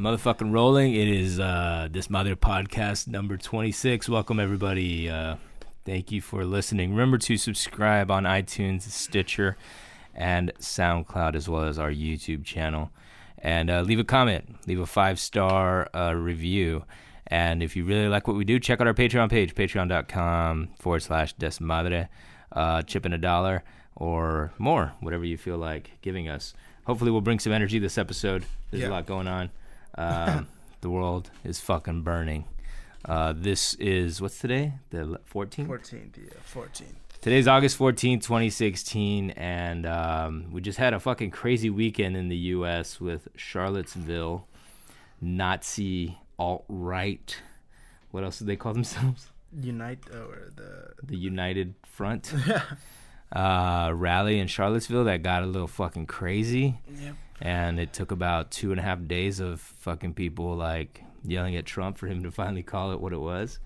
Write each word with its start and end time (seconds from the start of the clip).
motherfucking 0.00 0.50
rolling. 0.52 0.94
It 0.94 1.08
is 1.08 1.38
uh 1.38 1.88
this 1.90 2.08
mother 2.08 2.34
podcast 2.34 3.06
number 3.06 3.36
26. 3.36 4.08
Welcome 4.08 4.40
everybody. 4.40 5.10
Uh 5.10 5.36
thank 5.84 6.10
you 6.10 6.20
for 6.22 6.44
listening. 6.44 6.90
Remember 6.90 7.18
to 7.18 7.36
subscribe 7.36 8.10
on 8.10 8.24
iTunes, 8.24 8.82
Stitcher, 8.82 9.56
and 10.14 10.52
SoundCloud 10.58 11.34
as 11.34 11.48
well 11.48 11.64
as 11.64 11.78
our 11.78 11.90
YouTube 11.90 12.44
channel. 12.44 12.90
And 13.42 13.70
uh, 13.70 13.80
leave 13.80 13.98
a 13.98 14.04
comment, 14.04 14.56
leave 14.66 14.80
a 14.80 14.86
five-star 14.86 15.88
uh, 15.94 16.12
review. 16.14 16.84
And 17.26 17.62
if 17.62 17.74
you 17.74 17.84
really 17.84 18.06
like 18.08 18.26
what 18.28 18.36
we 18.36 18.44
do, 18.44 18.58
check 18.60 18.82
out 18.82 18.86
our 18.86 18.92
Patreon 18.92 19.30
page, 19.30 19.54
patreon.com 19.54 20.68
forward 20.78 21.00
slash 21.02 21.34
desmadre. 21.36 22.08
Uh, 22.52 22.82
chip 22.82 23.06
in 23.06 23.14
a 23.14 23.18
dollar 23.18 23.62
or 23.96 24.52
more, 24.58 24.92
whatever 25.00 25.24
you 25.24 25.38
feel 25.38 25.56
like 25.56 25.92
giving 26.02 26.28
us. 26.28 26.52
Hopefully, 26.84 27.10
we'll 27.10 27.20
bring 27.22 27.38
some 27.38 27.52
energy 27.52 27.78
this 27.78 27.96
episode. 27.96 28.44
There's 28.70 28.82
Yeah. 28.82 28.88
a 28.88 28.90
lot 28.90 29.06
going 29.06 29.26
on. 29.28 29.50
Um, 30.00 30.48
the 30.80 30.88
world 30.88 31.30
is 31.44 31.60
fucking 31.60 32.02
burning. 32.02 32.44
Uh, 33.04 33.34
this 33.36 33.74
is 33.74 34.20
what's 34.20 34.38
today? 34.38 34.74
The 34.90 35.18
14th. 35.32 35.66
14th, 35.66 36.16
yeah, 36.16 36.32
14th. 36.52 36.94
Today's 37.20 37.46
August 37.46 37.78
14th, 37.78 38.22
2016, 38.22 39.30
and 39.32 39.84
um, 39.84 40.46
we 40.52 40.62
just 40.62 40.78
had 40.78 40.94
a 40.94 41.00
fucking 41.00 41.30
crazy 41.30 41.68
weekend 41.68 42.16
in 42.16 42.28
the 42.28 42.36
U.S. 42.36 42.98
with 42.98 43.28
Charlottesville, 43.36 44.46
Nazi 45.20 46.18
alt 46.38 46.64
right. 46.68 47.36
What 48.10 48.24
else 48.24 48.38
did 48.38 48.46
they 48.46 48.56
call 48.56 48.72
themselves? 48.72 49.28
Unite 49.60 49.98
or 50.14 50.52
the 50.56 50.92
The 51.02 51.16
United 51.16 51.74
Front 51.84 52.32
uh, 53.32 53.92
rally 53.94 54.38
in 54.38 54.46
Charlottesville 54.46 55.04
that 55.04 55.22
got 55.22 55.42
a 55.42 55.46
little 55.46 55.68
fucking 55.68 56.06
crazy. 56.06 56.78
Yep. 57.02 57.14
And 57.40 57.80
it 57.80 57.92
took 57.92 58.10
about 58.12 58.50
two 58.50 58.70
and 58.70 58.80
a 58.80 58.82
half 58.82 59.06
days 59.06 59.40
of 59.40 59.60
fucking 59.60 60.14
people 60.14 60.56
like 60.56 61.02
yelling 61.24 61.56
at 61.56 61.66
Trump 61.66 61.98
for 61.98 62.06
him 62.06 62.22
to 62.22 62.30
finally 62.30 62.62
call 62.62 62.92
it 62.92 63.00
what 63.00 63.12
it 63.12 63.20
was. 63.20 63.58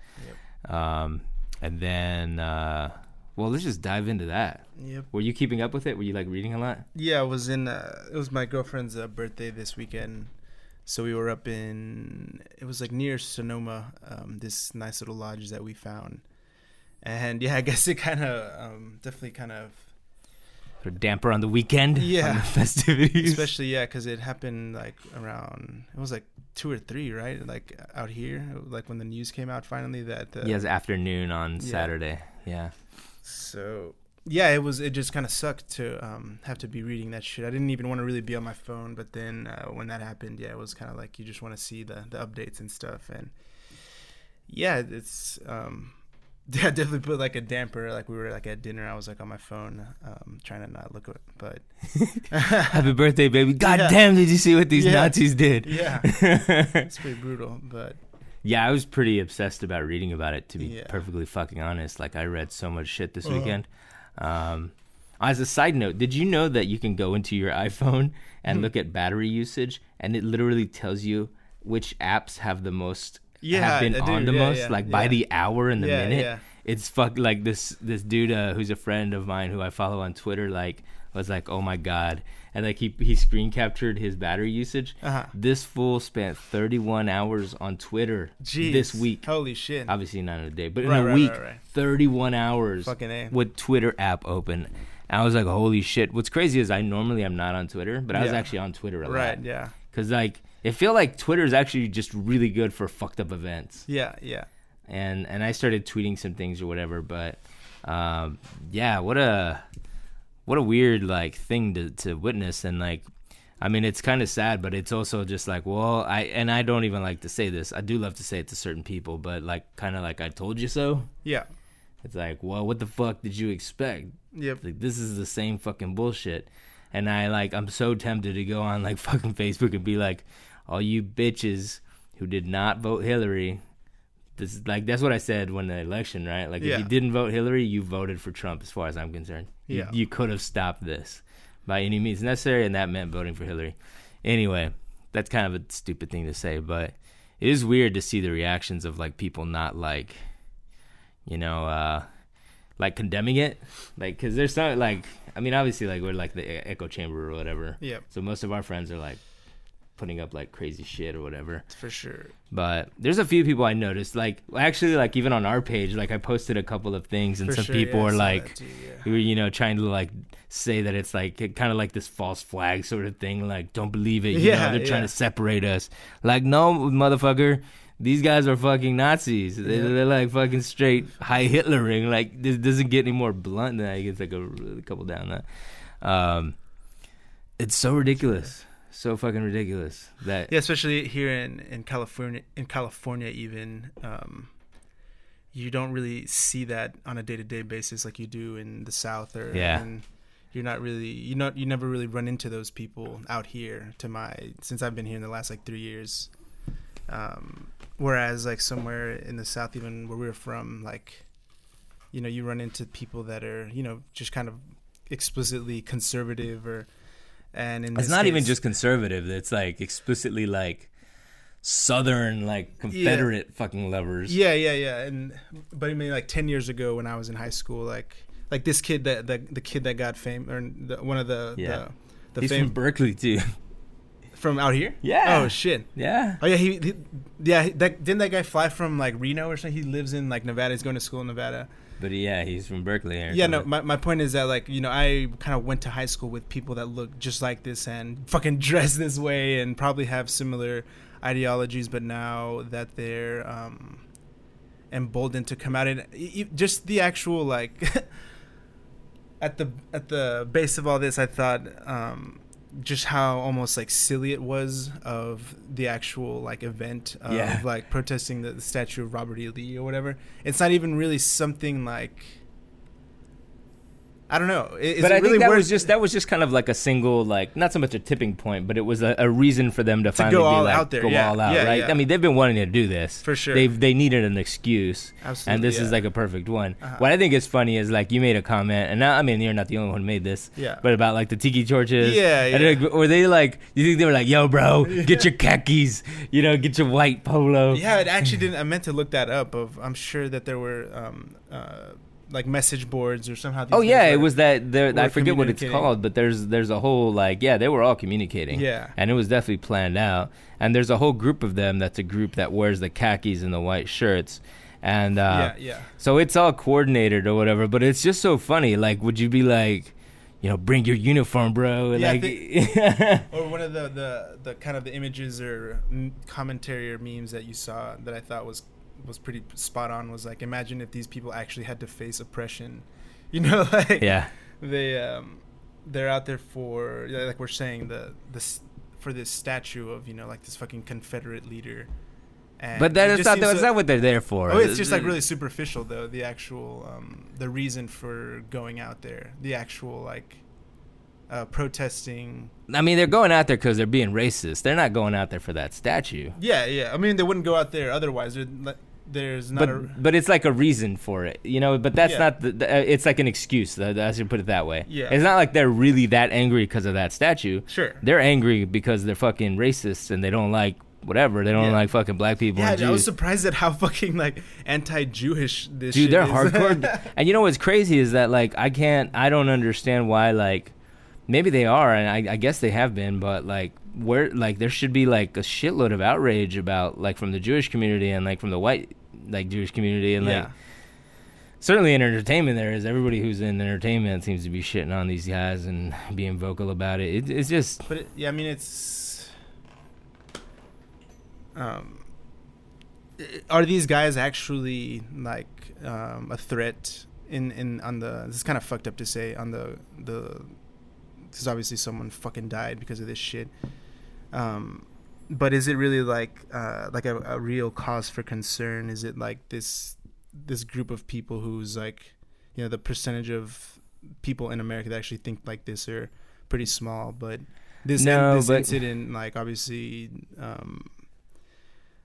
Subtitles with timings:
[0.67, 1.21] Um,
[1.61, 2.91] and then, uh,
[3.35, 4.65] well, let's just dive into that.
[4.79, 5.05] Yep.
[5.11, 5.97] Were you keeping up with it?
[5.97, 6.79] Were you like reading a lot?
[6.95, 7.67] Yeah, I was in.
[7.67, 10.27] Uh, it was my girlfriend's uh, birthday this weekend,
[10.85, 12.41] so we were up in.
[12.57, 13.93] It was like near Sonoma.
[14.07, 16.21] Um, this nice little lodge that we found,
[17.03, 19.71] and yeah, I guess it kind of um, definitely kind of
[20.85, 21.97] A damper on the weekend?
[21.97, 22.33] Yeah.
[22.33, 23.31] The festivities?
[23.31, 26.23] especially yeah because it happened like around it was like
[26.55, 30.35] two or three right like out here like when the news came out finally that
[30.37, 31.59] uh, yes, afternoon on Yeah.
[31.71, 32.19] Saturday.
[32.45, 32.69] Yeah.
[33.21, 33.95] So
[34.27, 34.79] yeah, it was.
[34.79, 37.45] It just kind of sucked to um, have to be reading that shit.
[37.45, 40.01] I didn't even want to really be on my phone, but then uh, when that
[40.01, 42.59] happened, yeah, it was kind of like you just want to see the the updates
[42.59, 43.07] and stuff.
[43.09, 43.29] And
[44.47, 45.91] yeah, it's um,
[46.51, 47.91] yeah, definitely put like a damper.
[47.91, 50.71] Like we were like at dinner, I was like on my phone, um, trying to
[50.71, 51.59] not look at it, but
[52.31, 53.53] Happy birthday, baby.
[53.67, 53.89] God Yeah.
[53.89, 54.93] damn, did you see what these Yeah.
[54.93, 55.65] Nazis did?
[55.65, 57.59] yeah, it's pretty brutal.
[57.63, 57.95] But
[58.43, 60.47] Yeah, I was pretty obsessed about reading about it.
[60.49, 60.83] To be Yeah.
[60.87, 63.35] perfectly fucking honest, like I read so much shit this Uh-huh.
[63.39, 63.67] weekend.
[64.19, 64.71] Um,
[65.19, 68.11] as a side note, did you know that you can go into your iPhone
[68.43, 68.63] and Hmm.
[68.63, 71.29] look at battery usage, and it literally tells you
[71.63, 74.89] which apps have the most Yeah, have been I on the Yeah, most, yeah, like
[74.89, 76.39] by the hour and the minute.
[76.63, 79.99] It's fuck like this this dude uh, who's a friend of mine who I follow
[80.01, 80.49] on Twitter.
[80.49, 80.83] Like
[81.13, 82.23] was like, oh my god,
[82.53, 84.95] and like he he screen captured his battery usage.
[85.03, 85.27] uh-huh.
[85.33, 89.23] This fool spent 31 hours on Twitter Jeez, this week.
[89.25, 89.87] Holy shit!
[89.87, 91.59] Obviously not in a day, but in a right, week, right, right.
[91.67, 92.87] 31 hours
[93.31, 94.67] with Twitter app open.
[95.07, 96.11] And I was like, holy shit.
[96.15, 99.03] What's crazy is I normally am not on Twitter, but I was actually on Twitter
[99.03, 99.37] a Right?
[99.37, 99.45] lot.
[99.45, 99.69] Yeah.
[99.91, 103.83] Because like, it feel like Twitter is actually just really good for fucked up events.
[103.85, 104.15] Yeah.
[104.19, 104.45] Yeah.
[104.87, 107.37] And and I started tweeting some things or whatever, but
[107.83, 108.39] um,
[108.71, 109.61] yeah, what a
[110.45, 113.03] what a weird like thing to to witness and like
[113.61, 116.63] I mean, it's kind of sad, but it's also just like, well, I and I
[116.63, 117.71] don't even like to say this.
[117.71, 120.29] I do love to say it to certain people, but like, kind of like I
[120.29, 121.03] told you so.
[121.23, 121.43] Yeah.
[122.03, 124.07] It's like, well, what the fuck did you expect?
[124.33, 124.63] Yep.
[124.63, 126.47] Like, this is the same fucking bullshit.
[126.91, 130.25] And I like, I'm so tempted to go on like fucking Facebook and be like,
[130.67, 131.79] all you bitches
[132.17, 133.59] who did not vote Hillary.
[134.37, 136.47] This is like that's what I said when the election, right?
[136.47, 139.47] Like, if you didn't vote Hillary, you voted for Trump, as far as I'm concerned.
[139.67, 139.91] You- Yeah.
[139.91, 141.21] you could have stopped this
[141.65, 143.75] by any means necessary, and that meant voting for Hillary.
[144.23, 144.71] Anyway,
[145.13, 146.93] that's kind of a stupid thing to say, but
[147.39, 150.15] it is weird to see the reactions of like people not like,
[151.25, 152.03] you know, uh,
[152.77, 153.57] like condemning it,
[153.97, 155.05] like because there's not like
[155.35, 158.03] I mean obviously like we're like the echo chamber or whatever, Yep.
[158.09, 159.17] so most of our friends are like
[159.97, 161.63] putting up like crazy shit or whatever.
[161.77, 162.27] For sure.
[162.51, 166.11] But there's a few people I noticed, like actually, like even on our page, like
[166.11, 168.65] I posted a couple of things, and For some sure, people yeah, were like, too,
[168.65, 168.95] yeah.
[169.03, 170.09] who were you know trying to like
[170.49, 173.91] say that it's like kind of like this false flag sort of thing, like don't
[173.91, 175.89] believe it, you Yeah, know, they're trying to separate us.
[176.23, 177.63] Like no, motherfucker.
[177.97, 179.55] These guys are fucking Nazis.
[179.55, 179.83] They, Yeah.
[179.87, 182.09] They're like fucking straight Heil Hitlering.
[182.09, 183.99] Like this doesn't get any more blunt than that.
[183.99, 185.45] It's like a, a couple down that.
[186.01, 186.55] Um,
[187.57, 188.65] it's so ridiculous,
[188.97, 192.41] so fucking ridiculous that Yeah, especially here in, in California.
[192.55, 194.47] In California, even um,
[195.53, 198.85] you don't really see that on a day to day basis like you do in
[198.85, 199.81] the South, or Yeah.
[199.81, 200.03] in-
[200.53, 203.93] you're not really you not you never really run into those people out here.
[203.97, 206.29] To my since I've been here in the last like three years.
[207.09, 207.67] Um,
[207.97, 211.25] whereas like somewhere in the South, even where we're from, like
[212.13, 214.55] you know, you run into people that are you know just kind of
[215.11, 216.87] explicitly conservative or.
[217.55, 219.29] And in It's not even just conservative.
[219.29, 220.89] It's like explicitly like
[221.61, 224.35] southern, like Confederate fucking lovers.
[224.35, 225.01] Yeah, yeah, yeah.
[225.03, 225.33] And
[225.73, 228.15] but I mean, like ten years ago when I was in high school, like
[228.51, 231.55] like this kid that that the kid that got fame or the, one of the
[231.57, 231.77] Yeah.
[231.77, 231.91] the,
[232.33, 233.39] the He's fame from Berkeley too.
[234.33, 234.93] From out here?
[235.01, 235.39] Yeah.
[235.41, 235.87] Oh shit.
[235.95, 236.35] Yeah.
[236.41, 236.93] Oh yeah, he, he
[237.41, 239.75] yeah, that, didn't that guy fly from like Reno or something?
[239.75, 240.73] He lives in like Nevada.
[240.73, 241.67] He's going to school in Nevada.
[241.99, 243.21] But yeah, he's from Berkeley.
[243.21, 245.81] Or Yeah, no, my, my point is that like, you know, I kind of went
[245.81, 249.61] to high school with people that look just like this and fucking dress this way
[249.61, 250.83] and probably have similar
[251.23, 254.01] ideologies, but now that they're um
[254.91, 256.05] emboldened to come out and
[256.53, 257.83] just the actual like
[259.41, 262.39] at the at the base of all this, I thought um
[262.81, 267.61] just how almost like silly it was of the actual like event of Yeah.
[267.63, 269.49] like protesting the, the statue of Robert E.
[269.49, 270.17] Lee or whatever.
[270.43, 272.23] It's not even really something like
[274.35, 274.75] I don't know.
[274.75, 276.51] Is but it I really think that worth was just that was just kind of
[276.51, 279.29] like a single like not so much a tipping point, but it was a, a
[279.29, 281.53] reason for them to, finally go be all like out there, go yeah, all out,
[281.53, 281.79] yeah, right?
[281.79, 281.87] yeah.
[281.87, 283.55] I mean, they've been wanting to do this for sure.
[283.55, 286.75] They they needed an excuse, Absolutely, and this is like a perfect one.
[286.81, 286.95] Uh-huh.
[286.97, 289.39] What I think is funny is like you made a comment, and now I mean
[289.39, 290.79] you're not the only one who made this, yeah.
[290.83, 292.13] but about like the tiki torches.
[292.13, 292.57] Yeah, yeah.
[292.57, 293.59] like, were they like?
[293.73, 297.23] You think they were like, "Yo, bro, get your khakis, you know, get your white
[297.23, 298.59] polo." Yeah, it actually didn't.
[298.59, 299.55] I meant to look that up.
[299.55, 301.91] Of I'm sure that there were um, uh,
[302.35, 303.65] like message boards or somehow.
[303.65, 304.71] These Oh yeah, it was that.
[304.71, 307.81] There, I forget what it's called, but there's there's a whole like yeah, they were
[307.81, 308.59] all communicating.
[308.59, 308.91] Yeah.
[308.97, 310.31] and it was definitely planned out.
[310.59, 311.79] And there's a whole group of them.
[311.79, 314.41] That's a group that wears the khakis and the white shirts,
[314.81, 315.81] and uh, yeah, yeah.
[315.97, 317.67] so it's all coordinated or whatever.
[317.67, 318.75] But it's just so funny.
[318.75, 319.93] Like, would you be like,
[320.41, 321.93] you know, bring your uniform, bro?
[321.93, 322.23] Yeah, like,
[323.33, 325.81] Or one of the, the, the kind of the images or
[326.27, 328.61] commentary or memes that you saw that I thought was
[329.05, 332.83] was pretty spot on was like imagine if these people actually had to face oppression,
[333.31, 334.29] you know, like yeah,
[334.61, 335.39] they um
[335.85, 338.61] they're out there for like we're saying the this
[338.99, 341.87] for this statue of you know like this fucking Confederate leader.
[342.59, 344.51] And but that is not that's so- not what they're there for.
[344.51, 346.07] Oh, it's just like really superficial though.
[346.07, 350.37] The actual, um, the reason for going out there, the actual like
[351.29, 352.49] uh, protesting.
[352.73, 354.61] I mean, they're going out there because they're being racist.
[354.61, 356.31] They're not going out there for that statue.
[356.39, 356.93] Yeah, yeah.
[356.93, 358.37] I mean, they wouldn't go out there otherwise.
[358.37, 361.77] Like, There's not but a but it's like a reason for it, you know.
[361.77, 362.19] But that's Yeah.
[362.19, 362.73] not the, the.
[362.75, 363.79] uh, It's like an excuse.
[363.79, 364.85] I should put it that way.
[364.87, 365.09] Yeah.
[365.11, 367.61] It's not like they're really that angry because of that statue.
[367.67, 367.93] sure.
[368.01, 371.43] They're angry because they're fucking racist and they don't like whatever.
[371.43, 371.71] They don't Yeah.
[371.71, 372.61] like fucking black people.
[372.63, 375.95] Yeah, I was surprised at how fucking like anti-Jewish this.
[375.95, 376.29] Dude, shit they're is.
[376.29, 377.01] hardcore.
[377.15, 379.11] and you know what's crazy is that like I can't.
[379.13, 380.71] I don't understand why like.
[381.27, 384.69] Maybe they are, and I, I guess they have been, but like where like there
[384.69, 388.39] should be like a shitload of outrage about like from the Jewish community and like
[388.39, 388.95] from the white
[389.27, 390.49] like Jewish community and like yeah,
[391.59, 395.27] certainly in entertainment there is everybody who's in entertainment seems to be shitting on these
[395.27, 399.29] guys and being vocal about it, it it's just but it, yeah, I mean it's.
[401.55, 402.03] Um,
[403.49, 405.47] are these guys actually like
[405.85, 408.25] um, a threat in in on the?
[408.27, 410.41] This is kind of fucked up to say on the the.
[411.29, 413.49] Because obviously someone fucking died because of this shit.
[414.35, 414.85] Um,
[415.29, 418.89] but is it really like uh, like a, a real cause for concern?
[418.89, 419.97] Is it like this
[420.33, 422.13] this group of people who's like
[422.55, 423.79] you know the percentage of
[424.21, 426.09] people in America that actually think like this are
[426.49, 427.39] pretty small, but
[427.85, 430.09] this No, this but- incident like obviously
[430.39, 430.81] um,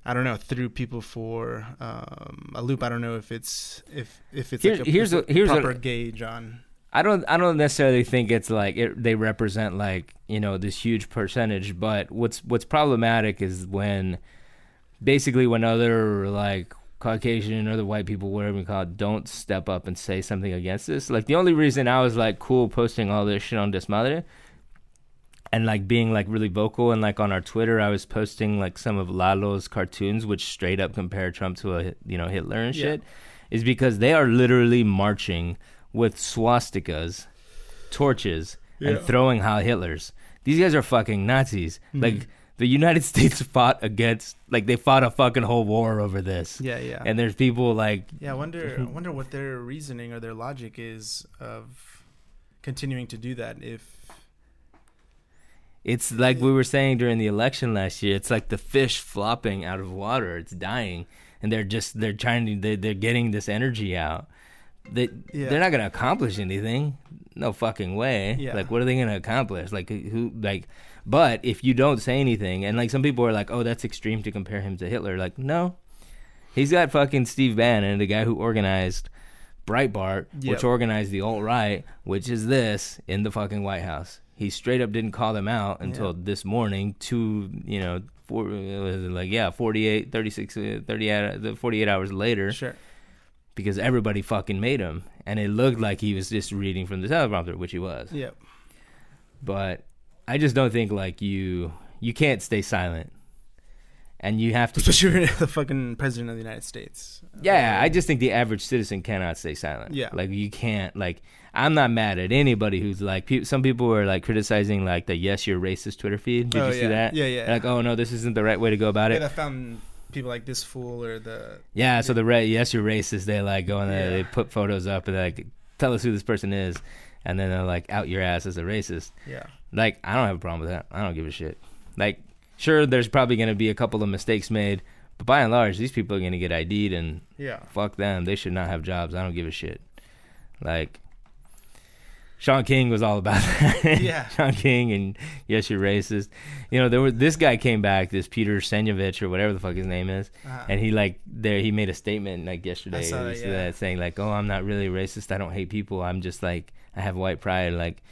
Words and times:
I 0.05 0.15
don't 0.15 0.25
know 0.25 0.37
threw 0.37 0.69
people 0.71 1.01
for 1.03 1.67
um, 1.79 2.53
a 2.55 2.63
loop. 2.63 2.83
I 2.83 2.89
don't 2.89 3.03
know 3.03 3.17
if 3.17 3.31
it's 3.33 3.83
if 3.93 4.23
if 4.33 4.53
it's 4.55 4.63
Here's- 4.63 4.79
like 4.79 4.89
a, 4.89 4.91
here's 4.91 5.13
a- 5.13 5.25
here's 5.29 5.51
a- 5.51 5.55
proper 5.55 5.75
gauge 5.75 6.23
on. 6.23 6.61
I 6.93 7.03
don't 7.03 7.25
I 7.29 7.37
don't 7.37 7.57
necessarily 7.57 8.03
think 8.05 8.31
it's 8.31 8.51
like 8.51 8.77
it, 8.77 9.01
they 9.01 9.15
represent 9.15 9.77
like 9.79 10.15
you 10.27 10.41
know 10.41 10.59
this 10.59 10.85
huge 10.85 11.09
percentage, 11.09 11.79
but 11.79 12.11
what's 12.11 12.45
what's 12.45 12.65
problematic 12.65 13.41
is 13.41 13.67
when 13.67 14.19
basically 15.03 15.47
when 15.47 15.63
other 15.65 16.29
like 16.29 16.75
Caucasian 16.99 17.67
or 17.69 17.77
the 17.77 17.85
white 17.85 18.07
people, 18.07 18.31
whatever 18.31 18.59
you 18.59 18.65
call 18.65 18.83
it, 18.83 18.97
don't 18.97 19.29
step 19.29 19.69
up 19.69 19.87
and 19.87 19.97
say 19.97 20.21
something 20.21 20.53
against 20.53 20.87
this. 20.87 21.09
Like 21.11 21.27
the 21.27 21.37
only 21.37 21.53
reason 21.53 21.87
I 21.89 22.03
was 22.03 22.17
like 22.17 22.39
cool 22.39 22.69
posting 22.69 23.09
all 23.11 23.25
this 23.25 23.43
shit 23.43 23.59
on 23.59 23.73
Desmadre 23.73 24.25
and 25.53 25.65
like 25.67 25.89
being 25.89 26.13
like 26.13 26.27
really 26.29 26.49
vocal 26.49 26.93
and 26.93 27.01
like 27.01 27.19
on 27.21 27.33
our 27.33 27.41
Twitter, 27.41 27.81
I 27.81 27.89
was 27.89 28.05
posting 28.05 28.59
like 28.61 28.79
some 28.79 28.99
of 28.99 29.09
Lalo's 29.09 29.67
cartoons, 29.69 30.27
which 30.27 30.45
straight 30.47 30.81
up 30.81 30.93
compare 30.95 31.31
Trump 31.31 31.57
to 31.59 31.77
a 31.79 31.95
you 32.05 32.19
know 32.19 32.27
Hitler 32.29 32.59
and 32.59 32.75
Yeah. 32.77 32.83
shit, 32.83 33.03
is 33.51 33.65
because 33.65 33.99
they 33.99 34.13
are 34.13 34.27
literally 34.27 34.85
marching 34.85 35.57
with 35.93 36.17
swastikas, 36.17 37.27
torches, 37.91 38.57
Yeah. 38.79 38.91
and 38.91 39.01
throwing 39.01 39.41
Heil 39.41 39.65
Hitlers. 39.65 40.13
These 40.45 40.59
guys 40.61 40.75
are 40.75 40.83
fucking 40.83 41.27
Nazis. 41.27 41.81
Mhm. 41.95 42.03
Like 42.03 42.29
the 42.57 42.67
United 42.67 43.03
States 43.13 43.43
fought 43.43 43.79
against, 43.83 44.37
like 44.51 44.67
they 44.67 44.77
fought 44.77 45.03
a 45.03 45.11
fucking 45.11 45.43
whole 45.43 45.65
war 45.65 46.01
over 46.01 46.23
this. 46.23 46.61
Yeah, 46.61 46.79
yeah. 46.79 47.03
And 47.05 47.19
there's 47.19 47.35
people 47.35 47.75
like 47.75 48.05
Yeah, 48.21 48.33
I 48.33 48.35
wonder. 48.35 48.77
I 48.81 48.83
wonder 48.85 49.13
what 49.13 49.31
their 49.31 49.59
reasoning 49.59 50.13
or 50.13 50.21
their 50.21 50.35
logic 50.35 50.75
is 50.79 51.27
of 51.41 52.03
continuing 52.63 53.07
to 53.09 53.17
do 53.19 53.35
that. 53.37 53.63
If 53.63 53.97
It's 55.85 56.13
like 56.13 56.39
we 56.41 56.53
were 56.53 56.65
saying 56.65 56.99
during 56.99 57.19
the 57.19 57.27
election 57.27 57.73
last 57.75 58.03
year. 58.03 58.15
It's 58.15 58.31
like 58.31 58.49
the 58.49 58.59
fish 58.59 59.01
flopping 59.01 59.65
out 59.65 59.81
of 59.81 59.91
water. 59.91 60.37
It's 60.37 60.53
dying, 60.53 61.07
and 61.43 61.51
they're 61.51 61.65
just 61.65 61.99
they're 61.99 62.13
trying 62.13 62.45
to 62.47 62.57
they're, 62.57 62.77
they're 62.77 62.95
getting 62.95 63.31
this 63.31 63.49
energy 63.49 63.97
out. 63.97 64.29
They 64.93 65.09
Yeah. 65.33 65.49
they're 65.49 65.61
not 65.61 65.71
gonna 65.73 65.87
accomplish 65.87 66.39
anything. 66.39 66.97
No 67.37 67.53
fucking 67.53 67.95
way. 67.97 68.37
Yeah. 68.39 68.55
Like 68.55 68.71
what 68.71 68.83
are 68.83 68.85
they 68.85 68.99
gonna 68.99 69.17
accomplish? 69.17 69.73
Like 69.73 69.89
who 69.89 70.33
like. 70.41 70.67
But 71.07 71.41
if 71.43 71.65
you 71.65 71.73
don't 71.75 71.99
say 71.99 72.21
anything, 72.21 72.65
and 72.65 72.77
like 72.77 72.91
some 72.91 73.03
people 73.03 73.25
are 73.27 73.33
like, 73.33 73.51
"Oh, 73.51 73.63
that's 73.63 73.85
extreme 73.85 74.23
to 74.25 74.31
compare 74.31 74.61
him 74.61 74.77
to 74.79 74.89
Hitler," 74.89 75.17
like 75.17 75.39
no, 75.39 75.77
he's 76.55 76.71
got 76.71 76.91
fucking 76.91 77.27
Steve 77.27 77.57
Bannon, 77.57 77.99
the 77.99 78.07
guy 78.07 78.25
who 78.25 78.35
organized 78.35 79.09
Breitbart, 79.67 80.27
Yep. 80.41 80.51
which 80.51 80.65
organized 80.65 81.11
the 81.11 81.21
alt 81.21 81.43
right, 81.43 81.85
which 82.05 82.29
is 82.29 82.47
this 82.49 83.01
in 83.07 83.23
the 83.23 83.31
fucking 83.31 83.63
White 83.63 83.83
House. 83.83 84.21
He 84.35 84.51
straight 84.51 84.81
up 84.81 84.91
didn't 84.93 85.13
call 85.13 85.33
them 85.33 85.49
out 85.49 85.81
until 85.81 86.09
Yeah. 86.09 86.23
this 86.25 86.45
morning. 86.45 86.95
Two, 86.99 87.51
you 87.65 87.79
know, 87.81 88.03
four, 88.27 88.45
like 88.49 89.31
yeah, 89.31 89.51
48, 89.51 90.11
36, 90.13 90.57
uh, 90.57 90.81
30, 90.87 91.09
the 91.39 91.57
48 91.57 91.89
hours 91.89 92.13
later, 92.13 92.51
sure, 92.53 92.75
because 93.61 93.79
everybody 93.79 94.23
fucking 94.23 94.61
made 94.61 94.81
him, 94.81 95.05
and 95.27 95.39
it 95.39 95.49
looked 95.49 95.79
like 95.81 96.01
he 96.01 96.15
was 96.15 96.29
just 96.31 96.53
reading 96.53 96.87
from 96.87 97.01
the 97.03 97.09
teleprompter, 97.09 97.55
which 97.57 97.73
he 97.73 97.79
was. 97.79 98.13
Yep. 98.13 98.37
But 99.43 99.85
I 100.29 100.39
just 100.39 100.55
don't 100.55 100.73
think 100.73 100.93
like 100.93 101.23
you 101.23 101.73
you 102.01 102.13
can't 102.13 102.43
stay 102.43 102.63
silent, 102.63 103.13
and 104.21 104.41
you 104.41 104.53
have 104.53 104.73
to. 104.75 104.81
Especially 104.81 105.11
you're 105.21 105.27
the 105.39 105.47
fucking 105.47 105.97
president 105.97 106.31
of 106.31 106.37
the 106.37 106.43
United 106.43 106.65
States. 106.65 107.23
Yeah, 107.43 107.79
um, 107.79 107.85
I 107.85 107.89
just 107.89 108.07
think 108.07 108.21
the 108.21 108.33
average 108.33 108.63
citizen 108.65 109.03
cannot 109.03 109.39
stay 109.39 109.55
silent. 109.55 109.95
Yeah. 109.95 110.11
like 110.13 110.31
you 110.31 110.51
can't. 110.51 110.95
Like 110.97 111.23
I'm 111.55 111.75
not 111.75 111.91
mad 111.91 112.19
at 112.19 112.33
anybody 112.33 112.81
who's 112.81 113.01
like. 113.01 113.27
Pe- 113.27 113.45
some 113.45 113.63
people 113.63 113.87
were 113.89 114.05
like 114.05 114.23
criticizing 114.25 114.85
like 114.85 115.07
the 115.07 115.17
"Yes, 115.17 115.47
you're 115.47 115.59
racist" 115.61 115.99
Twitter 115.99 116.19
feed. 116.19 116.51
Did 116.51 116.61
Oh, 116.63 116.67
you 116.69 116.73
see 116.75 116.83
yeah. 116.83 116.89
that? 116.89 117.15
Yeah, 117.15 117.25
yeah. 117.27 117.47
They're 117.47 117.55
like, 117.57 117.65
oh 117.65 117.81
no, 117.81 117.95
this 117.97 118.13
isn't 118.13 118.35
the 118.35 118.45
right 118.45 118.61
way 118.61 118.71
to 118.71 118.77
go 118.77 118.89
about 118.89 119.11
Yeah, 119.11 119.25
it. 119.25 119.29
found 119.33 119.81
people 120.11 120.29
like 120.29 120.45
this 120.45 120.63
fool 120.63 121.05
or 121.05 121.19
the 121.19 121.59
Yeah, 121.75 122.01
so 122.01 122.13
the 122.13 122.25
re- 122.25 122.47
yes, 122.47 122.73
you're 122.75 122.83
racist. 122.85 123.25
They 123.25 123.41
like 123.43 123.67
go 123.67 123.79
and 123.81 123.91
they, 123.91 124.05
Yeah. 124.05 124.11
they 124.11 124.25
put 124.25 124.51
photos 124.53 124.87
up 124.87 125.09
and 125.09 125.17
they 125.17 125.23
like 125.23 125.47
tell 125.79 125.93
us 125.95 126.03
who 126.03 126.13
this 126.13 126.23
person 126.23 126.53
is, 126.53 126.77
and 127.25 127.39
then 127.39 127.51
they're 127.51 127.63
like 127.65 127.91
out 127.91 128.09
your 128.09 128.23
ass 128.23 128.47
as 128.47 128.57
a 128.57 128.63
racist. 128.63 129.13
yeah. 129.27 129.45
Like 129.73 129.99
I 130.05 130.15
don't 130.17 130.27
have 130.27 130.37
a 130.37 130.41
problem 130.41 130.61
with 130.61 130.71
that. 130.71 130.87
I 130.91 131.03
don't 131.03 131.15
give 131.15 131.27
a 131.27 131.31
shit. 131.31 131.59
Like 131.97 132.21
sure, 132.57 132.87
there's 132.87 133.09
probably 133.09 133.37
gonna 133.37 133.55
be 133.55 133.71
a 133.71 133.75
couple 133.75 134.03
of 134.03 134.09
mistakes 134.09 134.51
made, 134.51 134.83
but 135.19 135.27
by 135.27 135.41
and 135.43 135.53
large, 135.53 135.79
these 135.79 135.93
people 135.93 136.17
are 136.17 136.21
gonna 136.21 136.39
get 136.39 136.53
ID'd 136.53 136.93
and 136.93 137.21
Yeah. 137.39 137.61
fuck 137.73 137.97
them. 137.97 138.25
They 138.25 138.37
should 138.37 138.53
not 138.53 138.69
have 138.69 138.83
jobs. 138.83 139.15
I 139.15 139.23
don't 139.23 139.35
give 139.35 139.47
a 139.47 139.51
shit. 139.51 139.81
Like 140.63 141.01
Shaun 142.41 142.65
King 142.65 142.89
was 142.91 143.03
all 143.03 143.19
about 143.19 143.41
that. 143.43 144.01
Yeah. 144.01 144.27
Shaun 144.29 144.53
King 144.55 144.93
and 144.93 145.19
yes, 145.47 145.69
you're 145.71 145.79
racist. 145.79 146.31
You 146.71 146.81
know, 146.81 146.89
there 146.89 147.01
was 147.03 147.15
this 147.15 147.37
guy 147.37 147.57
came 147.59 147.83
back, 147.83 148.11
this 148.11 148.27
Peter 148.27 148.57
Senyovich 148.59 149.21
or 149.23 149.29
whatever 149.29 149.53
the 149.53 149.61
fuck 149.61 149.77
his 149.77 149.87
name 149.87 150.09
is, 150.11 150.31
Uh-huh. 150.47 150.65
and 150.69 150.81
he 150.81 150.91
like 150.91 151.21
there 151.27 151.61
he 151.61 151.71
made 151.71 151.89
a 151.91 151.95
statement 151.95 152.47
like 152.47 152.65
yesterday 152.67 153.09
that, 153.11 153.37
yeah. 153.39 153.51
that 153.51 153.77
saying 153.77 153.99
like, 153.99 154.19
"Oh, 154.19 154.31
I'm 154.31 154.47
not 154.47 154.65
really 154.65 154.89
racist. 154.89 155.31
I 155.31 155.39
don't 155.39 155.53
hate 155.53 155.69
people. 155.69 156.03
I'm 156.03 156.23
just 156.23 156.43
like 156.43 156.73
I 156.97 157.03
have 157.03 157.15
white 157.15 157.41
pride." 157.43 157.75
Like, 157.75 158.03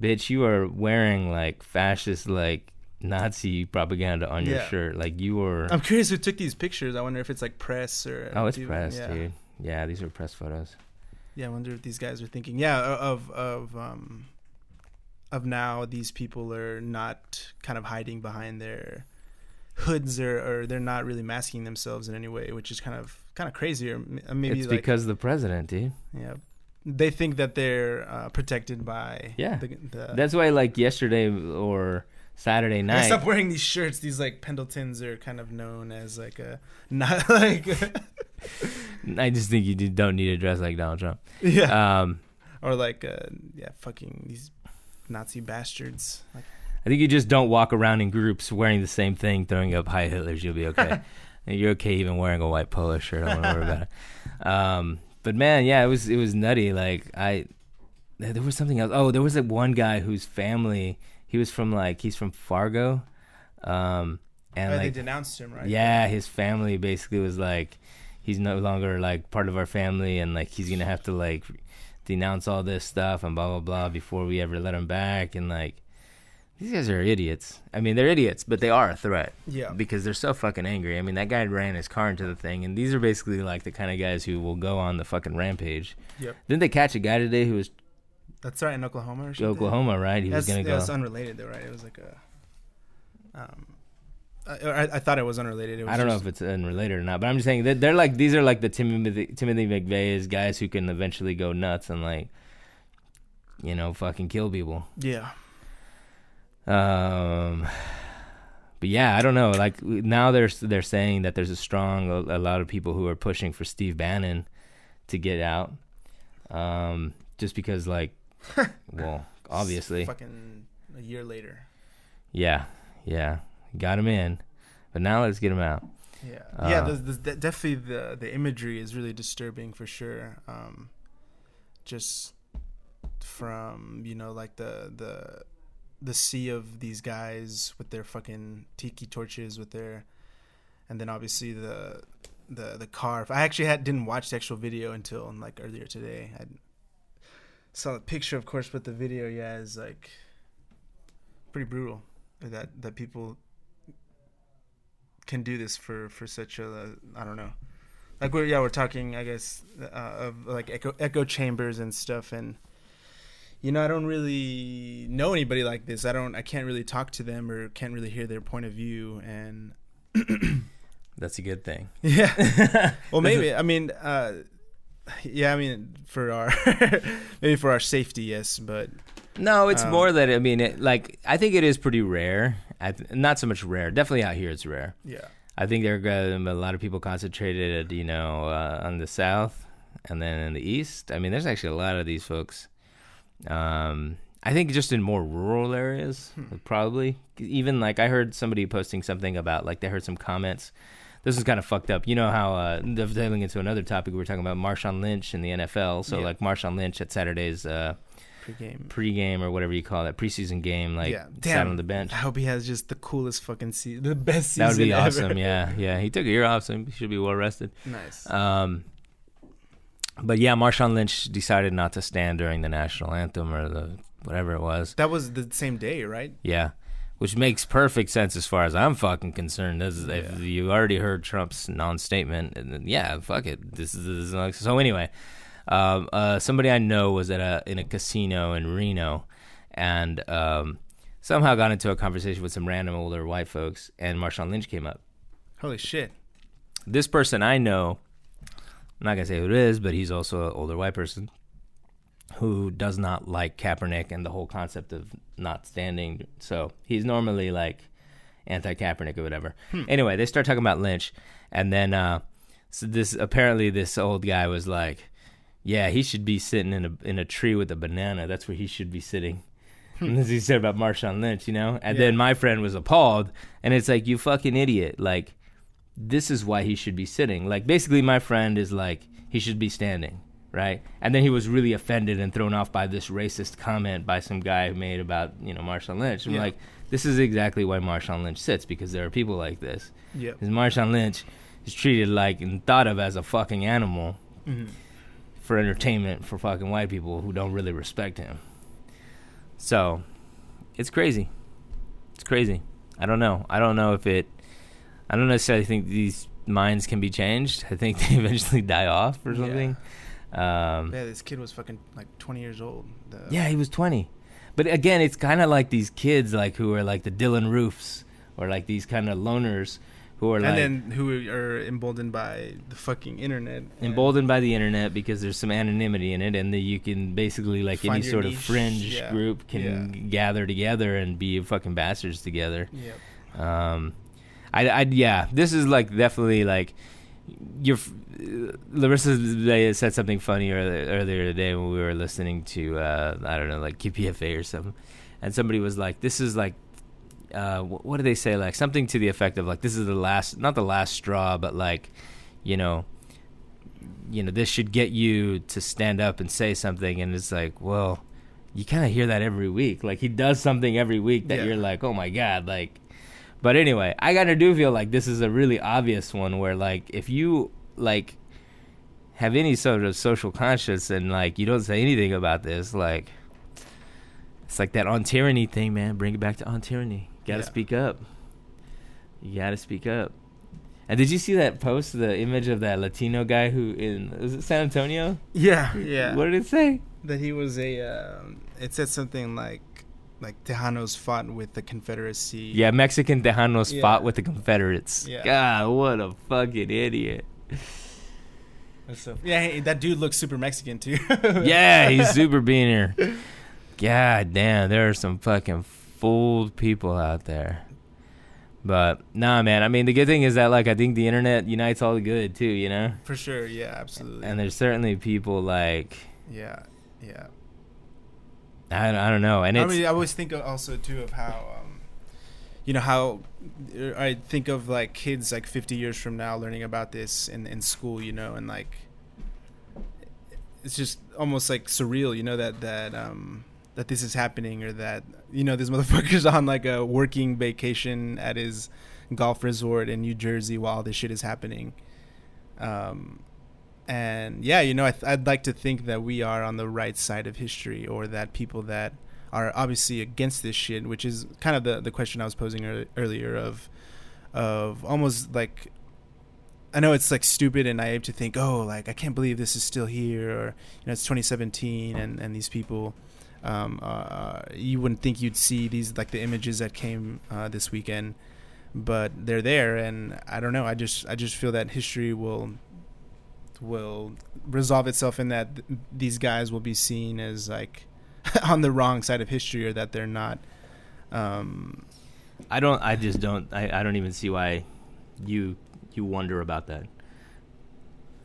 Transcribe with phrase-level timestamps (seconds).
[0.00, 4.68] bitch, you are wearing like fascist like Nazi propaganda on your Yeah.
[4.68, 4.96] shirt.
[4.96, 5.68] Like you were.
[5.70, 6.96] I'm curious who took these pictures.
[6.96, 9.06] I wonder if it's like press or oh, it's press, yeah.
[9.12, 9.32] dude.
[9.60, 10.74] Yeah, these are press photos.
[11.36, 14.26] Yeah, I wonder if these guys are thinking, yeah, of of um
[15.30, 19.04] of now these people are not kind of hiding behind their
[19.80, 23.22] hoods or, or they're not really masking themselves in any way, which is kind of
[23.34, 25.92] kind of crazy or uh, maybe it's like because the president, dude.
[26.18, 26.34] yeah,
[26.86, 29.56] they think that they're uh, protected by Yeah.
[29.56, 33.98] the, the That's why, like yesterday or Saturday night, stop wearing these shirts.
[33.98, 37.66] These like Pendletons are kind of known as like a not like
[39.18, 41.20] I just think you don't need to dress like Donald Trump.
[41.40, 42.20] yeah Um,
[42.62, 44.50] or like uh, yeah fucking these
[45.08, 46.22] Nazi bastards.
[46.34, 46.44] Like,
[46.84, 49.88] I think you just don't walk around in groups wearing the same thing, throwing up
[49.88, 50.42] Heil Hitlers.
[50.42, 51.00] You'll be okay.
[51.46, 53.22] You're okay even wearing a white polo shirt.
[53.22, 54.46] I don't want to worry about it.
[54.46, 56.72] Um, but man, yeah, it was it was nutty.
[56.72, 57.46] Like I,
[58.18, 58.90] there was something else.
[58.94, 63.02] Oh, there was like one guy whose family he was from like he's from Fargo,
[63.62, 64.18] um,
[64.56, 65.66] and oh, like they denounced him, right?
[65.66, 67.78] Yeah, his family basically was like,
[68.26, 71.44] he's no longer like part of our family, and like he's gonna have to like
[72.04, 75.36] denounce all this stuff and blah blah blah before we ever let him back.
[75.36, 75.76] And like,
[76.58, 77.60] these guys are idiots.
[77.72, 79.70] I mean, they're idiots, but they are a threat yeah.
[79.70, 80.98] because they're so fucking angry.
[80.98, 83.62] I mean, that guy ran his car into the thing, and these are basically like
[83.62, 85.96] the kind of guys who will go on the fucking rampage.
[86.18, 86.36] Yep.
[86.48, 87.70] Didn't they catch a guy today who was
[88.42, 89.46] That's right in Oklahoma or something.
[89.46, 90.00] Oklahoma?
[90.00, 90.76] Right, he That's, was gonna that go.
[90.76, 91.62] was unrelated though, right?
[91.62, 92.16] It was like a.
[93.40, 93.66] Um,
[94.46, 95.80] I, I, I thought it was unrelated.
[95.80, 97.80] It was I don't know if it's unrelated or not, but I'm just saying that
[97.80, 101.90] they're like these are like the Timothy Timothy McVeigh's guys who can eventually go nuts
[101.90, 102.28] and like,
[103.62, 104.86] you know, fucking kill people.
[104.98, 105.30] Yeah.
[106.66, 107.66] Um,
[108.80, 109.50] but yeah, I don't know.
[109.50, 113.06] Like now they're they're saying that there's a strong a, a lot of people who
[113.08, 114.46] are pushing for Steve Bannon
[115.08, 115.72] to get out.
[116.50, 118.12] Um, just because like,
[118.92, 121.66] well, obviously, Fucking a year later.
[122.32, 122.64] yeah,
[123.04, 123.38] yeah,
[123.76, 124.40] got him in,
[124.92, 125.84] but now let's get him out.
[126.26, 126.80] Yeah, Uh, yeah.
[126.80, 130.38] There's, there's definitely the the imagery is really disturbing for sure.
[130.48, 130.90] Um,
[131.84, 132.34] just
[133.20, 135.42] from you know like the the
[136.02, 140.04] the sea of these guys with their fucking tiki torches with their,
[140.88, 142.02] and then obviously the
[142.48, 143.26] the the car.
[143.30, 146.30] I actually had didn't watch the actual video until like earlier today.
[146.38, 146.44] I
[147.72, 150.10] saw the picture, of course, but the video, yeah, is like
[151.52, 152.02] pretty brutal.
[152.40, 153.36] That that people
[155.26, 157.52] can do this for for such a I don't know.
[158.20, 159.86] Like we're yeah we're talking I guess uh,
[160.28, 162.56] of like echo echo chambers and stuff and
[163.60, 166.04] you know I don't really know anybody like this.
[166.04, 168.72] I don't I can't really talk to them or can't really hear their point of
[168.72, 169.72] view and
[171.18, 171.88] That's a good thing.
[172.02, 172.94] yeah.
[173.10, 174.32] well maybe I mean uh
[175.22, 176.52] yeah I mean for our
[177.40, 178.90] maybe for our safety yes but
[179.38, 182.56] No, it's Um, more that I mean, it, like I think it is pretty rare.
[182.80, 183.90] I th- not so much rare.
[183.90, 184.94] Definitely out here, it's rare.
[185.04, 185.26] yeah
[185.58, 189.06] I think there are um, a lot of people concentrated, you know, uh, on the
[189.06, 189.66] south
[190.04, 191.10] and then in the east.
[191.10, 192.68] I mean, there's actually a lot of these folks.
[193.46, 196.32] Um, I think just in more rural areas,
[196.64, 197.18] probably.
[197.38, 200.72] Even like I heard somebody posting something about like they heard some comments.
[201.24, 202.06] This is kind of fucked up.
[202.06, 205.40] You know how uh, dovetailing into another topic we were talking about Marshawn Lynch in
[205.40, 206.04] the NFL.
[206.04, 206.24] So Yeah.
[206.24, 207.94] like Marshawn Lynch at Saturday's uh,
[208.46, 208.84] pregame.
[208.88, 211.26] pregame or whatever you call it preseason game, like Yeah.
[211.42, 212.12] sat on the bench.
[212.12, 214.62] I hope he has just the coolest fucking season, the best season.
[214.64, 215.06] That would be ever.
[215.06, 215.38] awesome.
[215.38, 215.98] Yeah, yeah.
[216.00, 217.72] He took a year off, so he should be well rested.
[217.84, 218.28] Nice.
[218.30, 218.84] Um,
[220.22, 224.52] but yeah, Marshawn Lynch decided not to stand during the national anthem or the whatever
[224.54, 224.94] it was.
[224.94, 226.32] that was the same day, right?
[226.42, 226.70] Yeah,
[227.18, 229.80] which makes perfect sense as far as I'm fucking concerned.
[229.82, 230.14] This is, Yeah.
[230.14, 233.74] If you already heard Trump's non-statement, and then, yeah, fuck it.
[233.74, 234.78] This is, this is so.
[234.78, 235.10] Anyway,
[235.68, 239.24] um, uh, somebody I know was at a in a casino in Reno,
[239.72, 240.78] and um,
[241.20, 244.86] somehow got into a conversation with some random older white folks, and Marshawn Lynch came
[244.86, 245.00] up.
[245.60, 246.12] Holy shit.
[246.86, 247.98] This person I know,
[248.52, 251.30] I'm not gonna say who it is, but he's also an older white person
[252.36, 255.06] who does not like Kaepernick and the whole concept of
[255.36, 256.26] not standing.
[256.38, 257.80] So he's normally like
[258.46, 259.54] anti Kaepernick or whatever.
[259.88, 261.12] Anyway, they start talking about Lynch,
[261.50, 262.20] and then uh,
[262.70, 265.08] so this apparently this old guy was like,
[265.66, 268.26] "Yeah, he should be sitting in a in a tree with a banana.
[268.26, 269.42] That's where he should be sitting."
[270.00, 271.78] And this he said about Marshawn Lynch, you know.
[271.82, 272.04] And Yeah.
[272.06, 273.32] then my friend was appalled,
[273.62, 275.00] and it's like, "You fucking idiot!
[275.00, 275.34] Like,
[275.96, 279.58] this is why he should be sitting." Like, basically, my friend is like, he should
[279.58, 280.20] be standing,
[280.52, 280.82] right?
[281.00, 284.40] And then he was really offended and thrown off by this racist comment by some
[284.40, 286.26] guy who made about you know Marshawn Lynch.
[286.26, 286.40] I'm Yeah.
[286.46, 286.58] like,
[286.90, 289.90] this is exactly why Marshawn Lynch sits because there are people like this.
[290.14, 291.24] Yeah, Because Marshawn Lynch
[291.64, 294.68] is treated like and thought of as a fucking animal Mhm.
[295.46, 298.38] For entertainment for fucking white people who don't really respect him.
[299.58, 300.02] So,
[300.76, 301.28] it's crazy.
[302.14, 302.62] It's crazy.
[302.98, 303.46] I don't know.
[303.48, 304.26] I don't know if it.
[305.08, 307.64] I don't necessarily think these minds can be changed.
[307.70, 309.38] I think they eventually die off or Yeah.
[309.38, 309.76] something.
[310.32, 312.84] Um, Yeah, this kid was fucking like 20 years old.
[313.10, 314.10] The, yeah, he was 20.
[314.56, 318.04] But again, it's kind of like these kids like who are like the Dylan Roofs
[318.36, 319.78] or like these kind of loners
[320.18, 323.64] who are and like then who are emboldened by the fucking internet.
[323.82, 327.62] emboldened by the internet because there's some anonymity in it and that you can basically
[327.62, 330.00] like any sort of fringe yeah, group can yeah.
[330.08, 332.68] gather together and be fucking bastards together.
[332.72, 333.40] Yep.
[333.40, 333.92] Um,
[334.54, 336.72] I, I, yeah, this is like definitely like
[337.62, 337.76] your
[338.72, 343.48] Larissa said something funny earlier, earlier today when we were listening to uh, I don't
[343.48, 344.72] know like KPFA or something,
[345.20, 346.54] and somebody was like, "This is like."
[347.34, 348.36] Uh, what do they say?
[348.36, 351.36] Like something to the effect of like this is the last, not the last straw,
[351.36, 351.90] but like,
[352.42, 352.84] you know,
[354.10, 357.00] you know, this should get you to stand up and say something.
[357.00, 358.02] And it's like, well,
[358.54, 359.82] you kind of hear that every week.
[359.84, 361.44] Like he does something every week that Yeah.
[361.44, 362.80] you're like, oh my god, like.
[363.42, 366.84] But anyway, I gotta do feel like this is a really obvious one where like
[366.90, 368.16] if you like
[369.14, 373.10] have any sort of social conscience and like you don't say anything about this, like
[374.44, 375.96] it's like that on tyranny thing, man.
[375.96, 377.10] Bring it back to on tyranny.
[377.26, 377.44] Gotta Yeah.
[377.46, 378.00] speak up.
[379.22, 380.12] You gotta speak up.
[380.88, 384.34] And did you see that post, the image of that Latino guy who in is
[384.34, 385.18] it San Antonio?
[385.32, 386.14] Yeah, yeah.
[386.14, 386.80] What did it say?
[387.04, 387.80] that he was a.
[387.82, 389.60] Um, it said something like,
[390.20, 392.50] like Tejanos fought with the Confederacy.
[392.54, 393.80] Yeah, Mexican Tejanos Yeah.
[393.80, 395.06] fought with the Confederates.
[395.06, 395.22] Yeah.
[395.24, 397.24] God, what a fucking idiot.
[398.94, 399.40] So- yeah.
[399.40, 400.96] Hey, that dude looks super Mexican too.
[401.44, 403.16] yeah, he's super beaner.
[403.76, 405.64] God damn, there are some fucking
[405.98, 407.66] fooled people out there.
[408.64, 409.62] But nah, man.
[409.62, 412.00] I mean, the good thing is that like I think the internet unites all the
[412.00, 412.44] good too.
[412.46, 413.46] You know, For sure.
[413.46, 413.74] Yeah.
[413.76, 414.26] Absolutely.
[414.26, 415.96] and there's certainly people like
[416.30, 416.64] yeah.
[417.02, 417.26] Yeah.
[418.70, 421.80] I, I don't know, and I mean, I always think also too of how, um,
[422.64, 423.20] you know, how
[423.78, 427.46] uh, I think of like kids like 50 years from now learning about this in
[427.46, 428.76] in school, you know, and like
[430.64, 433.44] it's just almost like surreal, you know, that that um
[433.76, 438.18] that this is happening or that you know this motherfucker's on like a working vacation
[438.18, 438.68] at his
[439.14, 441.72] golf resort in New Jersey while this shit is happening.
[442.58, 443.20] Um,
[443.88, 446.96] and yeah, you know, I I'd like to think that we are on the right
[446.96, 448.94] side of history, or that people that
[449.32, 452.64] are obviously against this shit, which is kind of the the question I was posing
[452.64, 453.68] ear- earlier of
[454.34, 455.70] of almost like
[456.74, 459.56] I know it's like stupid and naive to think, oh, like I can't believe this
[459.56, 460.44] is still here, or
[460.80, 462.94] you know, it's 2017 and and these people.
[463.46, 467.70] Um, uh, you wouldn't think you'd see these like the images that came uh, this
[467.70, 468.16] weekend,
[468.74, 470.66] but they're there, and I don't know.
[470.66, 472.50] I just I just feel that history will
[473.60, 474.12] will
[474.46, 477.86] resolve itself in that th- these guys will be seen as like
[478.44, 480.38] on the wrong side of history or that they're not
[481.12, 481.86] um
[482.50, 482.82] I don't.
[482.82, 483.48] I just don't.
[483.52, 484.64] I, I don't even see why
[485.24, 485.56] you
[485.94, 486.84] you wonder about that.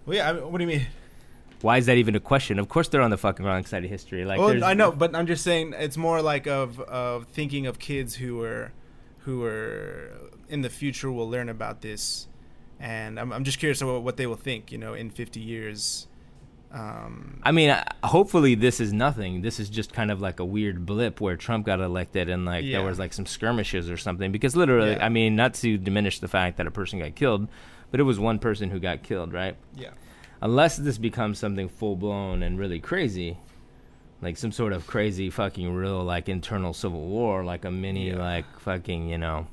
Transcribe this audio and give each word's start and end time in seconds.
well 0.05 0.17
yeah 0.17 0.29
I 0.29 0.33
mean, 0.33 0.51
what 0.51 0.57
do 0.57 0.63
you 0.65 0.67
mean 0.67 0.87
Why 1.63 1.77
is 1.77 1.85
that 1.85 1.97
even 1.97 2.15
a 2.15 2.19
question? 2.19 2.59
Of 2.59 2.69
course, 2.69 2.87
they're 2.87 3.01
on 3.01 3.11
the 3.11 3.17
fucking 3.17 3.45
wrong 3.45 3.65
side 3.65 3.83
of 3.83 3.89
history. 3.89 4.25
Like, 4.25 4.39
well 4.39 4.63
i 4.63 4.73
know 4.73 4.91
but 4.91 5.15
i'm 5.15 5.27
just 5.27 5.43
saying 5.43 5.73
it's 5.77 5.97
more 5.97 6.21
like 6.21 6.47
of 6.47 6.79
of 6.81 7.25
thinking 7.27 7.67
of 7.67 7.79
kids 7.79 8.15
who 8.15 8.41
are 8.41 8.71
who 9.25 9.43
are 9.43 10.11
in 10.49 10.61
the 10.61 10.69
future 10.69 11.11
will 11.11 11.29
learn 11.29 11.49
about 11.49 11.81
this 11.81 12.27
and 12.79 13.19
i'm, 13.19 13.31
I'm 13.31 13.43
just 13.43 13.59
curious 13.59 13.81
about 13.81 14.01
what 14.03 14.17
they 14.17 14.25
will 14.27 14.35
think 14.49 14.71
you 14.71 14.77
know 14.77 14.93
in 14.93 15.09
50 15.11 15.39
years 15.39 16.07
um 16.71 17.39
I 17.43 17.51
mean, 17.51 17.69
I- 17.69 17.85
hopefully 18.07 18.55
this 18.55 18.79
is 18.79 18.93
nothing. 18.93 19.41
This 19.41 19.59
is 19.59 19.69
just 19.69 19.91
kind 19.91 20.09
of 20.09 20.21
like 20.21 20.39
a 20.39 20.45
weird 20.45 20.85
blip 20.85 21.19
where 21.19 21.35
Trump 21.35 21.65
got 21.65 21.81
elected 21.81 22.29
and 22.29 22.45
like 22.45 22.63
Yeah. 22.63 22.77
there 22.77 22.87
was 22.87 22.97
like 22.97 23.11
some 23.13 23.25
skirmishes 23.25 23.89
or 23.89 23.97
something. 23.97 24.31
Because 24.31 24.55
literally, 24.55 24.91
Yeah. 24.91 25.05
I 25.05 25.09
mean, 25.09 25.35
not 25.35 25.53
to 25.55 25.77
diminish 25.77 26.19
the 26.19 26.29
fact 26.29 26.55
that 26.57 26.67
a 26.67 26.71
person 26.71 26.99
got 26.99 27.13
killed, 27.15 27.49
but 27.91 27.99
it 27.99 28.03
was 28.03 28.19
one 28.19 28.39
person 28.39 28.69
who 28.69 28.79
got 28.79 29.03
killed, 29.03 29.33
right? 29.33 29.55
yeah 29.75 29.89
Unless 30.41 30.77
this 30.77 30.97
becomes 30.97 31.37
something 31.39 31.69
full 31.69 31.95
blown 31.95 32.41
and 32.43 32.57
really 32.57 32.79
crazy, 32.79 33.37
like 34.21 34.37
some 34.37 34.51
sort 34.51 34.73
of 34.73 34.87
crazy 34.87 35.29
fucking 35.29 35.73
real 35.73 36.03
like 36.03 36.29
internal 36.29 36.73
civil 36.73 37.01
war, 37.07 37.43
like 37.43 37.65
a 37.65 37.71
mini 37.71 38.09
Yeah. 38.09 38.17
like 38.17 38.59
fucking 38.59 39.09
you 39.09 39.17
know, 39.17 39.47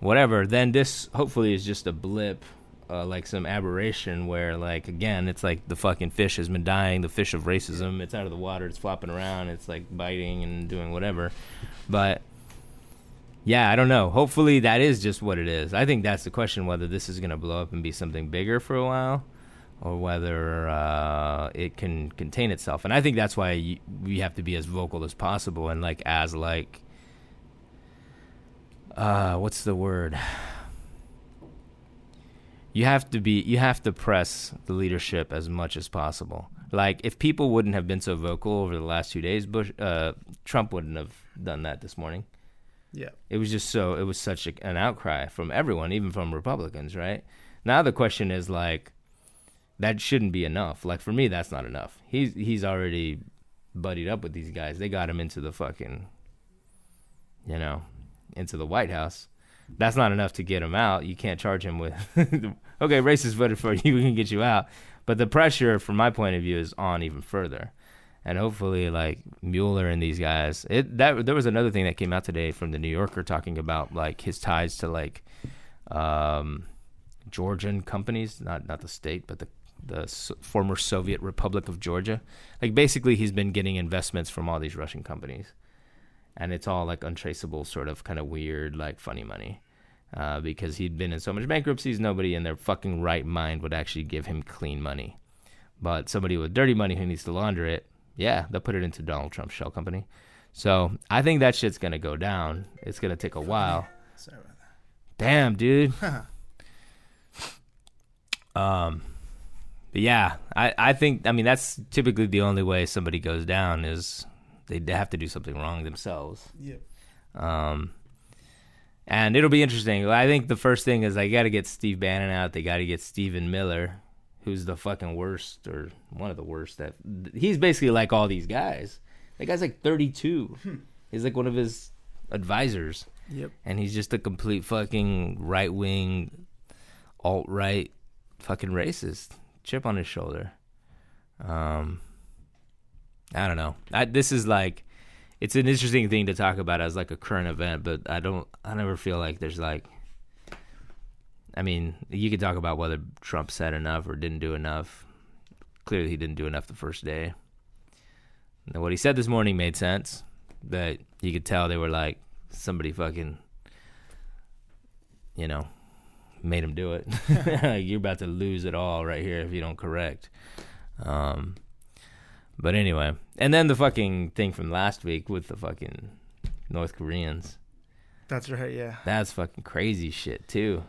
whatever. 0.00 0.46
Then 0.46 0.72
this 0.72 1.08
hopefully 1.14 1.52
is 1.54 1.64
just 1.64 1.86
a 1.86 1.92
blip. 1.92 2.44
Uh, 2.90 3.04
like 3.04 3.26
some 3.26 3.44
aberration 3.44 4.26
where 4.28 4.56
like 4.56 4.88
again 4.88 5.28
it's 5.28 5.44
like 5.44 5.60
the 5.68 5.76
fucking 5.76 6.08
fish 6.08 6.36
has 6.36 6.48
been 6.48 6.64
dying 6.64 7.02
the 7.02 7.08
fish 7.10 7.34
of 7.34 7.42
racism 7.42 8.00
it's 8.00 8.14
out 8.14 8.24
of 8.24 8.30
the 8.30 8.36
water 8.36 8.64
it's 8.64 8.78
flopping 8.78 9.10
around 9.10 9.48
it's 9.48 9.68
like 9.68 9.84
biting 9.94 10.42
and 10.42 10.68
doing 10.70 10.90
whatever 10.90 11.30
but 11.90 12.22
yeah, 13.44 13.70
I 13.70 13.76
don't 13.76 13.88
know. 13.88 14.08
Hopefully, 14.08 14.60
that 14.60 14.80
is 14.80 15.02
just 15.02 15.20
what 15.22 15.38
it 15.38 15.48
is. 15.48 15.72
I 15.74 15.84
think 15.86 16.02
that's 16.02 16.24
the 16.24 16.30
question: 16.30 16.64
whether 16.66 16.86
this 16.86 17.08
is 17.10 17.20
going 17.20 17.28
to 17.30 17.36
blow 17.36 17.60
up 17.62 17.72
and 17.74 17.82
be 17.82 17.92
something 17.92 18.28
bigger 18.28 18.58
for 18.60 18.74
a 18.76 18.84
while, 18.84 19.22
or 19.80 19.96
whether 19.96 20.68
uh, 20.68 21.50
it 21.54 21.76
can 21.76 22.10
contain 22.12 22.50
itself. 22.50 22.84
And 22.84 22.92
I 22.92 23.00
think 23.00 23.16
that's 23.16 23.36
why 23.36 23.52
you, 23.52 23.78
we 24.02 24.20
have 24.20 24.34
to 24.34 24.42
be 24.42 24.56
as 24.56 24.66
vocal 24.66 25.04
as 25.04 25.14
possible 25.14 25.68
and 25.68 25.80
like 25.80 26.02
as 26.04 26.34
like, 26.34 26.82
uh, 28.96 29.36
what's 29.36 29.62
the 29.62 29.74
word? 29.74 30.18
You 32.72 32.84
have 32.84 33.10
to 33.10 33.20
be. 33.20 33.40
You 33.40 33.58
have 33.58 33.82
to 33.84 33.92
press 33.92 34.54
the 34.66 34.72
leadership 34.72 35.32
as 35.32 35.48
much 35.48 35.76
as 35.76 35.88
possible. 35.88 36.50
Like 36.70 37.00
if 37.02 37.18
people 37.18 37.50
wouldn't 37.50 37.74
have 37.74 37.86
been 37.86 38.00
so 38.00 38.14
vocal 38.14 38.52
over 38.52 38.76
the 38.76 38.84
last 38.84 39.12
two 39.12 39.20
days, 39.20 39.46
Bush, 39.46 39.72
uh, 39.78 40.12
Trump 40.44 40.72
wouldn't 40.72 40.96
have 40.96 41.14
done 41.42 41.62
that 41.62 41.80
this 41.80 41.96
morning. 41.96 42.24
Yeah. 42.92 43.10
It 43.30 43.38
was 43.38 43.50
just 43.50 43.70
so. 43.70 43.94
It 43.94 44.02
was 44.02 44.18
such 44.18 44.46
a, 44.46 44.52
an 44.62 44.76
outcry 44.76 45.26
from 45.26 45.50
everyone, 45.50 45.92
even 45.92 46.10
from 46.10 46.34
Republicans. 46.34 46.94
Right 46.94 47.24
now, 47.64 47.82
the 47.82 47.92
question 47.92 48.30
is 48.30 48.48
like, 48.50 48.92
that 49.78 50.00
shouldn't 50.00 50.32
be 50.32 50.44
enough. 50.44 50.84
Like 50.84 51.00
for 51.00 51.12
me, 51.12 51.28
that's 51.28 51.52
not 51.52 51.64
enough. 51.64 51.98
He's 52.06 52.34
he's 52.34 52.64
already 52.64 53.20
buddied 53.74 54.08
up 54.08 54.22
with 54.22 54.32
these 54.32 54.50
guys. 54.50 54.78
They 54.78 54.88
got 54.88 55.10
him 55.10 55.20
into 55.20 55.40
the 55.40 55.52
fucking, 55.52 56.06
you 57.46 57.58
know, 57.58 57.82
into 58.36 58.56
the 58.56 58.66
White 58.66 58.90
House. 58.90 59.28
That's 59.76 59.96
not 59.96 60.12
enough 60.12 60.32
to 60.34 60.42
get 60.42 60.62
him 60.62 60.74
out. 60.74 61.04
You 61.04 61.14
can't 61.14 61.38
charge 61.38 61.64
him 61.64 61.78
with, 61.78 61.92
okay, 62.16 63.00
racist 63.02 63.34
voted 63.34 63.58
for 63.58 63.74
you. 63.74 63.94
We 63.94 64.02
can 64.02 64.14
get 64.14 64.30
you 64.30 64.42
out. 64.42 64.66
But 65.04 65.18
the 65.18 65.26
pressure, 65.26 65.78
from 65.78 65.96
my 65.96 66.10
point 66.10 66.36
of 66.36 66.42
view, 66.42 66.58
is 66.58 66.74
on 66.78 67.02
even 67.02 67.20
further. 67.20 67.72
And 68.24 68.36
hopefully, 68.38 68.90
like 68.90 69.20
Mueller 69.42 69.88
and 69.88 70.02
these 70.02 70.18
guys, 70.18 70.66
it 70.68 70.98
that 70.98 71.24
there 71.24 71.34
was 71.34 71.46
another 71.46 71.70
thing 71.70 71.84
that 71.84 71.96
came 71.96 72.12
out 72.12 72.24
today 72.24 72.50
from 72.50 72.72
the 72.72 72.78
New 72.78 72.88
Yorker 72.88 73.22
talking 73.22 73.56
about 73.56 73.94
like 73.94 74.20
his 74.22 74.38
ties 74.38 74.76
to 74.78 74.88
like 74.88 75.22
um, 75.90 76.64
Georgian 77.30 77.82
companies, 77.82 78.40
not 78.40 78.68
not 78.68 78.80
the 78.80 78.88
state, 78.88 79.26
but 79.26 79.38
the 79.38 79.48
the 79.88 80.02
S- 80.02 80.32
former 80.40 80.76
Soviet 80.76 81.20
Republic 81.20 81.68
of 81.68 81.80
Georgia. 81.80 82.20
Like 82.62 82.74
basically, 82.74 83.16
he's 83.16 83.32
been 83.32 83.52
getting 83.52 83.76
investments 83.76 84.30
from 84.30 84.48
all 84.48 84.60
these 84.60 84.76
Russian 84.76 85.02
companies, 85.02 85.52
and 86.36 86.52
it's 86.52 86.68
all 86.68 86.86
like 86.86 87.02
untraceable, 87.02 87.64
sort 87.64 87.88
of 87.88 88.04
kind 88.04 88.18
of 88.18 88.26
weird, 88.26 88.76
like 88.76 89.00
funny 89.00 89.24
money. 89.24 89.60
Uh, 90.16 90.40
because 90.40 90.78
he'd 90.78 90.96
been 90.96 91.12
in 91.12 91.20
so 91.20 91.34
much 91.34 91.46
bankruptcies, 91.46 92.00
nobody 92.00 92.34
in 92.34 92.42
their 92.42 92.56
fucking 92.56 93.02
right 93.02 93.26
mind 93.26 93.60
would 93.60 93.74
actually 93.74 94.02
give 94.02 94.24
him 94.24 94.42
clean 94.42 94.80
money. 94.80 95.18
But 95.82 96.08
somebody 96.08 96.38
with 96.38 96.54
dirty 96.54 96.72
money 96.72 96.96
who 96.96 97.04
needs 97.04 97.24
to 97.24 97.32
launder 97.32 97.66
it, 97.66 97.84
yeah, 98.16 98.46
they'll 98.50 98.62
put 98.62 98.74
it 98.74 98.82
into 98.82 99.02
Donald 99.02 99.32
Trump's 99.32 99.54
shell 99.54 99.70
company. 99.70 100.06
So 100.52 100.92
I 101.10 101.22
think 101.22 101.40
that 101.40 101.54
shit's 101.54 101.78
gonna 101.78 101.98
go 101.98 102.16
down. 102.16 102.66
It's 102.82 102.98
gonna 102.98 103.16
take 103.16 103.34
a 103.34 103.40
while. 103.40 103.86
Sorry 104.16 104.38
about 104.38 104.56
that. 104.58 105.18
Damn, 105.18 105.56
dude. 105.56 105.92
um, 108.56 109.02
but 109.92 110.02
yeah, 110.02 110.36
I, 110.54 110.74
I 110.78 110.92
think 110.92 111.26
I 111.26 111.32
mean 111.32 111.44
that's 111.44 111.80
typically 111.90 112.26
the 112.26 112.40
only 112.42 112.62
way 112.62 112.86
somebody 112.86 113.18
goes 113.18 113.44
down 113.44 113.84
is 113.84 114.26
they 114.66 114.80
have 114.92 115.10
to 115.10 115.16
do 115.16 115.28
something 115.28 115.54
wrong 115.54 115.84
themselves. 115.84 116.46
Yep. 116.60 116.80
Um, 117.34 117.92
and 119.06 119.36
it'll 119.36 119.48
be 119.50 119.62
interesting. 119.62 120.06
I 120.06 120.26
think 120.26 120.48
the 120.48 120.56
first 120.56 120.84
thing 120.84 121.02
is 121.02 121.16
I 121.16 121.28
got 121.28 121.44
to 121.44 121.50
get 121.50 121.66
Steve 121.66 121.98
Bannon 122.00 122.30
out. 122.30 122.52
They 122.52 122.62
got 122.62 122.76
to 122.78 122.86
get 122.86 123.00
Stephen 123.00 123.50
Miller, 123.50 123.96
who's 124.44 124.66
the 124.66 124.76
fucking 124.76 125.14
worst 125.16 125.66
or 125.66 125.88
one 126.10 126.30
of 126.30 126.36
the 126.36 126.42
worst. 126.44 126.76
That 126.78 126.94
he's 127.34 127.56
basically 127.56 127.90
like 127.90 128.12
all 128.12 128.28
these 128.28 128.46
guys. 128.46 129.00
That 129.38 129.46
guy's 129.46 129.60
like 129.62 129.82
32. 129.82 130.58
He's 131.10 131.24
like 131.24 131.36
one 131.36 131.46
of 131.46 131.54
his 131.54 131.92
advisors 132.30 133.06
Yep. 133.30 133.50
and 133.64 133.78
he's 133.78 133.94
just 133.94 134.12
a 134.12 134.18
complete 134.18 134.64
fucking 134.64 135.36
right 135.40 135.72
wing, 135.72 136.46
alt 137.20 137.46
right, 137.48 137.90
fucking 138.40 138.70
racist. 138.70 139.28
Chip 139.68 139.84
on 139.84 139.96
his 139.96 140.06
shoulder. 140.06 140.52
Um, 141.46 142.00
I 143.34 143.46
don't 143.46 143.58
know. 143.58 143.76
I, 143.92 144.06
this 144.06 144.32
is 144.32 144.46
like, 144.46 144.82
it's 145.42 145.56
an 145.56 145.68
interesting 145.68 146.08
thing 146.08 146.24
to 146.24 146.32
talk 146.32 146.56
about 146.56 146.80
as 146.80 146.96
like 146.96 147.10
a 147.10 147.18
current 147.18 147.48
event, 147.48 147.84
but 147.84 148.08
I 148.08 148.20
don't. 148.20 148.48
I 148.64 148.72
never 148.72 148.96
feel 148.96 149.18
like 149.18 149.40
there's 149.40 149.58
like. 149.58 149.84
I 151.54 151.60
mean, 151.60 151.96
you 152.08 152.30
could 152.30 152.40
talk 152.40 152.56
about 152.56 152.78
whether 152.78 152.98
Trump 153.20 153.50
said 153.50 153.74
enough 153.74 154.08
or 154.08 154.16
didn't 154.16 154.38
do 154.38 154.54
enough. 154.54 155.04
Clearly, 155.84 156.08
he 156.08 156.16
didn't 156.16 156.36
do 156.36 156.46
enough 156.46 156.66
the 156.66 156.72
first 156.72 157.04
day. 157.04 157.34
And 158.72 158.82
what 158.82 158.90
he 158.90 158.96
said 158.96 159.16
this 159.16 159.28
morning 159.28 159.58
made 159.58 159.76
sense, 159.76 160.22
but 160.64 160.96
you 161.20 161.30
could 161.30 161.44
tell 161.44 161.68
they 161.68 161.76
were 161.76 161.90
like 161.90 162.18
somebody 162.48 162.90
fucking, 162.90 163.36
you 165.36 165.46
know, 165.46 165.68
made 166.48 166.64
him 166.64 166.74
do 166.74 166.94
it. 166.94 167.06
like, 167.62 167.62
you're 167.86 167.98
about 167.98 168.18
to 168.20 168.26
lose 168.26 168.64
it 168.64 168.74
all 168.74 169.04
right 169.04 169.22
here 169.22 169.40
if 169.40 169.52
you 169.52 169.60
don't 169.60 169.78
correct. 169.78 170.30
Um, 171.02 171.56
but 172.58 172.74
anyway, 172.74 173.14
and 173.38 173.54
then 173.54 173.68
the 173.68 173.76
fucking 173.76 174.30
thing 174.30 174.52
from 174.52 174.70
last 174.70 175.04
week 175.04 175.28
with 175.28 175.48
the 175.48 175.56
fucking 175.56 176.10
North 176.68 176.96
Koreans. 176.96 177.58
That's 178.28 178.50
right. 178.50 178.72
Yeah. 178.72 178.96
That's 179.04 179.32
fucking 179.32 179.64
crazy 179.64 180.10
shit 180.10 180.48
too. 180.48 180.84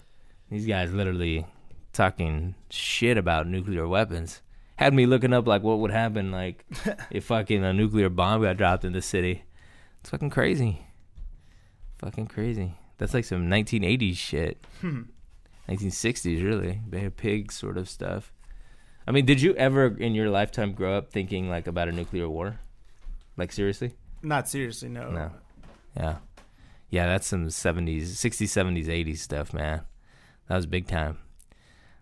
These 0.50 0.66
guys 0.66 0.94
literally 0.94 1.46
talking 1.94 2.56
shit 2.70 3.18
about 3.18 3.48
nuclear 3.48 3.88
weapons. 3.88 4.42
Had 4.78 4.94
me 4.94 5.06
looking 5.06 5.34
up 5.34 5.48
like 5.48 5.62
what 5.62 5.80
would 5.80 5.92
happen 5.92 6.32
like 6.32 6.66
if 7.12 7.26
fucking 7.26 7.64
a 7.64 7.74
nuclear 7.74 8.10
bomb 8.10 8.42
got 8.42 8.58
dropped 8.58 8.84
in 8.84 8.94
the 8.94 9.02
city. 9.02 9.44
It's 10.02 10.10
fucking 10.10 10.30
crazy. 10.30 10.82
Fucking 12.00 12.28
crazy. 12.28 12.74
That's 12.98 13.14
like 13.14 13.26
some 13.26 13.50
1980s 13.50 14.18
shit. 14.18 14.66
Hmm. 15.70 15.88
1960s 15.88 16.44
really. 16.44 16.82
Bay 16.90 17.06
of 17.06 17.16
Pigs 17.18 17.56
sort 17.56 17.78
of 17.78 17.88
stuff. 17.88 18.32
I 19.08 19.12
mean, 19.12 19.26
did 19.26 19.42
you 19.42 19.56
ever 19.56 19.88
in 19.88 20.14
your 20.14 20.30
lifetime 20.30 20.74
grow 20.74 20.98
up 20.98 21.12
thinking 21.12 21.50
like 21.50 21.68
about 21.68 21.88
a 21.88 21.92
nuclear 21.92 22.30
war? 22.30 22.60
Like 23.38 23.52
seriously? 23.52 23.94
Not 24.22 24.48
seriously. 24.48 24.90
No. 24.90 25.10
No. 25.10 25.32
Yeah. 25.96 26.18
Yeah, 26.90 27.06
that's 27.06 27.28
some 27.28 27.48
70s, 27.48 28.02
60s, 28.02 28.48
70s, 28.48 28.88
80s 28.88 29.18
stuff, 29.20 29.54
man. 29.54 29.82
That 30.48 30.56
was 30.56 30.66
big 30.66 30.88
time. 30.88 31.20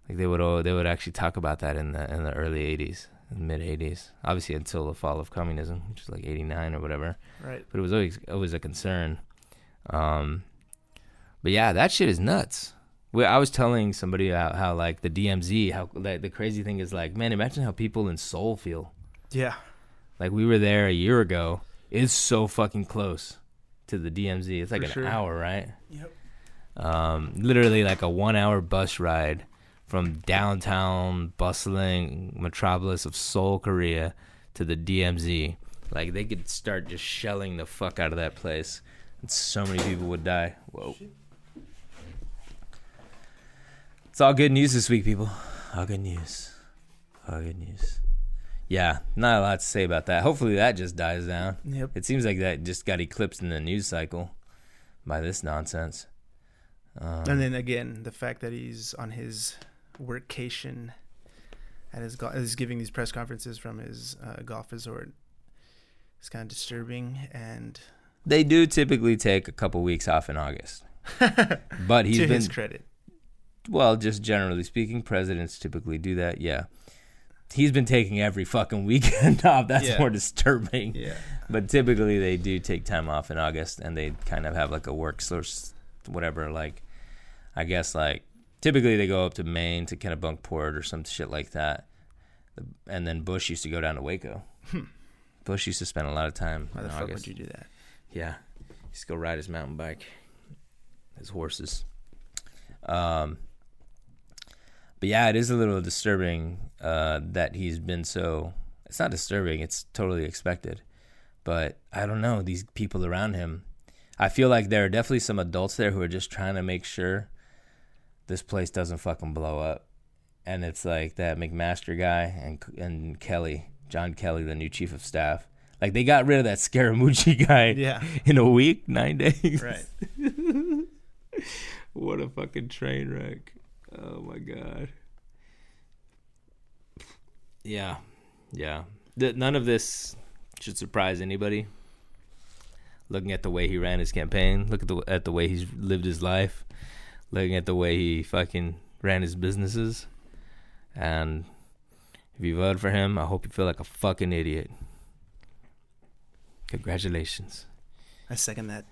Like 0.07 0.17
they 0.17 0.27
would 0.27 0.39
all, 0.39 0.63
they 0.63 0.71
would 0.71 0.87
actually 0.87 1.11
talk 1.11 1.35
about 1.35 1.59
that 1.59 1.75
in 1.75 1.91
the 1.91 2.13
in 2.13 2.23
the 2.23 2.31
early 2.31 2.77
80s, 2.77 3.07
mid 3.35 3.61
80s. 3.61 4.11
Obviously 4.23 4.55
until 4.55 4.87
the 4.87 4.93
fall 4.93 5.19
of 5.19 5.29
communism, 5.29 5.83
which 5.89 6.01
is 6.01 6.09
like 6.09 6.25
89 6.25 6.75
or 6.75 6.79
whatever. 6.79 7.17
Right. 7.43 7.65
But 7.69 7.79
it 7.79 7.81
was 7.81 7.91
always 7.91 8.19
always 8.29 8.53
a 8.53 8.59
concern. 8.59 9.19
Um 9.89 10.43
but 11.43 11.51
yeah, 11.51 11.73
that 11.73 11.91
shit 11.91 12.09
is 12.09 12.19
nuts. 12.19 12.73
We, 13.11 13.25
I 13.25 13.37
was 13.37 13.49
telling 13.49 13.93
somebody 13.93 14.29
how, 14.29 14.53
how 14.53 14.75
like 14.75 15.01
the 15.01 15.09
DMZ, 15.09 15.71
how 15.71 15.89
like, 15.93 16.21
the 16.21 16.29
crazy 16.29 16.63
thing 16.63 16.79
is 16.79 16.93
like, 16.93 17.15
man, 17.15 17.31
imagine 17.31 17.63
how 17.63 17.71
people 17.71 18.09
in 18.09 18.17
Seoul 18.17 18.57
feel. 18.57 18.91
Yeah. 19.31 19.55
Like 20.19 20.31
we 20.31 20.45
were 20.45 20.57
there 20.57 20.87
a 20.87 20.91
year 20.91 21.21
ago. 21.21 21.61
It's 21.89 22.13
so 22.13 22.47
fucking 22.47 22.85
close 22.85 23.37
to 23.87 23.97
the 23.97 24.11
DMZ. 24.11 24.61
It's 24.61 24.71
like 24.71 24.81
For 24.81 24.87
an 24.87 24.91
sure. 24.91 25.07
hour, 25.07 25.37
right? 25.37 25.69
Yep. 25.89 26.11
Um, 26.77 27.33
literally 27.37 27.83
like 27.83 28.01
a 28.01 28.09
one-hour 28.09 28.61
bus 28.61 28.99
ride 28.99 29.45
from 29.87 30.15
downtown 30.19 31.33
bustling 31.37 32.35
metropolis 32.37 33.05
of 33.05 33.15
Seoul, 33.15 33.57
Korea, 33.59 34.13
to 34.53 34.65
the 34.65 34.75
DMZ. 34.75 35.55
Like 35.91 36.13
they 36.13 36.25
could 36.25 36.49
start 36.49 36.87
just 36.87 37.03
shelling 37.03 37.57
the 37.57 37.65
fuck 37.65 37.99
out 37.99 38.11
of 38.11 38.17
that 38.17 38.35
place, 38.35 38.81
and 39.21 39.31
so 39.31 39.65
many 39.65 39.81
people 39.83 40.07
would 40.07 40.23
die. 40.25 40.55
Whoa. 40.71 40.95
It's 44.17 44.21
all 44.23 44.33
good 44.33 44.51
news 44.51 44.73
this 44.73 44.89
week, 44.89 45.05
people. 45.05 45.29
All 45.75 45.85
good 45.85 45.99
news. 45.99 46.51
All 47.29 47.39
good 47.39 47.59
news. 47.59 47.99
Yeah, 48.67 49.01
not 49.15 49.37
a 49.37 49.41
lot 49.41 49.59
to 49.59 49.63
say 49.67 49.83
about 49.83 50.07
that. 50.07 50.23
Hopefully 50.23 50.55
that 50.55 50.71
just 50.71 50.95
dies 50.95 51.27
down. 51.27 51.57
Yep. 51.63 51.91
It 51.93 52.03
seems 52.03 52.25
like 52.25 52.39
that 52.39 52.63
just 52.63 52.83
got 52.87 52.99
eclipsed 52.99 53.43
in 53.43 53.49
the 53.49 53.59
news 53.59 53.85
cycle 53.85 54.31
by 55.05 55.21
this 55.21 55.43
nonsense. 55.43 56.07
Um, 56.99 57.25
And 57.27 57.39
then 57.39 57.53
again, 57.53 58.01
the 58.01 58.11
fact 58.11 58.41
that 58.41 58.51
he's 58.51 58.95
on 58.95 59.11
his 59.11 59.55
workcation 60.03 60.93
and 61.93 62.01
his 62.03 62.15
go- 62.15 62.29
is 62.29 62.55
giving 62.55 62.79
these 62.79 62.89
press 62.89 63.11
conferences 63.11 63.59
from 63.59 63.77
his 63.77 64.17
uh, 64.25 64.41
golf 64.43 64.71
resort 64.71 65.11
is 66.19 66.29
kind 66.29 66.41
of 66.41 66.47
disturbing. 66.47 67.19
And 67.31 67.79
they 68.25 68.43
do 68.43 68.65
typically 68.65 69.15
take 69.15 69.47
a 69.47 69.51
couple 69.51 69.83
weeks 69.83 70.07
off 70.07 70.27
in 70.27 70.37
August, 70.37 70.83
but 71.87 72.07
he's 72.07 72.17
to 72.17 72.23
been 72.25 72.37
his 72.37 72.47
credit, 72.47 72.83
well. 73.69 73.95
Just 73.95 74.21
generally 74.21 74.63
speaking, 74.63 75.01
presidents 75.01 75.57
typically 75.59 75.97
do 75.97 76.15
that. 76.15 76.41
Yeah, 76.41 76.65
he's 77.53 77.71
been 77.71 77.85
taking 77.85 78.21
every 78.21 78.45
fucking 78.45 78.85
weekend 78.85 79.45
off. 79.45 79.67
That's 79.67 79.87
Yeah. 79.87 79.99
more 79.99 80.09
disturbing. 80.09 80.95
yeah, 80.95 81.15
But 81.49 81.69
typically 81.69 82.19
they 82.19 82.37
do 82.37 82.59
take 82.59 82.85
time 82.85 83.09
off 83.09 83.31
in 83.31 83.37
August 83.37 83.79
and 83.79 83.97
they 83.97 84.11
kind 84.25 84.45
of 84.45 84.55
have 84.55 84.71
like 84.71 84.87
a 84.87 84.93
work 84.93 85.21
source, 85.21 85.73
whatever. 86.07 86.49
Like, 86.51 86.81
I 87.55 87.63
guess 87.63 87.95
like 87.95 88.23
typically 88.61 88.97
they 88.97 89.07
go 89.07 89.25
up 89.25 89.33
to 89.35 89.43
Maine 89.43 89.85
to 89.87 89.95
Kennebunkport 89.95 90.75
or 90.77 90.83
some 90.83 91.03
shit 91.03 91.29
like 91.29 91.51
that. 91.51 91.87
And 92.87 93.05
then 93.05 93.21
Bush 93.21 93.49
used 93.49 93.63
to 93.63 93.69
go 93.69 93.79
down 93.81 93.95
to 93.95 94.01
Waco. 94.01 94.43
Bush 95.45 95.67
used 95.67 95.79
to 95.79 95.85
spend 95.85 96.07
a 96.07 96.11
lot 96.11 96.27
of 96.27 96.33
time 96.33 96.69
why 96.73 96.81
in 96.81 96.87
the 96.87 96.93
fuck 96.93 97.03
August. 97.03 97.27
would 97.27 97.37
you 97.37 97.45
do 97.45 97.49
that? 97.51 97.67
Yeah, 98.11 98.33
he 98.67 98.73
used 98.89 99.01
to 99.01 99.07
go 99.07 99.15
ride 99.15 99.37
his 99.37 99.47
mountain 99.47 99.77
bike 99.77 100.05
his 101.17 101.29
horses. 101.29 101.85
Um, 102.83 103.37
but 104.99 105.09
yeah, 105.09 105.29
it 105.29 105.35
is 105.35 105.49
a 105.49 105.55
little 105.55 105.81
disturbing 105.81 106.69
uh, 106.81 107.19
that 107.23 107.55
he's 107.55 107.79
been 107.79 108.03
so. 108.03 108.53
It's 108.85 108.99
not 108.99 109.11
disturbing; 109.11 109.59
it's 109.59 109.85
totally 109.93 110.23
expected. 110.25 110.81
But 111.43 111.77
I 111.93 112.05
don't 112.05 112.21
know 112.21 112.41
these 112.41 112.65
people 112.73 113.05
around 113.05 113.33
him. 113.35 113.63
I 114.19 114.29
feel 114.29 114.49
like 114.49 114.69
there 114.69 114.85
are 114.85 114.89
definitely 114.89 115.19
some 115.19 115.39
adults 115.39 115.77
there 115.77 115.91
who 115.91 116.01
are 116.01 116.07
just 116.07 116.31
trying 116.31 116.55
to 116.55 116.63
make 116.63 116.83
sure 116.83 117.29
this 118.27 118.41
place 118.41 118.69
doesn't 118.69 118.97
fucking 118.97 119.33
blow 119.33 119.59
up. 119.59 119.87
And 120.45 120.63
it's 120.65 120.85
like 120.85 121.15
that 121.15 121.37
McMaster 121.37 121.97
guy 121.97 122.23
and 122.23 122.63
and 122.77 123.19
Kelly, 123.19 123.69
John 123.89 124.13
Kelly, 124.13 124.43
the 124.43 124.55
new 124.55 124.69
chief 124.69 124.93
of 124.93 125.03
staff. 125.05 125.47
Like 125.81 125.93
they 125.93 126.03
got 126.03 126.25
rid 126.25 126.39
of 126.39 126.45
that 126.45 126.57
Scaramucci 126.59 127.47
guy 127.47 127.71
Yeah. 127.71 128.01
in 128.25 128.37
a 128.37 128.49
week, 128.49 128.87
nine 128.87 129.17
days. 129.17 129.61
Right. 129.61 129.85
what 131.93 132.19
a 132.19 132.29
fucking 132.29 132.69
train 132.69 133.11
wreck. 133.11 133.53
Oh 133.95 134.21
my 134.21 134.37
god. 134.39 134.89
Yeah. 137.63 137.97
Yeah. 138.51 138.83
Th- 139.19 139.35
none 139.35 139.55
of 139.55 139.65
this 139.65 140.15
should 140.59 140.77
surprise 140.77 141.21
anybody. 141.21 141.67
Looking 143.09 143.31
at 143.31 143.43
the 143.43 143.49
way 143.49 143.67
he 143.67 143.77
ran 143.77 143.99
his 143.99 144.11
campaign, 144.11 144.67
look 144.69 144.81
at 144.81 144.87
the 144.87 145.01
at 145.07 145.23
the 145.23 145.31
way 145.31 145.47
he's 145.47 145.65
lived 145.77 146.03
his 146.03 146.21
life, 146.21 146.65
looking 147.31 147.55
at 147.55 147.65
the 147.65 147.75
way 147.75 147.95
he 147.95 148.23
fucking 148.23 148.75
ran 149.01 149.21
his 149.21 149.35
businesses. 149.35 150.07
And 150.93 151.45
if 152.37 152.45
you 152.45 152.55
voted 152.57 152.81
for 152.81 152.91
him, 152.91 153.17
I 153.17 153.25
hope 153.25 153.45
you 153.45 153.51
feel 153.51 153.65
like 153.65 153.79
a 153.79 153.85
fucking 153.85 154.33
idiot. 154.33 154.69
Congratulations. 156.67 157.65
I 158.29 158.35
second 158.35 158.67
that. 158.67 158.85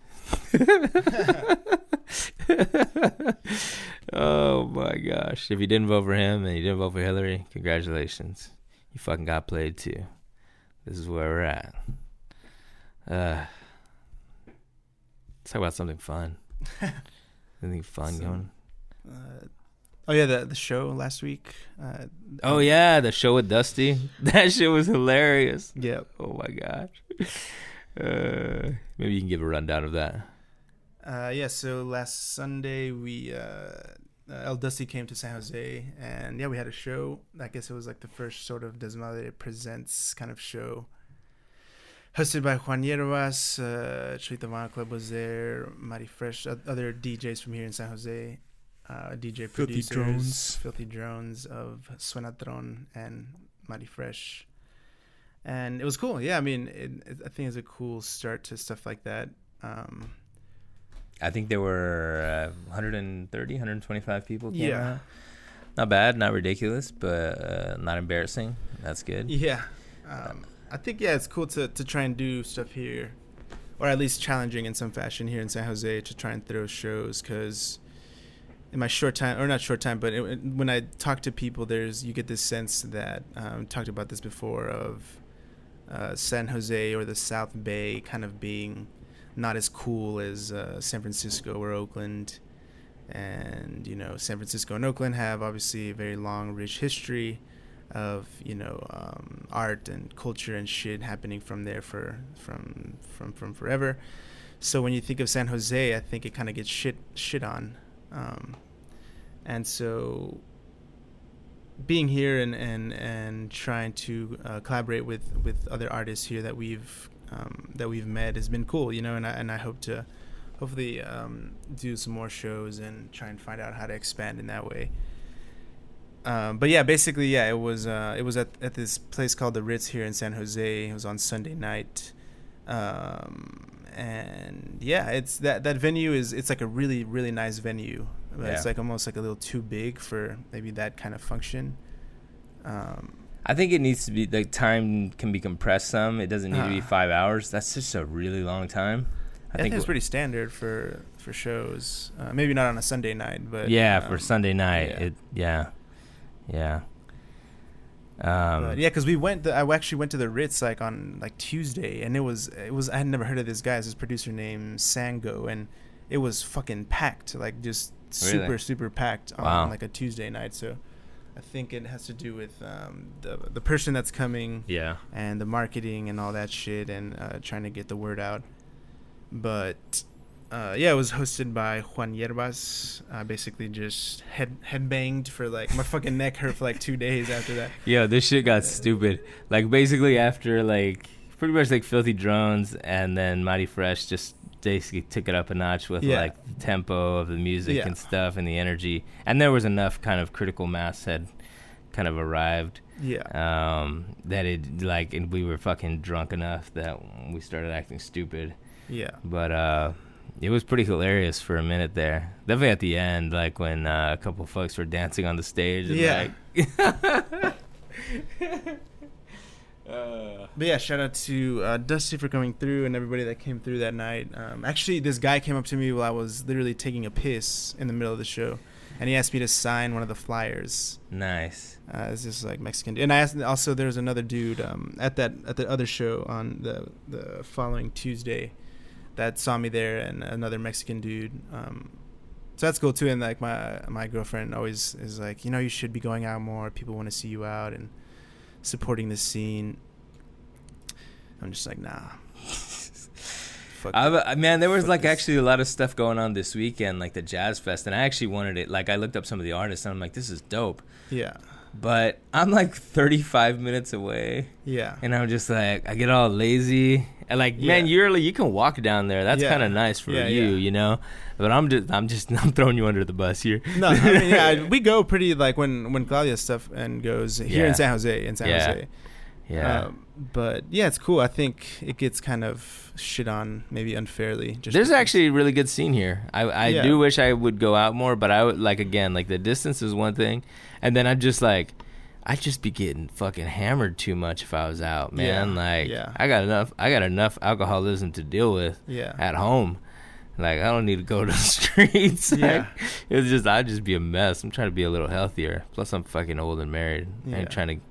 oh 4.14 4.66
my 4.68 4.96
gosh. 4.98 5.50
If 5.52 5.60
you 5.60 5.68
didn't 5.68 5.88
vote 5.88 6.04
for 6.06 6.14
him 6.14 6.46
and 6.46 6.56
you 6.56 6.64
didn't 6.64 6.78
vote 6.80 6.94
for 6.94 7.00
Hillary, 7.02 7.46
congratulations. 7.52 8.50
You 8.94 9.00
fucking 9.00 9.26
got 9.26 9.48
played 9.48 9.78
too. 9.78 10.06
This 10.86 10.98
is 11.00 11.10
where 11.10 11.30
we're 11.30 11.42
at. 11.44 11.74
Uh, 13.10 13.46
let's 14.48 15.52
talk 15.52 15.60
about 15.62 15.74
something 15.74 15.98
fun. 15.98 16.38
Anything 17.64 17.84
fun 17.84 18.14
So- 18.14 18.24
going? 18.24 18.50
Uh, 19.08 19.46
oh 20.08 20.14
yeah, 20.14 20.26
the 20.26 20.46
the 20.46 20.56
show 20.56 20.90
last 20.90 21.22
week. 21.22 21.54
Uh, 21.82 22.06
Oh 22.44 22.58
yeah, 22.60 23.00
the 23.02 23.12
show 23.12 23.36
with 23.36 23.48
Dusty. 23.50 23.98
That 24.20 24.52
shit 24.52 24.70
was 24.72 24.88
hilarious. 24.88 25.72
yeah. 25.76 26.02
Oh 26.20 26.34
my 26.42 26.48
gosh. 26.54 27.30
Uh, 28.00 28.72
maybe 28.98 29.14
you 29.14 29.20
can 29.22 29.30
give 29.30 29.42
a 29.42 29.46
rundown 29.46 29.84
of 29.84 29.92
that. 29.94 30.28
Uh, 31.06 31.32
yeah, 31.34 31.48
so 31.48 31.84
last 31.84 32.34
Sunday 32.34 32.92
we 32.92 33.32
uh, 33.32 33.38
uh, 33.38 34.42
El 34.44 34.56
Dusty 34.56 34.88
came 34.88 35.06
to 35.06 35.14
San 35.14 35.36
Jose, 35.36 35.86
and 36.00 36.40
yeah, 36.40 36.48
we 36.48 36.58
had 36.58 36.66
a 36.66 36.72
show. 36.72 37.20
I 37.40 37.48
guess 37.48 37.70
it 37.70 37.74
was 37.74 37.86
like 37.86 38.00
the 38.00 38.08
first 38.08 38.48
sort 38.48 38.64
of 38.64 38.80
Desmadre 38.80 39.32
Presents 39.38 40.16
kind 40.16 40.32
of 40.32 40.42
show, 40.42 40.88
hosted 42.18 42.42
by 42.42 42.56
Juan 42.56 42.82
Hierbas. 42.82 43.60
Uh, 43.60 44.18
Cholita 44.18 44.50
Vana 44.50 44.70
Club 44.70 44.90
was 44.90 45.12
there. 45.12 45.72
Mari 45.78 46.08
Fresh, 46.08 46.48
other 46.48 46.92
DJs 46.92 47.44
from 47.44 47.54
here 47.54 47.66
in 47.66 47.72
San 47.72 47.90
Jose, 47.90 48.40
uh, 48.90 48.94
DJ 49.12 49.48
Filthy 49.48 49.84
Drones. 49.84 50.56
Filthy 50.56 50.86
Drones 50.86 51.46
of 51.46 51.88
Suenatron 51.98 52.86
and 52.96 53.28
Mari 53.68 53.86
Fresh. 53.86 54.48
And 55.44 55.80
it 55.80 55.86
was 55.86 55.98
cool. 55.98 56.20
Yeah, 56.20 56.40
I 56.40 56.42
mean, 56.42 56.68
it, 56.70 56.92
it, 57.06 57.18
I 57.24 57.30
think 57.30 57.48
it's 57.48 57.58
a 57.58 57.62
cool 57.62 58.02
start 58.02 58.44
to 58.46 58.58
stuff 58.58 58.88
like 58.88 59.04
that. 59.04 59.30
Um, 59.62 60.10
I 61.22 61.30
think 61.30 61.50
there 61.50 61.62
were 61.62 62.50
uh, 62.52 62.54
130, 62.68 63.54
125 63.54 64.26
people. 64.26 64.52
Came 64.52 64.60
Yeah. 64.70 64.94
out. 64.94 65.00
Not 65.78 65.90
bad, 65.90 66.18
not 66.18 66.32
ridiculous, 66.34 66.92
but 66.92 67.42
uh, 67.42 67.78
not 67.80 67.98
embarrassing. 67.98 68.56
That's 68.82 69.04
good. 69.04 69.30
Yeah. 69.30 69.62
Um, 70.10 70.46
I 70.72 70.78
think 70.78 71.02
yeah, 71.02 71.16
it's 71.16 71.28
cool 71.28 71.48
to 71.48 71.68
to 71.68 71.84
try 71.84 72.04
and 72.04 72.16
do 72.16 72.44
stuff 72.44 72.72
here, 72.72 73.12
or 73.80 73.88
at 73.88 73.98
least 73.98 74.22
challenging 74.22 74.66
in 74.66 74.74
some 74.74 74.92
fashion 74.92 75.28
here 75.28 75.42
in 75.42 75.50
San 75.50 75.66
Jose 75.66 76.02
to 76.02 76.16
try 76.16 76.32
and 76.32 76.46
throw 76.46 76.68
shows 76.68 77.22
because. 77.22 77.80
In 78.72 78.80
my 78.80 78.88
short 78.88 79.16
time, 79.16 79.40
or 79.40 79.48
not 79.48 79.62
short 79.62 79.80
time, 79.80 80.00
but 80.00 80.12
it- 80.12 80.44
when 80.44 80.70
I 80.70 80.82
talk 80.82 81.22
to 81.22 81.32
people, 81.32 81.66
there's 81.66 82.04
you 82.04 82.12
get 82.12 82.28
this 82.28 82.42
sense 82.42 82.82
that 82.82 83.24
um, 83.38 83.68
talked 83.68 83.88
about 83.88 84.10
this 84.10 84.20
before 84.20 84.68
of 84.68 85.18
uh, 85.90 86.14
San 86.16 86.48
Jose 86.50 86.94
or 86.94 87.06
the 87.06 87.16
South 87.16 87.52
Bay 87.64 88.02
kind 88.02 88.26
of 88.26 88.42
being 88.42 88.88
not 89.36 89.56
as 89.56 89.70
cool 89.70 90.20
as 90.20 90.52
uh, 90.52 90.80
San 90.80 91.02
Francisco 91.02 91.54
or 91.54 91.72
Oakland, 91.72 92.40
and 93.10 93.86
you 93.86 93.96
know 93.96 94.18
San 94.18 94.38
Francisco 94.38 94.76
and 94.76 94.86
Oakland 94.86 95.16
have 95.16 95.42
obviously 95.42 95.90
a 95.90 95.94
very 95.94 96.16
long, 96.16 96.52
rich 96.52 96.80
history 96.80 97.40
of 97.92 98.28
you 98.44 98.56
know 98.56 98.86
um, 98.90 99.48
art 99.52 99.88
and 99.90 100.16
culture 100.16 100.56
and 100.56 100.68
shit 100.68 101.02
happening 101.02 101.40
from 101.40 101.64
there 101.64 101.82
for 101.82 102.20
from 102.36 102.98
from 103.02 103.34
from 103.34 103.54
forever. 103.54 103.98
So 104.60 104.82
when 104.82 104.94
you 104.94 105.02
think 105.02 105.20
of 105.20 105.30
San 105.30 105.48
Jose, 105.48 105.96
I 105.96 106.00
think 106.00 106.26
it 106.26 106.34
kind 106.34 106.50
of 106.50 106.56
gets 106.56 106.70
shit 106.70 106.96
shit 107.14 107.44
on, 107.44 107.78
um, 108.12 108.56
and 109.46 109.68
so 109.68 110.40
being 111.86 112.08
here 112.08 112.40
and 112.40 112.56
and 112.56 112.94
and 112.94 113.52
trying 113.52 113.94
to 113.94 114.40
uh, 114.46 114.60
collaborate 114.62 115.06
with 115.06 115.38
with 115.44 115.68
other 115.68 115.92
artists 115.92 116.26
here 116.26 116.42
that 116.42 116.56
we've 116.56 117.10
um, 117.32 117.72
that 117.76 117.90
we've 117.90 118.06
met 118.06 118.36
has 118.36 118.50
been 118.50 118.66
cool, 118.66 118.92
you 118.94 119.02
know, 119.02 119.16
and 119.16 119.26
I 119.26 119.32
and 119.32 119.52
I 119.52 119.58
hope 119.58 119.82
to 119.82 120.06
hopefully 120.60 121.02
um, 121.02 121.52
do 121.76 121.96
some 121.96 122.14
more 122.14 122.30
shows 122.30 122.80
and 122.80 123.12
try 123.12 123.28
and 123.28 123.40
find 123.40 123.60
out 123.60 123.74
how 123.74 123.88
to 123.88 123.94
expand 123.94 124.40
in 124.40 124.48
that 124.48 124.66
way. 124.66 124.92
Um, 126.24 126.58
but 126.58 126.70
yeah, 126.70 126.82
basically, 126.84 127.28
yeah, 127.28 127.50
it 127.50 127.60
was 127.60 127.86
uh, 127.86 128.16
it 128.18 128.24
was 128.24 128.36
at, 128.38 128.48
at 128.62 128.74
this 128.74 128.98
place 128.98 129.36
called 129.36 129.54
the 129.54 129.62
Ritz 129.62 129.88
here 129.88 130.06
in 130.06 130.14
San 130.14 130.34
Jose. 130.34 130.90
It 130.90 130.94
was 130.94 131.06
on 131.06 131.18
Sunday 131.20 131.54
night, 131.54 132.14
um, 132.68 133.86
and 133.96 134.78
yeah, 134.82 135.10
it's 135.10 135.38
that 135.38 135.64
that 135.64 135.78
venue 135.78 136.14
is 136.14 136.34
it's 136.34 136.50
like 136.50 136.62
a 136.62 136.68
really 136.68 137.04
really 137.04 137.32
nice 137.32 137.60
venue. 137.60 138.08
But 138.36 138.50
It's 138.50 138.66
like 138.66 138.78
almost 138.80 139.06
like 139.08 139.16
a 139.18 139.22
little 139.22 139.36
too 139.36 139.62
big 139.62 140.00
for 140.00 140.38
maybe 140.52 140.72
that 140.72 140.98
kind 140.98 141.16
of 141.16 141.22
function. 141.22 141.78
Um, 142.66 143.25
I 143.46 143.54
think 143.54 143.72
it 143.72 143.80
needs 143.82 144.06
to 144.06 144.12
be 144.12 144.26
the 144.26 144.44
time 144.44 145.12
can 145.12 145.32
be 145.32 145.40
compressed 145.40 145.90
some. 145.90 146.20
It 146.20 146.28
doesn't 146.28 146.52
need 146.52 146.64
to 146.64 146.70
be 146.70 146.80
Uh. 146.82 146.86
five 146.86 147.12
hours. 147.12 147.52
That's 147.52 147.74
just 147.74 147.94
a 147.96 148.04
really 148.06 148.42
long 148.42 148.68
time. 148.68 149.08
I, 149.54 149.58
think, 149.62 149.74
it's 149.74 149.86
pretty 149.86 150.02
standard 150.02 150.52
for 150.52 151.06
for 151.18 151.32
shows. 151.32 152.12
Uh, 152.20 152.34
maybe 152.34 152.54
not 152.54 152.68
on 152.68 152.78
a 152.78 152.82
Sunday 152.82 153.14
night, 153.14 153.50
but 153.50 153.70
yeah, 153.70 153.98
um, 154.00 154.10
for 154.10 154.18
Sunday 154.18 154.52
night. 154.54 154.90
yeah. 154.90 155.00
It 155.00 155.14
yeah, 155.34 155.66
yeah. 156.52 156.76
Um, 158.22 158.64
But 158.64 158.78
yeah, 158.78 158.90
because 158.90 159.06
we 159.06 159.16
went. 159.16 159.44
The, 159.44 159.54
I 159.54 159.76
actually 159.76 159.98
went 160.00 160.12
to 160.12 160.18
the 160.18 160.30
Ritz 160.30 160.62
like 160.62 160.82
on 160.82 161.20
like 161.22 161.38
Tuesday, 161.38 162.02
and 162.02 162.16
it 162.16 162.22
was 162.22 162.48
it 162.50 162.74
was 162.74 162.90
I 162.90 162.98
had 162.98 163.08
never 163.08 163.26
heard 163.26 163.38
of 163.40 163.46
this 163.46 163.62
guy. 163.62 163.78
It's 163.78 163.88
this 163.88 163.94
producer 163.94 164.32
named 164.32 164.80
Sango, 164.80 165.52
and 165.52 165.68
it 166.10 166.18
was 166.18 166.42
fucking 166.42 166.86
packed, 166.86 167.36
like 167.36 167.62
just 167.62 167.94
super 168.12 168.44
Really? 168.44 168.58
super 168.58 168.90
packed 168.90 169.34
on 169.38 169.44
Wow. 169.44 169.70
like 169.70 169.84
a 169.84 169.88
Tuesday 169.90 170.30
night. 170.30 170.54
So 170.54 170.78
I 171.38 171.42
think 171.42 171.74
it 171.74 171.86
has 171.88 172.06
to 172.06 172.14
do 172.14 172.34
with 172.34 172.62
um, 172.62 173.08
the 173.22 173.38
the 173.52 173.62
person 173.62 173.94
that's 173.94 174.12
coming 174.12 174.64
yeah, 174.68 174.98
and 175.12 175.40
the 175.40 175.46
marketing 175.46 176.10
and 176.10 176.20
all 176.20 176.34
that 176.34 176.50
shit, 176.50 176.90
and 176.90 177.18
uh, 177.20 177.40
trying 177.42 177.64
to 177.64 177.70
get 177.70 177.88
the 177.88 177.96
word 177.96 178.20
out. 178.20 178.42
But 179.32 180.04
uh, 180.52 180.76
yeah, 180.78 180.92
it 180.92 180.96
was 180.96 181.12
hosted 181.12 181.54
by 181.54 181.82
Juan 181.82 182.14
Hierbas. 182.14 183.02
Uh, 183.12 183.24
basically, 183.24 183.68
just 183.68 184.22
head 184.22 184.56
head 184.62 184.88
banged 184.88 185.28
for 185.28 185.50
like 185.50 185.76
my 185.76 185.84
fucking 185.84 186.18
neck 186.18 186.38
hurt 186.38 186.56
for 186.56 186.64
like 186.64 186.80
two 186.80 186.96
days 186.96 187.30
after 187.30 187.56
that. 187.56 187.72
yeah. 187.86 188.06
This 188.06 188.28
shit 188.28 188.46
got 188.46 188.64
stupid. 188.64 189.22
Like 189.50 189.70
basically 189.70 190.18
after 190.18 190.64
like 190.64 191.08
pretty 191.38 191.54
much 191.54 191.72
like 191.72 191.84
filthy 191.84 192.14
drones, 192.14 192.76
and 192.76 193.18
then 193.18 193.44
Mighty 193.44 193.66
Fresh 193.66 194.06
just 194.06 194.36
basically 194.66 195.02
took 195.04 195.30
it 195.30 195.36
up 195.36 195.50
a 195.50 195.56
notch 195.56 195.90
with 195.90 196.04
Yeah. 196.04 196.22
like 196.22 196.36
the 196.46 196.54
tempo 196.60 197.18
of 197.20 197.28
the 197.30 197.38
music 197.38 197.78
Yeah. 197.78 197.86
and 197.88 197.98
stuff 197.98 198.36
and 198.38 198.46
the 198.48 198.58
energy. 198.58 199.04
And 199.26 199.40
there 199.40 199.52
was 199.52 199.64
enough 199.66 200.02
kind 200.02 200.20
of 200.20 200.34
critical 200.34 200.68
mass 200.68 201.06
had 201.06 201.28
kind 201.94 202.08
of 202.08 202.18
arrived. 202.18 202.82
Yeah. 203.02 203.24
um, 203.44 204.06
that 204.24 204.46
it 204.46 204.82
like 204.82 205.14
and 205.14 205.30
we 205.32 205.44
were 205.44 205.58
fucking 205.58 206.00
drunk 206.00 206.32
enough 206.32 206.74
that 206.76 206.98
we 207.34 207.42
started 207.42 207.72
acting 207.72 208.00
stupid. 208.00 208.54
Yeah. 208.88 209.12
But 209.24 209.52
uh, 209.52 209.92
it 210.42 210.50
was 210.50 210.64
pretty 210.64 210.86
hilarious 210.86 211.42
for 211.42 211.58
a 211.58 211.64
minute 211.64 211.94
there. 211.94 212.34
Definitely 212.48 212.70
at 212.70 212.80
the 212.80 212.98
end, 212.98 213.34
like 213.34 213.60
when 213.60 213.86
uh, 213.86 214.16
a 214.18 214.24
couple 214.24 214.46
folks 214.46 214.78
were 214.78 214.86
dancing 214.86 215.26
on 215.26 215.36
the 215.36 215.44
stage. 215.44 215.90
And 215.90 216.00
Yeah. 216.00 216.30
Like, 216.56 217.56
uh, 219.90 220.48
But 220.58 220.68
yeah, 220.68 220.78
shout 220.78 221.00
out 221.00 221.14
to 221.14 221.64
uh, 221.64 221.78
Dusty 221.78 222.18
for 222.18 222.28
coming 222.28 222.54
through 222.54 222.86
and 222.86 222.96
everybody 222.96 223.24
that 223.24 223.40
came 223.40 223.60
through 223.60 223.80
that 223.80 223.94
night. 223.94 224.30
Um, 224.34 224.66
actually, 224.66 225.00
this 225.00 225.18
guy 225.18 225.40
came 225.40 225.56
up 225.56 225.66
to 225.66 225.76
me 225.76 225.92
while 225.92 226.04
I 226.04 226.10
was 226.12 226.46
literally 226.46 226.74
taking 226.74 227.06
a 227.06 227.12
piss 227.12 227.76
in 227.78 227.88
the 227.88 227.94
middle 227.94 228.12
of 228.14 228.20
the 228.20 228.26
show, 228.26 228.60
and 229.00 229.10
he 229.10 229.16
asked 229.16 229.34
me 229.34 229.40
to 229.40 229.48
sign 229.48 229.94
one 229.94 230.02
of 230.02 230.08
the 230.08 230.16
flyers. 230.16 231.00
nice. 231.12 231.78
Uh, 231.94 232.10
it's 232.12 232.24
just 232.24 232.44
like 232.44 232.60
Mexican, 232.60 232.96
dude. 232.96 233.04
and 233.04 233.14
I 233.14 233.18
asked. 233.18 233.40
Also, 233.40 233.74
there 233.76 233.86
was 233.86 233.98
another 233.98 234.24
dude 234.24 234.60
um, 234.60 234.96
at 235.00 235.18
that 235.18 235.34
at 235.48 235.56
the 235.56 235.70
other 235.70 235.86
show 235.86 236.26
on 236.28 236.60
the 236.62 236.88
the 237.08 237.44
following 237.44 237.92
Tuesday 237.92 238.54
that 239.16 239.38
saw 239.38 239.58
me 239.58 239.70
there, 239.70 240.00
and 240.00 240.24
another 240.24 240.58
Mexican 240.58 241.00
dude 241.00 241.42
um, 241.54 241.92
so 242.58 242.68
that's 242.68 242.80
cool 242.80 242.94
too. 242.94 243.08
And 243.08 243.20
like 243.22 243.42
my 243.42 243.82
my 243.88 244.08
girlfriend 244.08 244.56
always 244.56 244.96
is 244.96 245.20
like, 245.20 245.44
you 245.46 245.52
know, 245.52 245.60
you 245.60 245.70
should 245.70 245.92
be 245.92 246.00
going 246.00 246.26
out 246.26 246.42
more. 246.42 246.72
People 246.72 246.96
want 246.96 247.08
to 247.08 247.12
see 247.12 247.28
you 247.28 247.44
out 247.46 247.74
and 247.74 247.90
supporting 248.66 249.10
the 249.10 249.18
scene. 249.18 249.78
I'm 251.42 251.52
just 251.52 251.68
like, 251.68 251.78
nah. 251.78 252.10
I. 253.94 254.36
Man, 254.36 254.60
there 254.60 254.70
was 254.70 254.88
like 254.88 255.04
this. 255.04 255.12
actually 255.12 255.38
a 255.38 255.42
lot 255.44 255.60
of 255.60 255.68
stuff 255.68 255.96
going 255.96 256.18
on 256.18 256.34
this 256.34 256.56
weekend, 256.56 257.00
like 257.00 257.14
the 257.14 257.22
Jazz 257.22 257.60
Fest, 257.60 257.86
and 257.86 257.96
I 257.96 258.00
actually 258.00 258.28
wanted 258.28 258.58
it. 258.58 258.70
Like 258.70 258.90
I 258.90 258.96
looked 258.96 259.16
up 259.16 259.26
some 259.26 259.40
of 259.40 259.44
the 259.46 259.52
artists, 259.52 259.86
and 259.86 259.94
I'm 259.94 260.00
like, 260.00 260.14
this 260.14 260.30
is 260.30 260.42
dope. 260.42 260.82
yeah, 261.12 261.38
But 261.80 262.20
I'm 262.34 262.50
like 262.50 262.74
35 262.74 263.60
minutes 263.60 263.94
away, 263.94 264.48
yeah, 264.64 264.96
and 265.04 265.14
I'm 265.14 265.30
just 265.30 265.50
like, 265.52 265.88
I 265.88 265.94
get 265.94 266.10
all 266.10 266.30
lazy. 266.30 267.08
And 267.30 267.40
like, 267.40 267.58
man, 267.58 267.88
you're 267.88 268.10
like, 268.12 268.22
you 268.22 268.34
can 268.34 268.52
walk 268.54 268.82
down 268.82 269.08
there. 269.08 269.24
That's 269.24 269.42
Yeah. 269.42 269.50
kind 269.50 269.64
of 269.64 269.72
nice 269.72 270.00
for 270.00 270.12
Yeah, 270.12 270.28
you, 270.28 270.44
yeah. 270.44 270.58
you 270.58 270.72
know. 270.72 271.00
But 271.38 271.52
I'm 271.52 271.70
just, 271.70 271.92
I'm 271.92 272.08
just, 272.08 272.32
I'm 272.44 272.52
throwing 272.52 272.78
you 272.78 272.86
under 272.88 273.04
the 273.04 273.14
bus 273.14 273.42
here. 273.42 273.62
No, 273.78 273.88
I 273.88 274.00
mean, 274.00 274.30
yeah, 274.30 274.64
we 274.70 274.80
go 274.80 275.04
pretty 275.04 275.34
like 275.34 275.58
when 275.58 275.92
when 275.92 276.06
Claudia 276.06 276.38
stuff 276.38 276.70
and 276.74 277.02
goes 277.04 277.38
here 277.40 277.64
Yeah. 277.64 277.68
in 277.70 277.74
San 277.74 277.90
Jose 277.92 278.26
in 278.26 278.36
San 278.36 278.50
Yeah. 278.50 278.68
Jose. 278.68 278.88
Yeah. 279.50 279.82
Um, 279.82 280.06
but 280.34 280.64
yeah, 280.70 280.88
it's 280.88 280.98
cool. 280.98 281.20
I 281.20 281.28
think 281.28 281.68
it 281.82 281.98
gets 281.98 282.22
kind 282.22 282.44
of 282.44 282.92
shit 282.96 283.28
on 283.28 283.64
maybe 283.70 283.94
unfairly. 283.96 284.56
Just 284.62 284.74
There's 284.74 284.88
because- 284.88 284.92
actually 284.92 285.28
a 285.28 285.32
really 285.32 285.52
good 285.52 285.68
scene 285.70 285.94
here. 285.94 286.28
I 286.34 286.42
I 286.44 286.68
Yeah. 286.70 286.84
do 286.84 286.98
wish 286.98 287.20
I 287.20 287.34
would 287.34 287.60
go 287.60 287.76
out 287.76 287.94
more, 287.96 288.16
but 288.16 288.32
I 288.32 288.44
would 288.44 288.60
like 288.60 288.80
again 288.80 289.14
like 289.14 289.28
the 289.28 289.38
distance 289.38 289.82
is 289.82 289.94
one 289.94 290.16
thing, 290.16 290.44
and 290.82 290.96
then 290.96 291.06
I'm 291.06 291.20
just 291.20 291.42
like, 291.42 291.74
I'd 292.26 292.42
just 292.42 292.62
be 292.62 292.72
getting 292.72 293.08
fucking 293.10 293.46
hammered 293.46 293.98
too 293.98 294.16
much 294.16 294.42
if 294.42 294.54
I 294.54 294.68
was 294.68 294.82
out, 294.82 295.14
man. 295.14 295.50
Yeah, 295.50 295.56
Like 295.56 295.90
yeah. 295.90 296.12
I 296.16 296.28
got 296.28 296.44
enough 296.44 296.74
I 296.80 296.90
got 296.90 297.04
enough 297.04 297.38
alcoholism 297.42 298.12
to 298.14 298.24
deal 298.24 298.54
with 298.54 298.80
yeah, 298.88 299.14
at 299.20 299.36
home. 299.36 299.78
Like 300.38 300.60
I 300.60 300.64
don't 300.66 300.86
need 300.86 300.98
to 300.98 301.04
go 301.04 301.24
to 301.24 301.32
the 301.32 301.38
streets. 301.38 302.32
Yeah. 302.32 302.58
Like, 302.58 302.68
it's 303.10 303.30
just 303.30 303.46
I'd 303.48 303.68
just 303.68 303.84
be 303.84 303.96
a 303.96 304.00
mess. 304.00 304.44
I'm 304.44 304.52
trying 304.52 304.68
to 304.68 304.72
be 304.76 304.84
a 304.84 304.90
little 304.90 305.08
healthier. 305.08 305.66
Plus 305.74 305.94
I'm 305.94 306.04
fucking 306.04 306.40
old 306.40 306.60
and 306.60 306.72
married. 306.72 307.08
Yeah. 307.26 307.38
I'm 307.38 307.48
trying 307.48 307.68
to 307.68 307.86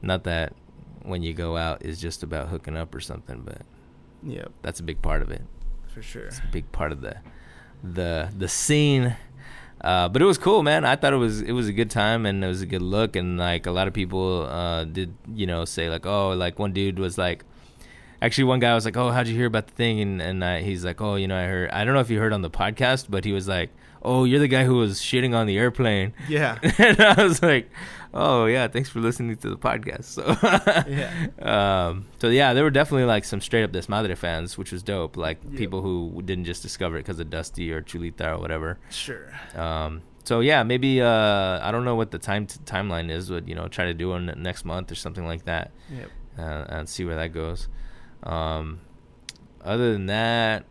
not 0.00 0.24
that 0.24 0.54
when 1.02 1.22
you 1.22 1.32
go 1.34 1.56
out 1.56 1.84
is 1.84 2.00
just 2.00 2.22
about 2.22 2.48
hooking 2.48 2.76
up 2.76 2.94
or 2.94 3.00
something, 3.00 3.42
but 3.44 3.62
yeah, 4.22 4.46
that's 4.62 4.80
a 4.80 4.82
big 4.84 5.02
part 5.02 5.20
of 5.22 5.30
it 5.30 5.42
for 5.92 6.02
sure. 6.02 6.26
It's 6.26 6.38
a 6.38 6.50
big 6.52 6.70
part 6.72 6.90
of 6.92 7.00
the 7.00 7.16
the 7.82 8.32
the 8.36 8.48
scene. 8.48 9.16
Uh, 9.82 10.08
but 10.08 10.22
it 10.22 10.24
was 10.24 10.38
cool, 10.38 10.62
man. 10.62 10.84
I 10.84 10.94
thought 10.94 11.12
it 11.12 11.16
was 11.16 11.40
it 11.42 11.52
was 11.52 11.66
a 11.66 11.72
good 11.72 11.90
time 11.90 12.24
and 12.24 12.44
it 12.44 12.46
was 12.46 12.62
a 12.62 12.66
good 12.66 12.82
look 12.82 13.16
and 13.16 13.36
like 13.36 13.66
a 13.66 13.72
lot 13.72 13.88
of 13.88 13.94
people 13.94 14.46
uh, 14.48 14.84
did 14.84 15.14
you 15.34 15.46
know 15.46 15.64
say 15.64 15.90
like 15.90 16.06
oh 16.06 16.30
like 16.30 16.58
one 16.58 16.72
dude 16.72 17.00
was 17.00 17.18
like 17.18 17.44
actually 18.20 18.44
one 18.44 18.60
guy 18.60 18.74
was 18.74 18.84
like 18.84 18.96
oh 18.96 19.10
how'd 19.10 19.26
you 19.26 19.34
hear 19.34 19.46
about 19.46 19.66
the 19.66 19.72
thing 19.72 20.00
and 20.00 20.22
and 20.22 20.44
I, 20.44 20.60
he's 20.60 20.84
like 20.84 21.00
oh 21.00 21.16
you 21.16 21.26
know 21.26 21.36
I 21.36 21.46
heard 21.46 21.70
I 21.70 21.84
don't 21.84 21.94
know 21.94 22.00
if 22.00 22.10
you 22.10 22.20
heard 22.20 22.32
on 22.32 22.42
the 22.42 22.50
podcast 22.50 23.06
but 23.10 23.24
he 23.24 23.32
was 23.32 23.48
like 23.48 23.70
oh 24.02 24.24
you're 24.24 24.40
the 24.40 24.48
guy 24.48 24.64
who 24.64 24.74
was 24.76 25.00
shitting 25.00 25.34
on 25.34 25.46
the 25.46 25.56
airplane 25.58 26.12
Yeah, 26.28 26.58
and 26.78 27.00
I 27.00 27.22
was 27.22 27.42
like 27.42 27.70
oh 28.14 28.44
yeah 28.46 28.68
thanks 28.68 28.90
for 28.90 29.00
listening 29.00 29.36
to 29.36 29.48
the 29.48 29.56
podcast 29.56 30.04
so 30.04 30.22
yeah, 30.90 31.28
um, 31.88 32.06
so 32.18 32.28
yeah, 32.28 32.52
there 32.52 32.62
were 32.64 32.70
definitely 32.70 33.04
like 33.06 33.24
some 33.24 33.40
straight 33.40 33.62
up 33.64 33.72
Desmadre 33.72 34.16
fans, 34.16 34.58
which 34.58 34.70
was 34.72 34.82
dope. 34.82 35.16
Like 35.16 35.38
Yep. 35.44 35.56
people 35.58 35.80
who 35.82 36.20
didn't 36.24 36.44
just 36.44 36.62
discover 36.62 36.96
it 36.98 37.00
because 37.04 37.18
of 37.20 37.30
Dusty 37.30 37.72
or 37.72 37.80
Chulita 37.82 38.36
or 38.36 38.38
whatever. 38.38 38.78
sure. 38.90 39.32
Um, 39.54 40.02
so 40.24 40.40
yeah, 40.40 40.62
maybe 40.62 41.00
uh, 41.00 41.58
I 41.66 41.70
don't 41.72 41.84
know 41.84 41.94
what 41.96 42.10
the 42.10 42.18
time 42.18 42.46
t- 42.46 42.58
timeline 42.66 43.10
is, 43.10 43.28
but 43.30 43.48
you 43.48 43.54
know, 43.54 43.66
try 43.68 43.86
to 43.86 43.94
do 43.94 44.10
one 44.10 44.32
next 44.36 44.64
month 44.64 44.92
or 44.92 44.94
something 44.94 45.24
like 45.26 45.44
that, 45.46 45.72
Yep. 45.90 46.10
uh, 46.38 46.64
and 46.68 46.88
see 46.88 47.04
where 47.04 47.16
that 47.16 47.32
goes. 47.32 47.68
Um, 48.22 48.80
other 49.64 49.92
than 49.92 50.06
that, 50.06 50.64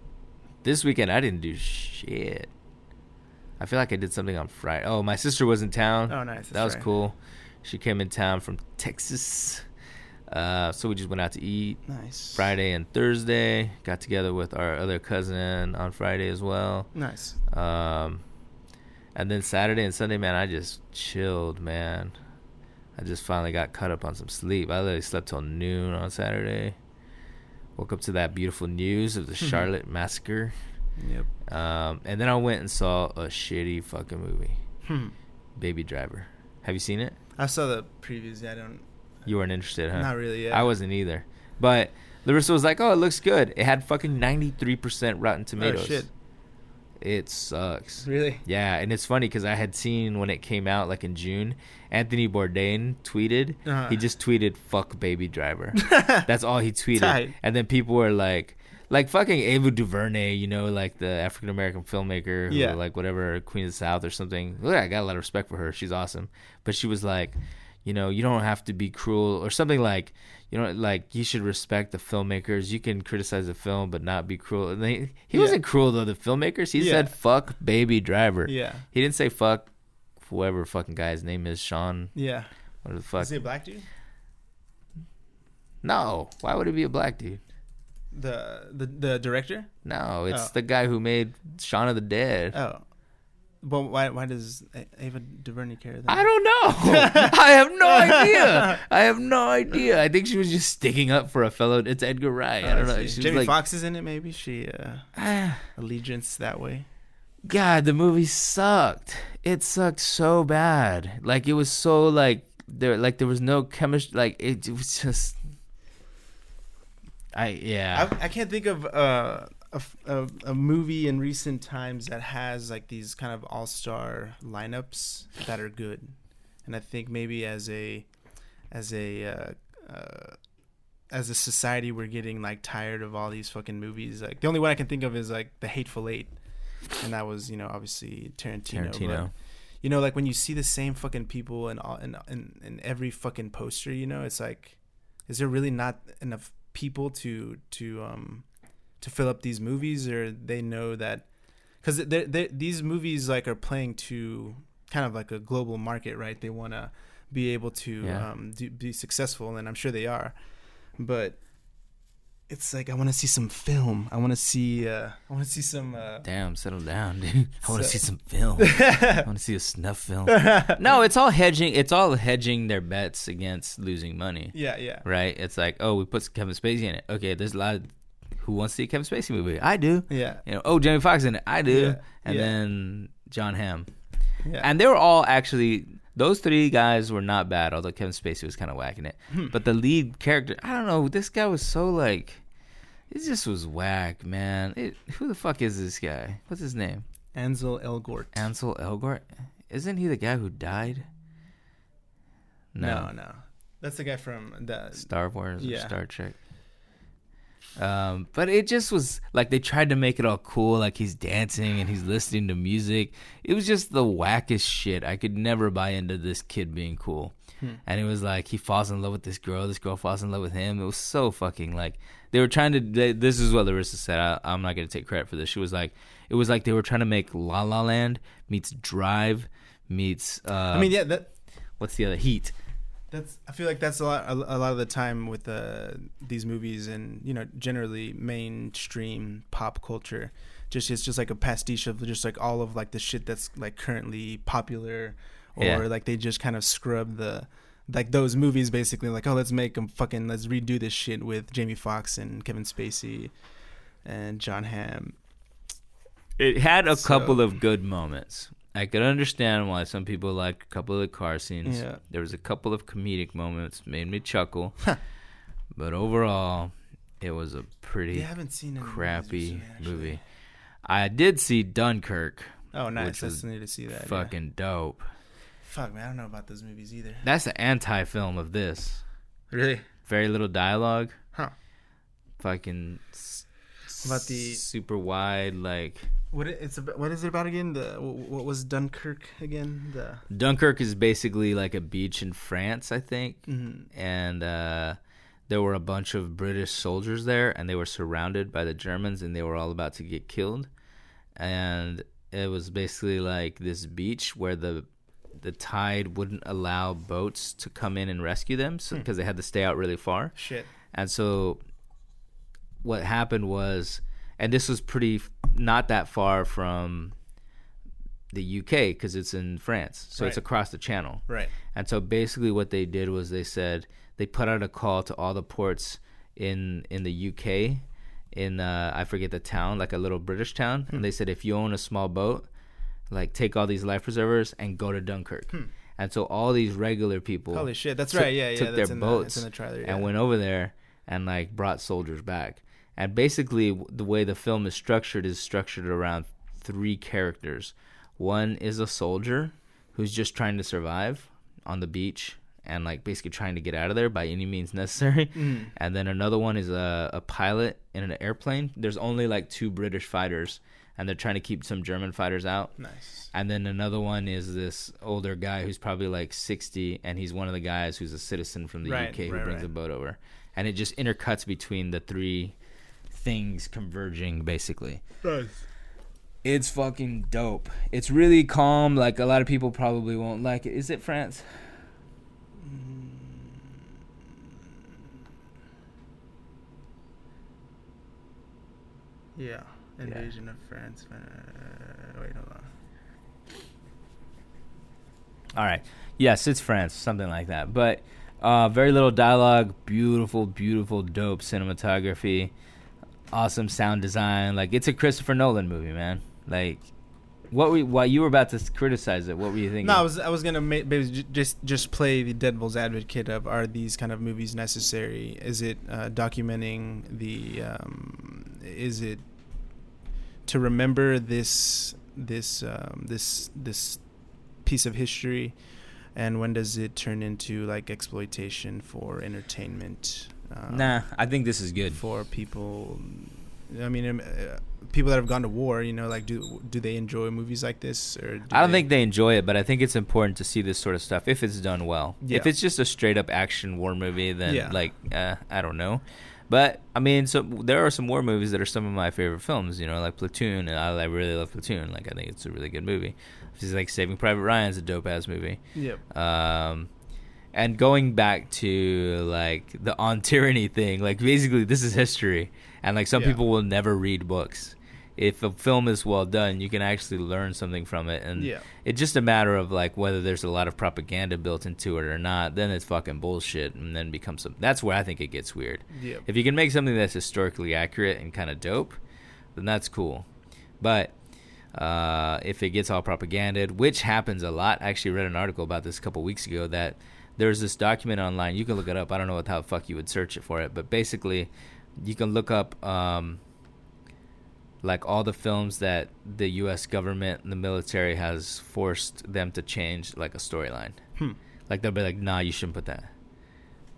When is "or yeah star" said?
205.64-206.05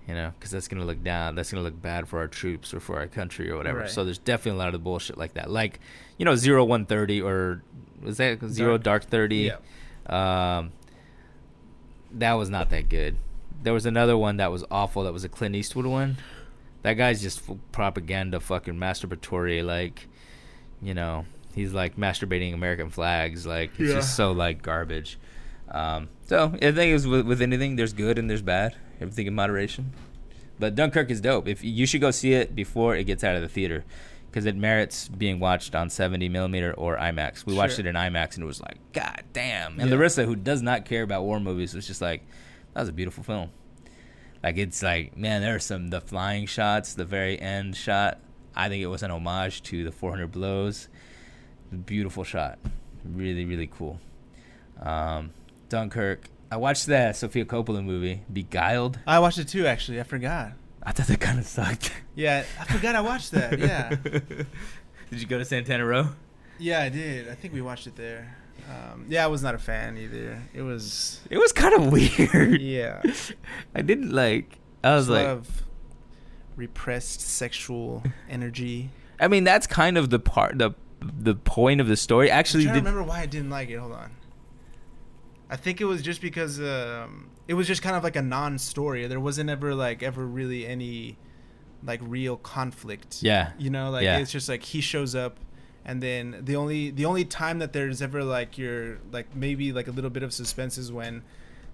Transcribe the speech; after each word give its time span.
You 0.08 0.14
know, 0.14 0.34
because 0.38 0.52
that's 0.52 0.68
gonna 0.68 0.86
look 0.86 1.02
down. 1.02 1.36
That's 1.36 1.52
gonna 1.52 1.64
look 1.64 1.82
bad 1.82 2.08
for 2.08 2.20
our 2.20 2.28
troops 2.28 2.74
or 2.74 2.80
for 2.80 2.98
our 2.98 3.08
country 3.08 3.50
or 3.50 3.58
whatever. 3.58 3.80
Right. 3.80 3.90
So 3.90 4.04
there's 4.04 4.18
definitely 4.18 4.60
a 4.60 4.64
lot 4.64 4.76
of 4.76 4.84
bullshit 4.84 5.18
like 5.18 5.36
that. 5.36 5.50
Like, 5.50 5.80
you 6.18 6.26
know, 6.26 6.36
zero 6.36 6.66
one 6.66 6.86
thirty 6.86 7.22
or 7.22 7.64
was 8.02 8.18
that 8.18 8.46
zero 8.48 8.78
dark 8.78 9.06
thirty? 9.06 9.52
Yeah. 9.52 10.58
Um, 10.58 10.74
that 12.14 12.34
was 12.34 12.50
not 12.50 12.70
that 12.72 12.90
good. 12.90 13.18
There 13.64 13.74
was 13.74 13.86
another 13.86 14.18
one 14.18 14.38
that 14.38 14.52
was 14.52 14.64
awful. 14.70 15.04
That 15.04 15.14
was 15.14 15.24
a 15.24 15.30
Clint 15.30 15.56
Eastwood 15.56 15.86
one. 15.86 16.18
That 16.82 16.94
guy's 16.94 17.22
just 17.22 17.50
f- 17.50 17.56
propaganda, 17.72 18.40
fucking 18.40 18.76
masturbatory. 18.76 19.64
Like, 19.66 20.08
you 20.82 20.94
know, 20.94 21.26
he's 21.56 21.74
like 21.74 21.96
masturbating 21.96 22.54
American 22.54 22.90
flags. 22.90 23.46
Like, 23.46 23.72
it's 23.80 23.90
Yeah. 23.90 23.96
just 23.96 24.16
so 24.16 24.32
like 24.34 24.62
garbage. 24.62 25.18
Um, 25.72 26.10
so 26.26 26.54
I 26.56 26.72
think 26.72 26.94
it's 26.96 27.06
with, 27.06 27.26
with 27.26 27.42
anything, 27.42 27.78
there's 27.78 27.94
good 27.94 28.20
and 28.20 28.30
there's 28.30 28.42
bad. 28.42 28.76
Everything 29.00 29.28
in 29.28 29.34
moderation. 29.34 29.92
But 30.60 30.76
Dunkirk 30.76 31.10
is 31.10 31.20
dope. 31.22 31.48
If 31.48 31.64
you 31.64 31.86
should 31.86 32.02
go 32.02 32.12
see 32.12 32.34
it 32.34 32.54
before 32.54 32.96
it 32.96 33.06
gets 33.06 33.24
out 33.24 33.36
of 33.36 33.42
the 33.42 33.48
theater, 33.50 33.86
because 34.34 34.48
it 34.48 34.56
merits 34.56 35.08
being 35.08 35.40
watched 35.40 35.76
on 35.76 35.92
70 35.92 36.28
millimeter 36.28 36.74
or 36.74 36.98
IMAX. 36.98 37.46
We 37.46 37.54
watched 37.54 37.76
Sure. 37.76 37.86
it 37.86 37.90
in 37.90 37.96
IMAX 37.96 38.34
and 38.34 38.42
it 38.44 38.48
was 38.48 38.60
like, 38.60 38.78
God 38.92 39.22
damn! 39.32 39.80
And 39.80 39.88
Yeah. 39.92 39.96
Larissa, 39.96 40.26
who 40.26 40.36
does 40.36 40.64
not 40.64 40.86
care 40.86 41.04
about 41.04 41.22
war 41.22 41.40
movies, 41.40 41.76
was 41.76 41.86
just 41.86 42.02
like, 42.02 42.24
that 42.74 42.80
was 42.80 42.90
a 42.90 42.94
beautiful 42.94 43.24
film. 43.24 43.52
Like 44.42 44.58
it's 44.58 44.82
like, 44.82 45.16
man, 45.16 45.42
there 45.44 45.54
are 45.56 45.60
some 45.60 45.90
the 45.90 46.02
flying 46.02 46.48
shots, 46.48 46.96
the 46.96 47.06
very 47.06 47.40
end 47.40 47.76
shot. 47.76 48.20
I 48.56 48.70
think 48.70 48.82
it 48.82 48.88
was 48.88 49.04
an 49.04 49.12
homage 49.12 49.62
to 49.64 49.84
the 49.84 49.92
400 49.92 50.32
blows. 50.32 50.90
Beautiful 51.86 52.24
shot, 52.24 52.58
really, 53.06 53.46
really 53.46 53.68
cool. 53.68 54.00
Um, 54.82 55.32
Dunkirk. 55.70 56.28
I 56.52 56.58
watched 56.58 56.86
that 56.88 57.16
Sofia 57.16 57.46
Coppola 57.46 57.84
movie, 57.84 58.22
Beguiled. 58.32 59.00
I 59.08 59.20
watched 59.20 59.38
it 59.40 59.48
too. 59.48 59.66
Actually, 59.68 60.00
I 60.00 60.04
forgot. 60.04 60.54
I 60.86 60.92
thought 60.92 61.08
that 61.08 61.20
kind 61.20 61.40
of 61.40 61.46
sucked. 61.46 61.94
Yeah, 62.16 62.44
I 62.60 62.66
forgot 62.66 62.96
I 62.96 63.02
watched 63.02 63.32
that. 63.32 63.58
Yeah. 63.58 63.90
Did 65.10 65.22
you 65.22 65.28
go 65.28 65.38
to 65.38 65.46
Santana 65.46 65.86
Row? 65.86 66.10
Yeah, 66.60 66.82
I 66.82 66.90
did. 66.90 67.30
I 67.30 67.36
think 67.36 67.54
we 67.54 67.62
watched 67.62 67.88
it 67.88 67.96
there. 67.96 68.38
Um, 68.70 69.06
yeah, 69.10 69.24
I 69.24 69.28
was 69.28 69.44
not 69.44 69.56
a 69.56 69.58
fan 69.58 69.98
either. 69.98 70.42
It 70.54 70.62
was. 70.62 71.20
It 71.30 71.38
was 71.38 71.52
kind 71.52 71.74
of 71.74 71.92
weird. 71.92 72.62
Yeah. 72.62 73.02
I 73.76 73.82
didn't 73.82 74.12
like. 74.12 74.60
I 74.84 74.96
was 74.96 75.10
like, 75.10 75.40
repressed 76.56 77.22
sexual 77.22 78.04
energy. 78.30 78.90
I 79.20 79.28
mean, 79.28 79.44
that's 79.44 79.68
kind 79.68 79.98
of 79.98 80.10
the 80.10 80.20
part, 80.20 80.58
the 80.58 80.72
the 81.02 81.36
point 81.36 81.82
of 81.82 81.88
the 81.88 81.98
story. 81.98 82.30
Actually, 82.30 82.66
did, 82.66 82.76
remember 82.76 83.04
why 83.04 83.22
I 83.22 83.26
didn't 83.26 83.50
like 83.50 83.70
it. 83.70 83.78
Hold 83.78 83.94
on. 83.94 84.12
I 85.54 85.56
think 85.56 85.80
it 85.82 85.86
was 85.86 86.02
just 86.02 86.20
because 86.20 86.60
um, 86.60 87.30
it 87.48 87.54
was 87.54 87.68
just 87.68 87.84
kind 87.84 87.96
of 87.96 88.04
like 88.04 88.16
a 88.16 88.22
non-story. 88.24 89.06
There 89.08 89.20
wasn't 89.20 89.50
ever 89.52 89.76
like 89.76 90.02
ever 90.02 90.26
really 90.26 90.66
any 90.66 91.18
like 91.84 92.00
real 92.04 92.38
conflict. 92.38 93.22
Yeah. 93.22 93.52
You 93.60 93.70
know, 93.70 93.92
like 93.92 94.04
Yeah. 94.04 94.18
it's 94.18 94.32
just 94.32 94.50
like 94.50 94.64
he 94.64 94.82
shows 94.82 95.14
up 95.14 95.38
and 95.86 96.02
then 96.02 96.38
the 96.42 96.56
only 96.56 96.90
the 96.90 97.06
only 97.06 97.26
time 97.26 97.60
that 97.60 97.72
there's 97.74 98.02
ever 98.02 98.24
like 98.24 98.58
you're 98.58 98.98
like 99.12 99.36
maybe 99.36 99.72
like 99.72 99.88
a 99.88 99.92
little 99.92 100.10
bit 100.10 100.24
of 100.24 100.34
suspense 100.34 100.78
is 100.78 100.92
when 100.92 101.22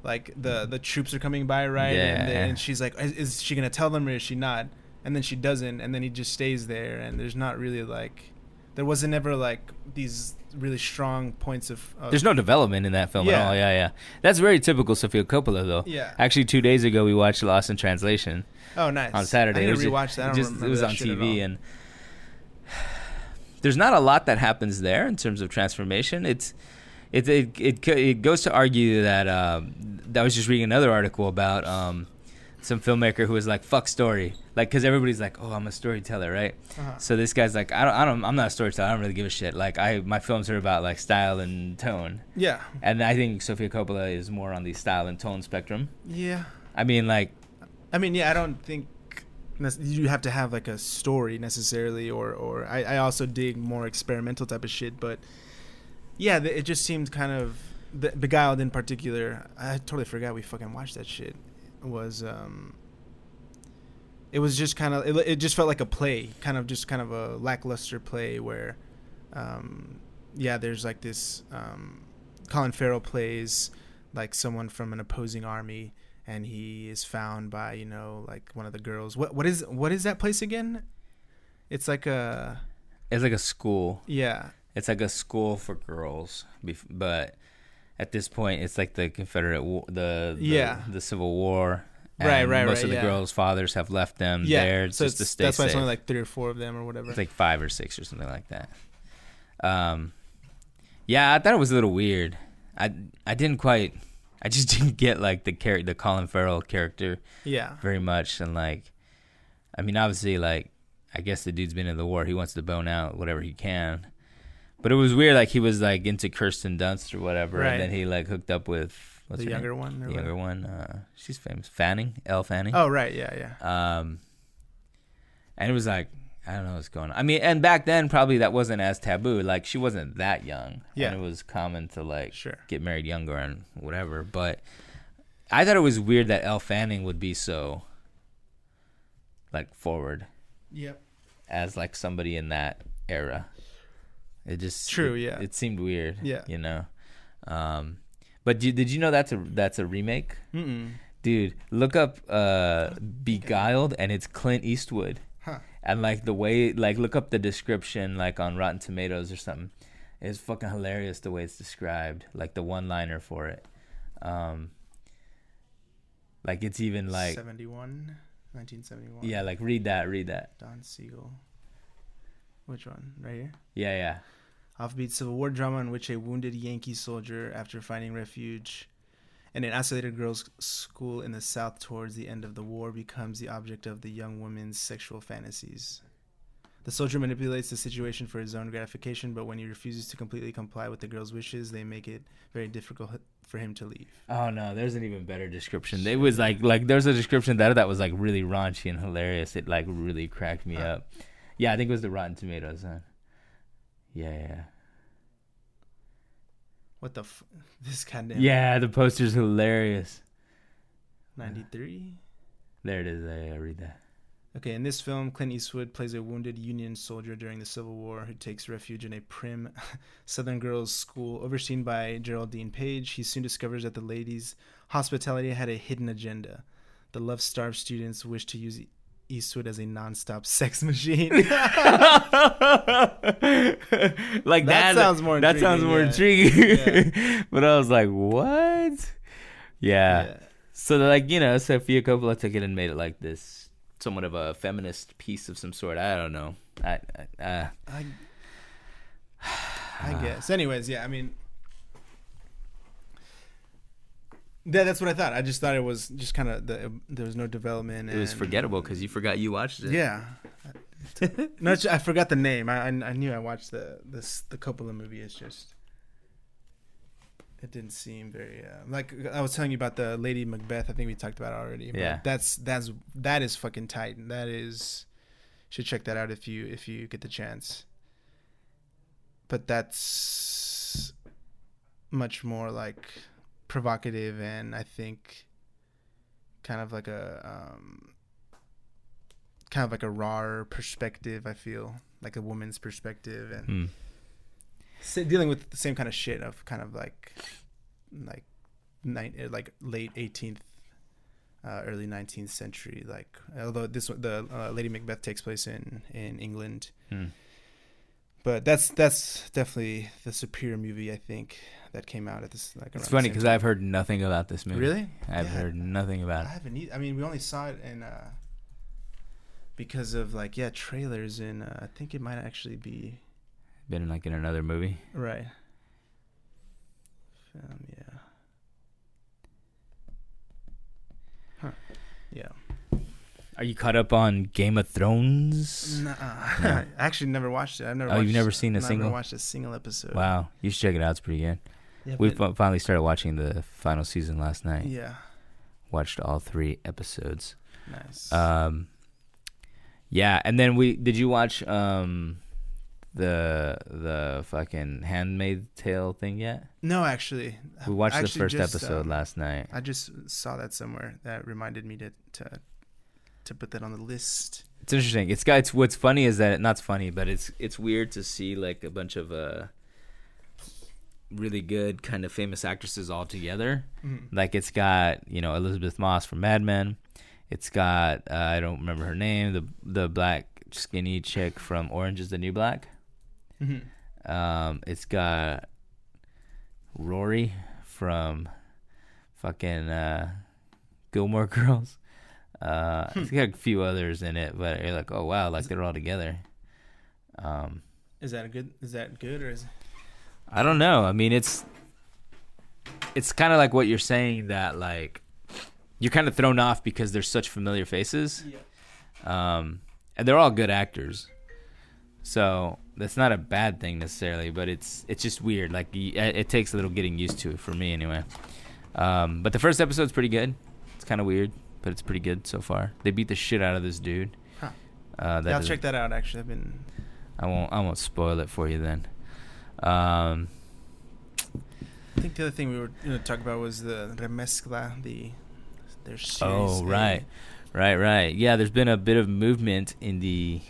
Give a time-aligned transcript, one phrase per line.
[0.04, 2.26] like the the troops are coming by right and, Yeah.
[2.34, 4.68] then, and she's like is, is she gonna tell them or is she not
[5.06, 8.32] and then she doesn't and then he just stays there and there's not really like
[8.76, 9.62] there wasn't ever like
[9.94, 13.56] these really strong points of, of There's no development in that film at all.
[13.56, 13.90] Yeah, yeah.
[14.22, 15.84] That's very typical Sofia Coppola, though.
[15.86, 16.14] Yeah.
[16.18, 18.46] Actually, two days ago we watched Lost in Translation
[18.78, 19.64] oh nice on Saturday.
[19.68, 21.58] I need to rewatch that I don't just- it was on TV, and
[23.62, 26.26] there's not a lot that happens there in terms of transformation.
[26.26, 26.54] It's
[27.12, 31.28] it it it, it goes to argue that um, I was just reading another article
[31.28, 32.08] about um,
[32.62, 36.32] some filmmaker who was like fuck story, like because everybody's like, oh, I'm a storyteller,
[36.32, 36.56] right?
[36.78, 36.98] Uh-huh.
[36.98, 38.90] So this guy's like, I don't, I don't, I'm not a storyteller.
[38.90, 39.54] I don't really give a shit.
[39.54, 43.70] Like I, my films are about like style and tone, yeah and I think Sofia
[43.70, 45.90] Coppola is more on the style and tone spectrum.
[46.06, 46.46] yeah
[46.76, 47.32] I mean, like,
[47.92, 48.88] I mean, yeah, I don't think
[49.82, 53.86] you have to have like a story necessarily, or or I, I also dig more
[53.86, 55.20] experimental type of shit, but
[56.18, 57.58] yeah, it just seemed kind of
[57.94, 59.48] the beguiled in particular.
[59.58, 61.36] I totally forgot we fucking watched that shit.
[61.84, 62.76] Was um,
[64.32, 66.88] it was just kind of it, it just felt like a play, kind of just
[66.88, 68.78] kind of a lackluster play where,
[69.34, 70.00] um,
[70.36, 72.02] yeah, there's like this um,
[72.50, 73.72] Colin Farrell plays
[74.14, 75.94] like someone from an opposing army
[76.26, 79.18] and he is found by you know like one of the girls.
[79.18, 80.84] What what is what is that place again?
[81.70, 82.62] It's like a
[83.12, 84.02] it's like a school.
[84.06, 84.52] yeah.
[84.76, 86.46] It's like a school for girls,
[86.90, 87.36] but
[88.00, 90.82] at this point, it's like the Confederate war, the, the Yeah.
[90.88, 91.84] the Civil War.
[92.22, 93.02] Right, right, Most right, of the yeah.
[93.02, 95.70] girls' fathers have left them yeah there so just to stay that's why safe.
[95.70, 97.98] it's only like three or four of them or whatever It's like five or six
[97.98, 98.70] or something like that.
[99.64, 100.12] Um,
[101.08, 102.38] yeah, I thought it was a little weird.
[102.78, 102.92] I
[103.26, 103.94] I didn't quite.
[104.42, 108.54] I just didn't get like the char- the Colin Farrell character yeah very much, and
[108.54, 108.92] like,
[109.78, 110.72] I mean, obviously, like,
[111.16, 112.26] I guess the dude's been in the war.
[112.26, 114.08] He wants to bone out whatever he can.
[114.82, 117.74] But it was weird, like he was like into Kirsten Dunst or whatever, Right.
[117.74, 119.80] and then he like hooked up with what's the younger name?
[119.80, 120.66] one or the younger one.
[120.66, 122.74] Uh, she's famous, Fanning, Elle Fanning.
[122.76, 124.20] oh right yeah yeah Um,
[125.58, 126.08] and it was like
[126.48, 127.18] I don't know what's going on.
[127.18, 129.42] I mean, and back then probably that wasn't as taboo.
[129.42, 130.82] Like she wasn't that young.
[130.96, 131.10] Yeah.
[131.12, 132.58] and it was common to like Sure.
[132.68, 134.24] get married younger and whatever.
[134.24, 134.62] But
[135.52, 137.84] I thought it was weird that Elle Fanning would be so
[139.52, 140.26] like forward
[140.72, 141.02] yep
[141.50, 143.48] as like somebody in that era.
[144.50, 145.40] It just True, it- yeah.
[145.40, 146.18] It seemed weird.
[146.24, 146.44] Yeah.
[146.48, 146.86] you know.
[147.48, 147.98] Um,
[148.44, 150.36] but did, did you know that's a that's a remake?
[150.54, 150.94] Mm-mm.
[151.22, 152.92] Dude, look up uh,
[153.24, 158.18] Beguiled, and it's Clint Eastwood huh and like the way like look up the description
[158.18, 159.72] like on Rotten Tomatoes or something.
[160.22, 163.66] It's fucking hilarious the way it's described, like the one liner for it.
[164.22, 164.72] Um,
[166.44, 168.18] like it's even like 71,
[168.54, 169.24] 1971.
[169.24, 170.58] yeah, like read that, read that.
[170.58, 171.32] Don Siegel.
[172.66, 173.14] Which one?
[173.22, 173.52] Right here.
[173.76, 174.18] Yeah, yeah.
[174.80, 178.88] Offbeat civil war drama in which a wounded Yankee soldier, after finding refuge
[179.54, 183.40] in an isolated girls' school in the South towards the end of the war, becomes
[183.40, 186.02] the object of the young woman's sexual fantasies.
[186.86, 190.54] The soldier manipulates the situation for his own gratification, but when he refuses to completely
[190.54, 192.22] comply with the girl's wishes, they make it
[192.54, 193.12] very difficult
[193.46, 194.08] for him to leave.
[194.30, 196.08] Oh no, there's an even better description.
[196.08, 199.56] It was like like there's a description that that was like really raunchy and hilarious.
[199.58, 200.84] It like really cracked me Huh.
[200.84, 201.14] up.
[201.58, 202.84] Yeah, I think it was the Rotten Tomatoes.
[202.84, 203.00] Huh?
[204.14, 204.62] Yeah, yeah,
[207.00, 207.22] What the?
[207.22, 207.44] F-
[207.82, 208.40] this goddamn.
[208.42, 208.80] yeah.
[208.80, 210.22] The poster's hilarious.
[211.38, 212.16] 93?
[212.84, 213.26] There it is.
[213.26, 214.00] I, I read that.
[214.58, 218.22] Okay, in this film, Clint Eastwood plays a wounded Union soldier during the Civil War
[218.26, 219.70] who takes refuge in a prim
[220.26, 223.12] Southern girls' school overseen by Geraldine Page.
[223.12, 224.56] He soon discovers that the ladies'
[224.90, 226.64] hospitality had a hidden agenda.
[227.12, 228.82] The love starved students wish to use
[229.30, 231.30] Eastwood as a non-stop sex machine.
[231.34, 231.46] like
[234.66, 236.06] that, That sounds more That sounds more yeah.
[236.08, 237.46] intriguing.
[237.52, 239.12] but I was like, what?
[239.80, 240.26] Yeah.
[240.26, 240.38] Yeah.
[240.74, 243.70] So like you know, Sofia Coppola took it and made it like this,
[244.00, 245.98] somewhat of a feminist piece of some sort.
[245.98, 246.56] I don't know.
[246.84, 247.00] I,
[247.40, 248.06] I uh, I,
[250.02, 250.50] I guess.
[250.50, 251.36] Anyways, yeah, I mean,
[254.72, 255.34] yeah, that's what I thought.
[255.34, 258.10] I just thought it was just kind of the there was no development.
[258.10, 259.92] it was forgettable because you forgot you watched it.
[259.92, 260.24] Yeah.
[261.60, 262.70] no, it's- I forgot the name.
[262.70, 265.22] I, I knew I watched the this the Coppola movie.
[265.22, 265.74] It's just
[267.62, 270.90] it didn't seem very uh, like I was telling you about the Lady Macbeth.
[270.90, 271.92] I think we talked about it already.
[271.92, 272.20] but Yeah.
[272.24, 274.16] that's that's that is fucking tight.
[274.30, 275.06] That is
[275.70, 277.86] should check that out if you if you get the chance.
[279.48, 281.14] But that's
[282.12, 283.08] much more like
[283.70, 285.46] provocative and I think
[286.64, 287.24] kind of like a
[287.78, 288.10] um
[289.70, 293.90] kind of like a raw perspective i feel like a woman's perspective and
[295.00, 297.32] s- dealing with the same kind of shit of kind of like
[298.26, 298.44] like
[299.04, 300.58] nine, uh, like late 18th
[301.64, 306.40] uh, early 19th century like although this the uh, lady macbeth takes place in in
[306.40, 306.92] england.
[307.10, 307.26] Hmm.
[308.44, 311.60] but that's that's definitely the superior movie i think
[311.94, 313.46] that came out at this like It's funny because.
[313.46, 314.80] I've heard nothing about this movie.
[314.80, 315.52] really I've Yeah.
[315.52, 316.50] heard nothing about it.
[316.50, 316.78] I haven't.
[316.78, 318.30] e- I mean, we only saw it in uh,
[319.76, 323.20] because of like yeah trailers and uh, I think it might actually be
[323.90, 324.98] Been like in another movie.
[325.14, 325.46] right.
[327.54, 328.20] Film, yeah.
[331.62, 331.72] Huh.
[332.32, 332.48] Yeah.
[333.58, 336.00] Are you caught up on Game of Thrones?
[336.02, 336.60] Nuh-uh.
[336.64, 336.70] No.
[336.70, 337.88] I actually never watched it.
[337.88, 338.10] I've never.
[338.12, 339.12] Oh, watched, you've never seen a never single?
[339.12, 340.14] watched a single episode.
[340.14, 341.12] Wow, you should check it out.
[341.12, 341.60] It's pretty good.
[342.10, 344.86] Yeah, We but- finally started watching the final season last night.
[344.86, 345.16] yeah.
[345.92, 347.56] Watched all three episodes.
[347.92, 348.32] Nice.
[348.32, 348.88] Um,
[350.10, 352.38] yeah, and then we did you watch um
[353.16, 356.68] the the fucking Handmaid Tale thing yet?
[356.82, 357.58] no, actually.
[357.88, 359.68] We watched the first just, episode um, last night.
[359.74, 361.20] I just saw that somewhere.
[361.24, 362.60] That reminded me to to
[363.46, 364.66] to put that on the list.
[364.82, 365.30] It's interesting.
[365.32, 365.60] It's got.
[365.60, 368.92] It's what's funny is that not funny, but it's it's weird to see like a
[368.92, 369.64] bunch of uh
[371.32, 373.86] really good kind of famous actresses all together.
[374.04, 374.28] Mhm.
[374.32, 376.98] Like it's got you know Elisabeth Moss from Mad Men.
[377.50, 379.54] It's got uh, I don't remember her name.
[379.54, 382.88] The the black skinny chick from Orange Is the New Black.
[383.62, 383.82] Mhm.
[384.26, 385.68] Um, it's got
[386.98, 387.54] Rory
[387.84, 388.50] from
[389.36, 390.32] fucking uh,
[391.12, 391.98] Gilmore Girls.
[392.62, 395.82] Uh, it's got a few others in it, but you're like, oh wow, like they're
[395.82, 396.40] all together.
[397.38, 397.82] Um,
[398.22, 398.72] Is that a good?
[398.82, 399.66] Is that good or is?
[400.52, 401.04] I don't know.
[401.04, 401.66] I mean, it's
[403.16, 405.22] it's kind of like what you're saying that like
[406.00, 409.58] you're kind of thrown off because they're such familiar faces, Yeah.
[409.58, 409.82] um,
[410.16, 411.28] and they're all good actors.
[412.24, 415.72] So that's not a bad thing necessarily, but it's it's just weird.
[415.72, 418.24] Like it takes a little getting used to for me anyway.
[418.96, 420.56] Um, but the first episode's pretty good.
[420.96, 422.92] It's kind of weird, but it's pretty good so far.
[423.04, 424.36] They beat the shit out of this dude.
[424.60, 424.70] Huh.
[425.18, 426.12] Uh, that yeah, I'll check that out.
[426.12, 426.80] Actually, I've been.
[427.40, 427.72] I won't.
[427.72, 429.08] I won't spoil it for you then.
[429.84, 430.48] Um,
[432.18, 435.32] I think the other thing we were going to talk about was the remezcla, the
[436.04, 436.42] their series.
[436.42, 436.86] Oh A.
[436.86, 437.26] right,
[437.74, 438.36] right, right.
[438.36, 440.62] Yeah, there's been a bit of movement in the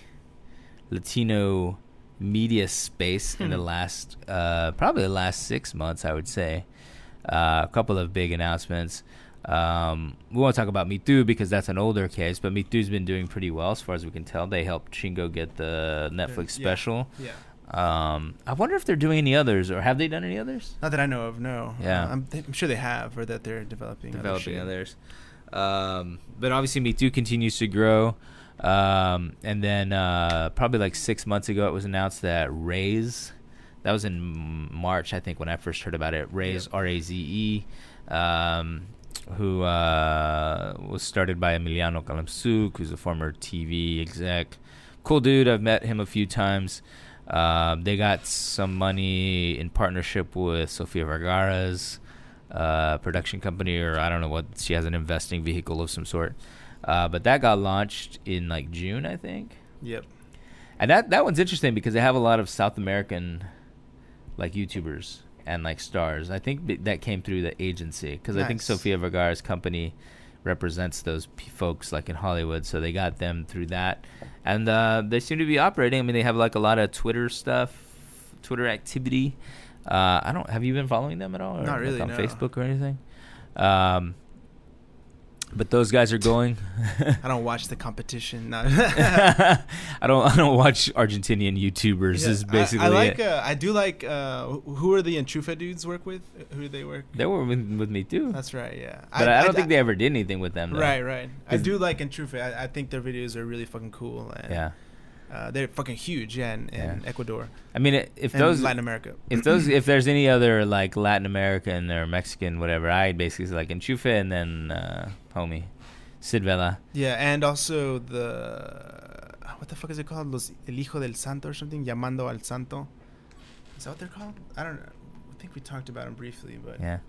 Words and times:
Latino 0.90 1.78
media 2.20 2.68
space 2.68 3.36
in 3.40 3.50
the 3.52 3.56
Hmm. 3.58 3.64
last, 3.64 4.18
uh, 4.28 4.72
probably 4.74 5.04
the 5.04 5.10
last 5.10 5.44
six 5.44 5.74
months, 5.74 6.04
I 6.06 6.14
would 6.14 6.28
say. 6.28 6.66
Uh, 7.28 7.62
a 7.64 7.70
couple 7.72 7.98
of 7.98 8.12
big 8.14 8.32
announcements. 8.32 9.04
Um, 9.46 10.18
we 10.32 10.38
won't 10.42 10.56
talk 10.56 10.68
about 10.68 10.88
Mitu 10.88 11.26
because 11.26 11.50
that's 11.50 11.70
an 11.70 11.78
older 11.78 12.08
case, 12.08 12.40
but 12.40 12.54
Mitu's 12.54 12.90
been 12.90 13.06
doing 13.06 13.28
pretty 13.28 13.50
well 13.52 13.72
as 13.72 13.82
far 13.82 13.96
as 13.96 14.04
we 14.06 14.12
can 14.12 14.24
tell. 14.26 14.46
They 14.48 14.64
helped 14.66 14.92
Chingo 14.92 15.32
get 15.32 15.56
the 15.56 16.10
Netflix 16.14 16.60
Yeah. 16.60 16.64
special. 16.66 17.08
Yeah. 17.18 17.32
Um, 17.72 18.36
I 18.48 18.54
wonder 18.54 18.76
if 18.76 18.86
they're 18.86 18.96
doing 18.96 19.20
any 19.20 19.36
others, 19.36 19.70
or 19.70 19.82
have 19.82 19.98
they 19.98 20.08
done 20.08 20.24
any 20.24 20.40
others? 20.40 20.76
Not 20.82 20.90
that 20.92 21.00
I 21.00 21.06
know 21.06 21.28
of. 21.28 21.40
No. 21.40 21.76
Yeah. 21.82 22.06
Uh, 22.06 22.12
I'm, 22.14 22.28
I'm 22.34 22.54
sure 22.54 22.68
they 22.68 22.76
have, 22.76 23.18
or 23.18 23.26
that 23.26 23.44
they're 23.44 23.64
developing. 23.64 24.12
other 24.12 24.20
developing 24.24 24.54
shit. 24.56 24.62
others. 24.62 24.96
Um, 25.54 26.20
but 26.40 26.52
obviously, 26.52 26.82
Mitu 26.82 27.14
continues 27.14 27.58
to 27.60 27.68
grow. 27.68 28.16
Um, 28.60 29.34
and 29.44 29.64
then 29.64 29.94
uh, 29.94 30.50
probably 30.50 30.80
like 30.80 30.96
six 30.96 31.26
months 31.26 31.48
ago, 31.48 31.68
it 31.68 31.72
was 31.72 31.86
announced 31.86 32.22
that 32.24 32.50
Raze, 32.52 33.32
that 33.84 33.92
was 33.92 34.04
in 34.04 34.20
March, 34.74 35.14
I 35.14 35.20
think, 35.20 35.40
when 35.40 35.48
I 35.48 35.56
first 35.58 35.84
heard 35.84 35.96
about 35.96 36.14
it. 36.14 36.28
Raze, 36.32 36.66
Yep. 36.66 36.74
R 36.74 36.86
A 36.88 37.00
Z 37.00 37.16
E, 37.16 37.66
um, 38.14 38.88
who 39.38 39.62
uh, 39.62 40.74
was 40.90 41.04
started 41.04 41.40
by 41.40 41.58
Emiliano 41.58 42.04
Calemzuk, 42.04 42.78
who's 42.78 42.92
a 42.92 42.98
former 42.98 43.32
TV 43.32 44.02
exec. 44.02 44.58
Cool 45.04 45.20
dude. 45.22 45.48
I've 45.48 45.62
met 45.62 45.84
him 45.86 46.00
a 46.00 46.06
few 46.06 46.26
times. 46.26 46.82
Um, 47.30 47.84
they 47.84 47.96
got 47.96 48.26
some 48.26 48.76
money 48.76 49.58
in 49.60 49.70
partnership 49.70 50.36
with 50.36 50.70
Sofia 50.70 51.06
Vergara's 51.06 52.00
uh, 52.52 52.98
production 53.00 53.40
company, 53.40 53.78
or 53.78 54.00
I 54.00 54.10
don't 54.10 54.22
know 54.22 54.30
what. 54.30 54.46
She 54.58 54.74
has 54.74 54.86
an 54.86 54.94
investing 54.94 55.44
vehicle 55.44 55.82
of 55.82 55.92
some 55.92 56.06
sort. 56.06 56.36
Uh, 56.84 57.08
but 57.08 57.24
that 57.24 57.42
got 57.42 57.60
launched 57.60 58.20
in 58.26 58.48
like 58.48 58.72
June, 58.72 59.06
I 59.06 59.18
think. 59.18 59.58
Yep. 59.82 60.06
And 60.80 60.90
that 60.90 61.10
that 61.10 61.24
one's 61.26 61.40
interesting 61.40 61.76
because 61.76 61.94
they 61.94 62.02
have 62.02 62.16
a 62.16 62.20
lot 62.20 62.40
of 62.40 62.50
South 62.50 62.78
American 62.78 63.44
like 64.38 64.54
YouTubers 64.54 65.20
and 65.46 65.64
like 65.64 65.80
stars. 65.80 66.32
I 66.32 66.40
think 66.40 66.84
that 66.86 67.02
came 67.02 67.22
through 67.22 67.42
the 67.42 67.62
agency 67.62 68.12
because 68.12 68.38
I 68.38 68.46
think 68.46 68.62
Sofia 68.62 68.98
Vergara's 68.98 69.42
company 69.42 69.94
represents 70.44 71.02
those 71.02 71.26
p- 71.36 71.50
folks 71.50 71.92
like 71.92 72.08
in 72.10 72.16
Hollywood, 72.16 72.66
so 72.66 72.80
they 72.80 72.94
got 72.94 73.18
them 73.18 73.46
through 73.46 73.68
that, 73.68 74.06
and 74.46 74.68
uh, 74.68 75.04
they 75.06 75.20
seem 75.20 75.40
to 75.40 75.46
be 75.46 75.60
operating. 75.60 76.00
I 76.00 76.02
mean, 76.02 76.14
they 76.14 76.24
have 76.24 76.36
like 76.36 76.56
a 76.56 76.60
lot 76.60 76.80
of 76.80 76.92
Twitter 76.92 77.30
stuff, 77.30 77.74
Twitter 78.44 78.68
activity. 78.68 79.36
Uh, 79.86 80.22
I 80.24 80.32
don't. 80.34 80.50
Have 80.50 80.64
you 80.64 80.74
been 80.74 80.88
following 80.88 81.18
them 81.18 81.36
at 81.36 81.42
all? 81.42 81.58
Or, 81.58 81.64
Not 81.64 81.74
like, 81.74 81.82
really, 81.82 82.02
on 82.02 82.10
no. 82.10 82.18
Facebook 82.18 82.58
or 82.58 82.62
anything. 82.62 82.98
Um, 83.56 84.16
but 85.54 85.70
those 85.70 85.92
guys 85.92 86.14
are 86.14 86.18
going. 86.18 86.58
I 87.24 87.28
don't 87.28 87.44
watch 87.44 87.68
the 87.68 87.76
competition. 87.76 88.50
No. 88.52 88.64
I 88.68 90.08
don't. 90.08 90.26
I 90.26 90.36
don't 90.36 90.56
watch 90.56 90.94
Argentinian 90.94 91.60
YouTubers. 91.62 92.24
Yeah, 92.24 92.30
is 92.30 92.44
basically 92.44 92.86
I, 92.86 92.90
I 92.90 92.94
like. 92.94 93.20
it. 93.20 93.22
Uh, 93.28 93.42
I 93.44 93.54
do 93.56 93.72
like. 93.72 94.04
Uh, 94.04 94.48
who 94.48 94.94
are 94.94 95.02
the 95.02 95.18
Enchufe 95.18 95.58
dudes 95.58 95.86
work 95.88 96.06
with? 96.06 96.22
Who 96.54 96.62
do 96.62 96.70
they 96.70 96.84
work? 96.84 97.06
They 97.16 97.26
were 97.26 97.44
with, 97.44 97.60
with 97.78 97.90
Mitu, 97.90 98.32
That's 98.32 98.54
right. 98.54 98.78
Yeah. 98.78 99.02
but 99.12 99.28
I, 99.28 99.44
don't 99.44 99.56
think 99.56 99.70
they 99.70 99.78
ever 99.78 99.96
did 99.96 100.08
anything 100.08 100.40
with 100.40 100.54
them. 100.54 100.72
Though. 100.72 100.80
Right. 100.80 101.02
Right. 101.02 101.30
I 101.50 101.58
do 101.58 101.78
like 101.78 102.00
Enchufe. 102.00 102.40
I, 102.40 102.64
I 102.64 102.68
think 102.68 102.90
their 102.90 103.02
videos 103.02 103.36
are 103.36 103.46
really 103.46 103.66
fucking 103.66 103.92
cool. 103.92 104.32
And, 104.36 104.52
Yeah, 104.52 104.72
Uh, 105.32 105.52
they're 105.52 105.68
fucking 105.68 105.96
huge. 105.96 106.38
Yeah. 106.38 106.54
In, 106.54 106.70
in 106.70 107.02
Yeah. 107.02 107.10
Ecuador. 107.10 107.50
I 107.76 107.80
mean, 107.80 108.08
if 108.16 108.32
those, 108.32 108.62
Latin 108.62 108.80
America. 108.80 109.16
if 109.30 109.44
those, 109.44 109.68
if 109.68 109.86
there's 109.86 110.08
any 110.08 110.28
other 110.28 110.66
like 110.66 110.96
Latin 110.96 111.26
American 111.26 111.92
or 111.92 112.08
Mexican, 112.08 112.60
whatever, 112.60 112.90
I 112.90 113.12
basically 113.14 113.46
say, 113.48 113.56
like 113.56 113.70
Enchufe 113.70 114.06
and 114.06 114.32
then 114.32 114.72
uh, 114.72 115.10
homie 115.36 115.64
Sid 116.20 116.44
Vela. 116.44 116.80
Yeah, 116.94 117.16
and 117.18 117.44
also 117.44 118.00
the 118.00 119.34
what 119.58 119.68
the 119.70 119.76
fuck 119.76 119.90
is 119.92 120.00
it 120.00 120.06
called? 120.08 120.32
Los 120.32 120.52
El 120.68 120.76
Hijo 120.76 121.00
del 121.00 121.14
Santo 121.14 121.50
or 121.50 121.54
something? 121.54 121.86
Llamando 121.86 122.30
al 122.30 122.40
Santo. 122.40 122.88
Is 123.78 123.84
that 123.86 123.92
what 123.92 124.00
they're 124.00 124.08
called? 124.10 124.34
I 124.58 124.64
don't 124.64 124.76
know. 124.76 124.90
I 125.32 125.42
think 125.42 125.56
we 125.56 125.62
talked 125.62 125.90
about 125.90 126.06
them 126.06 126.14
briefly, 126.16 126.58
but 126.64 126.80
Yeah, 126.82 127.00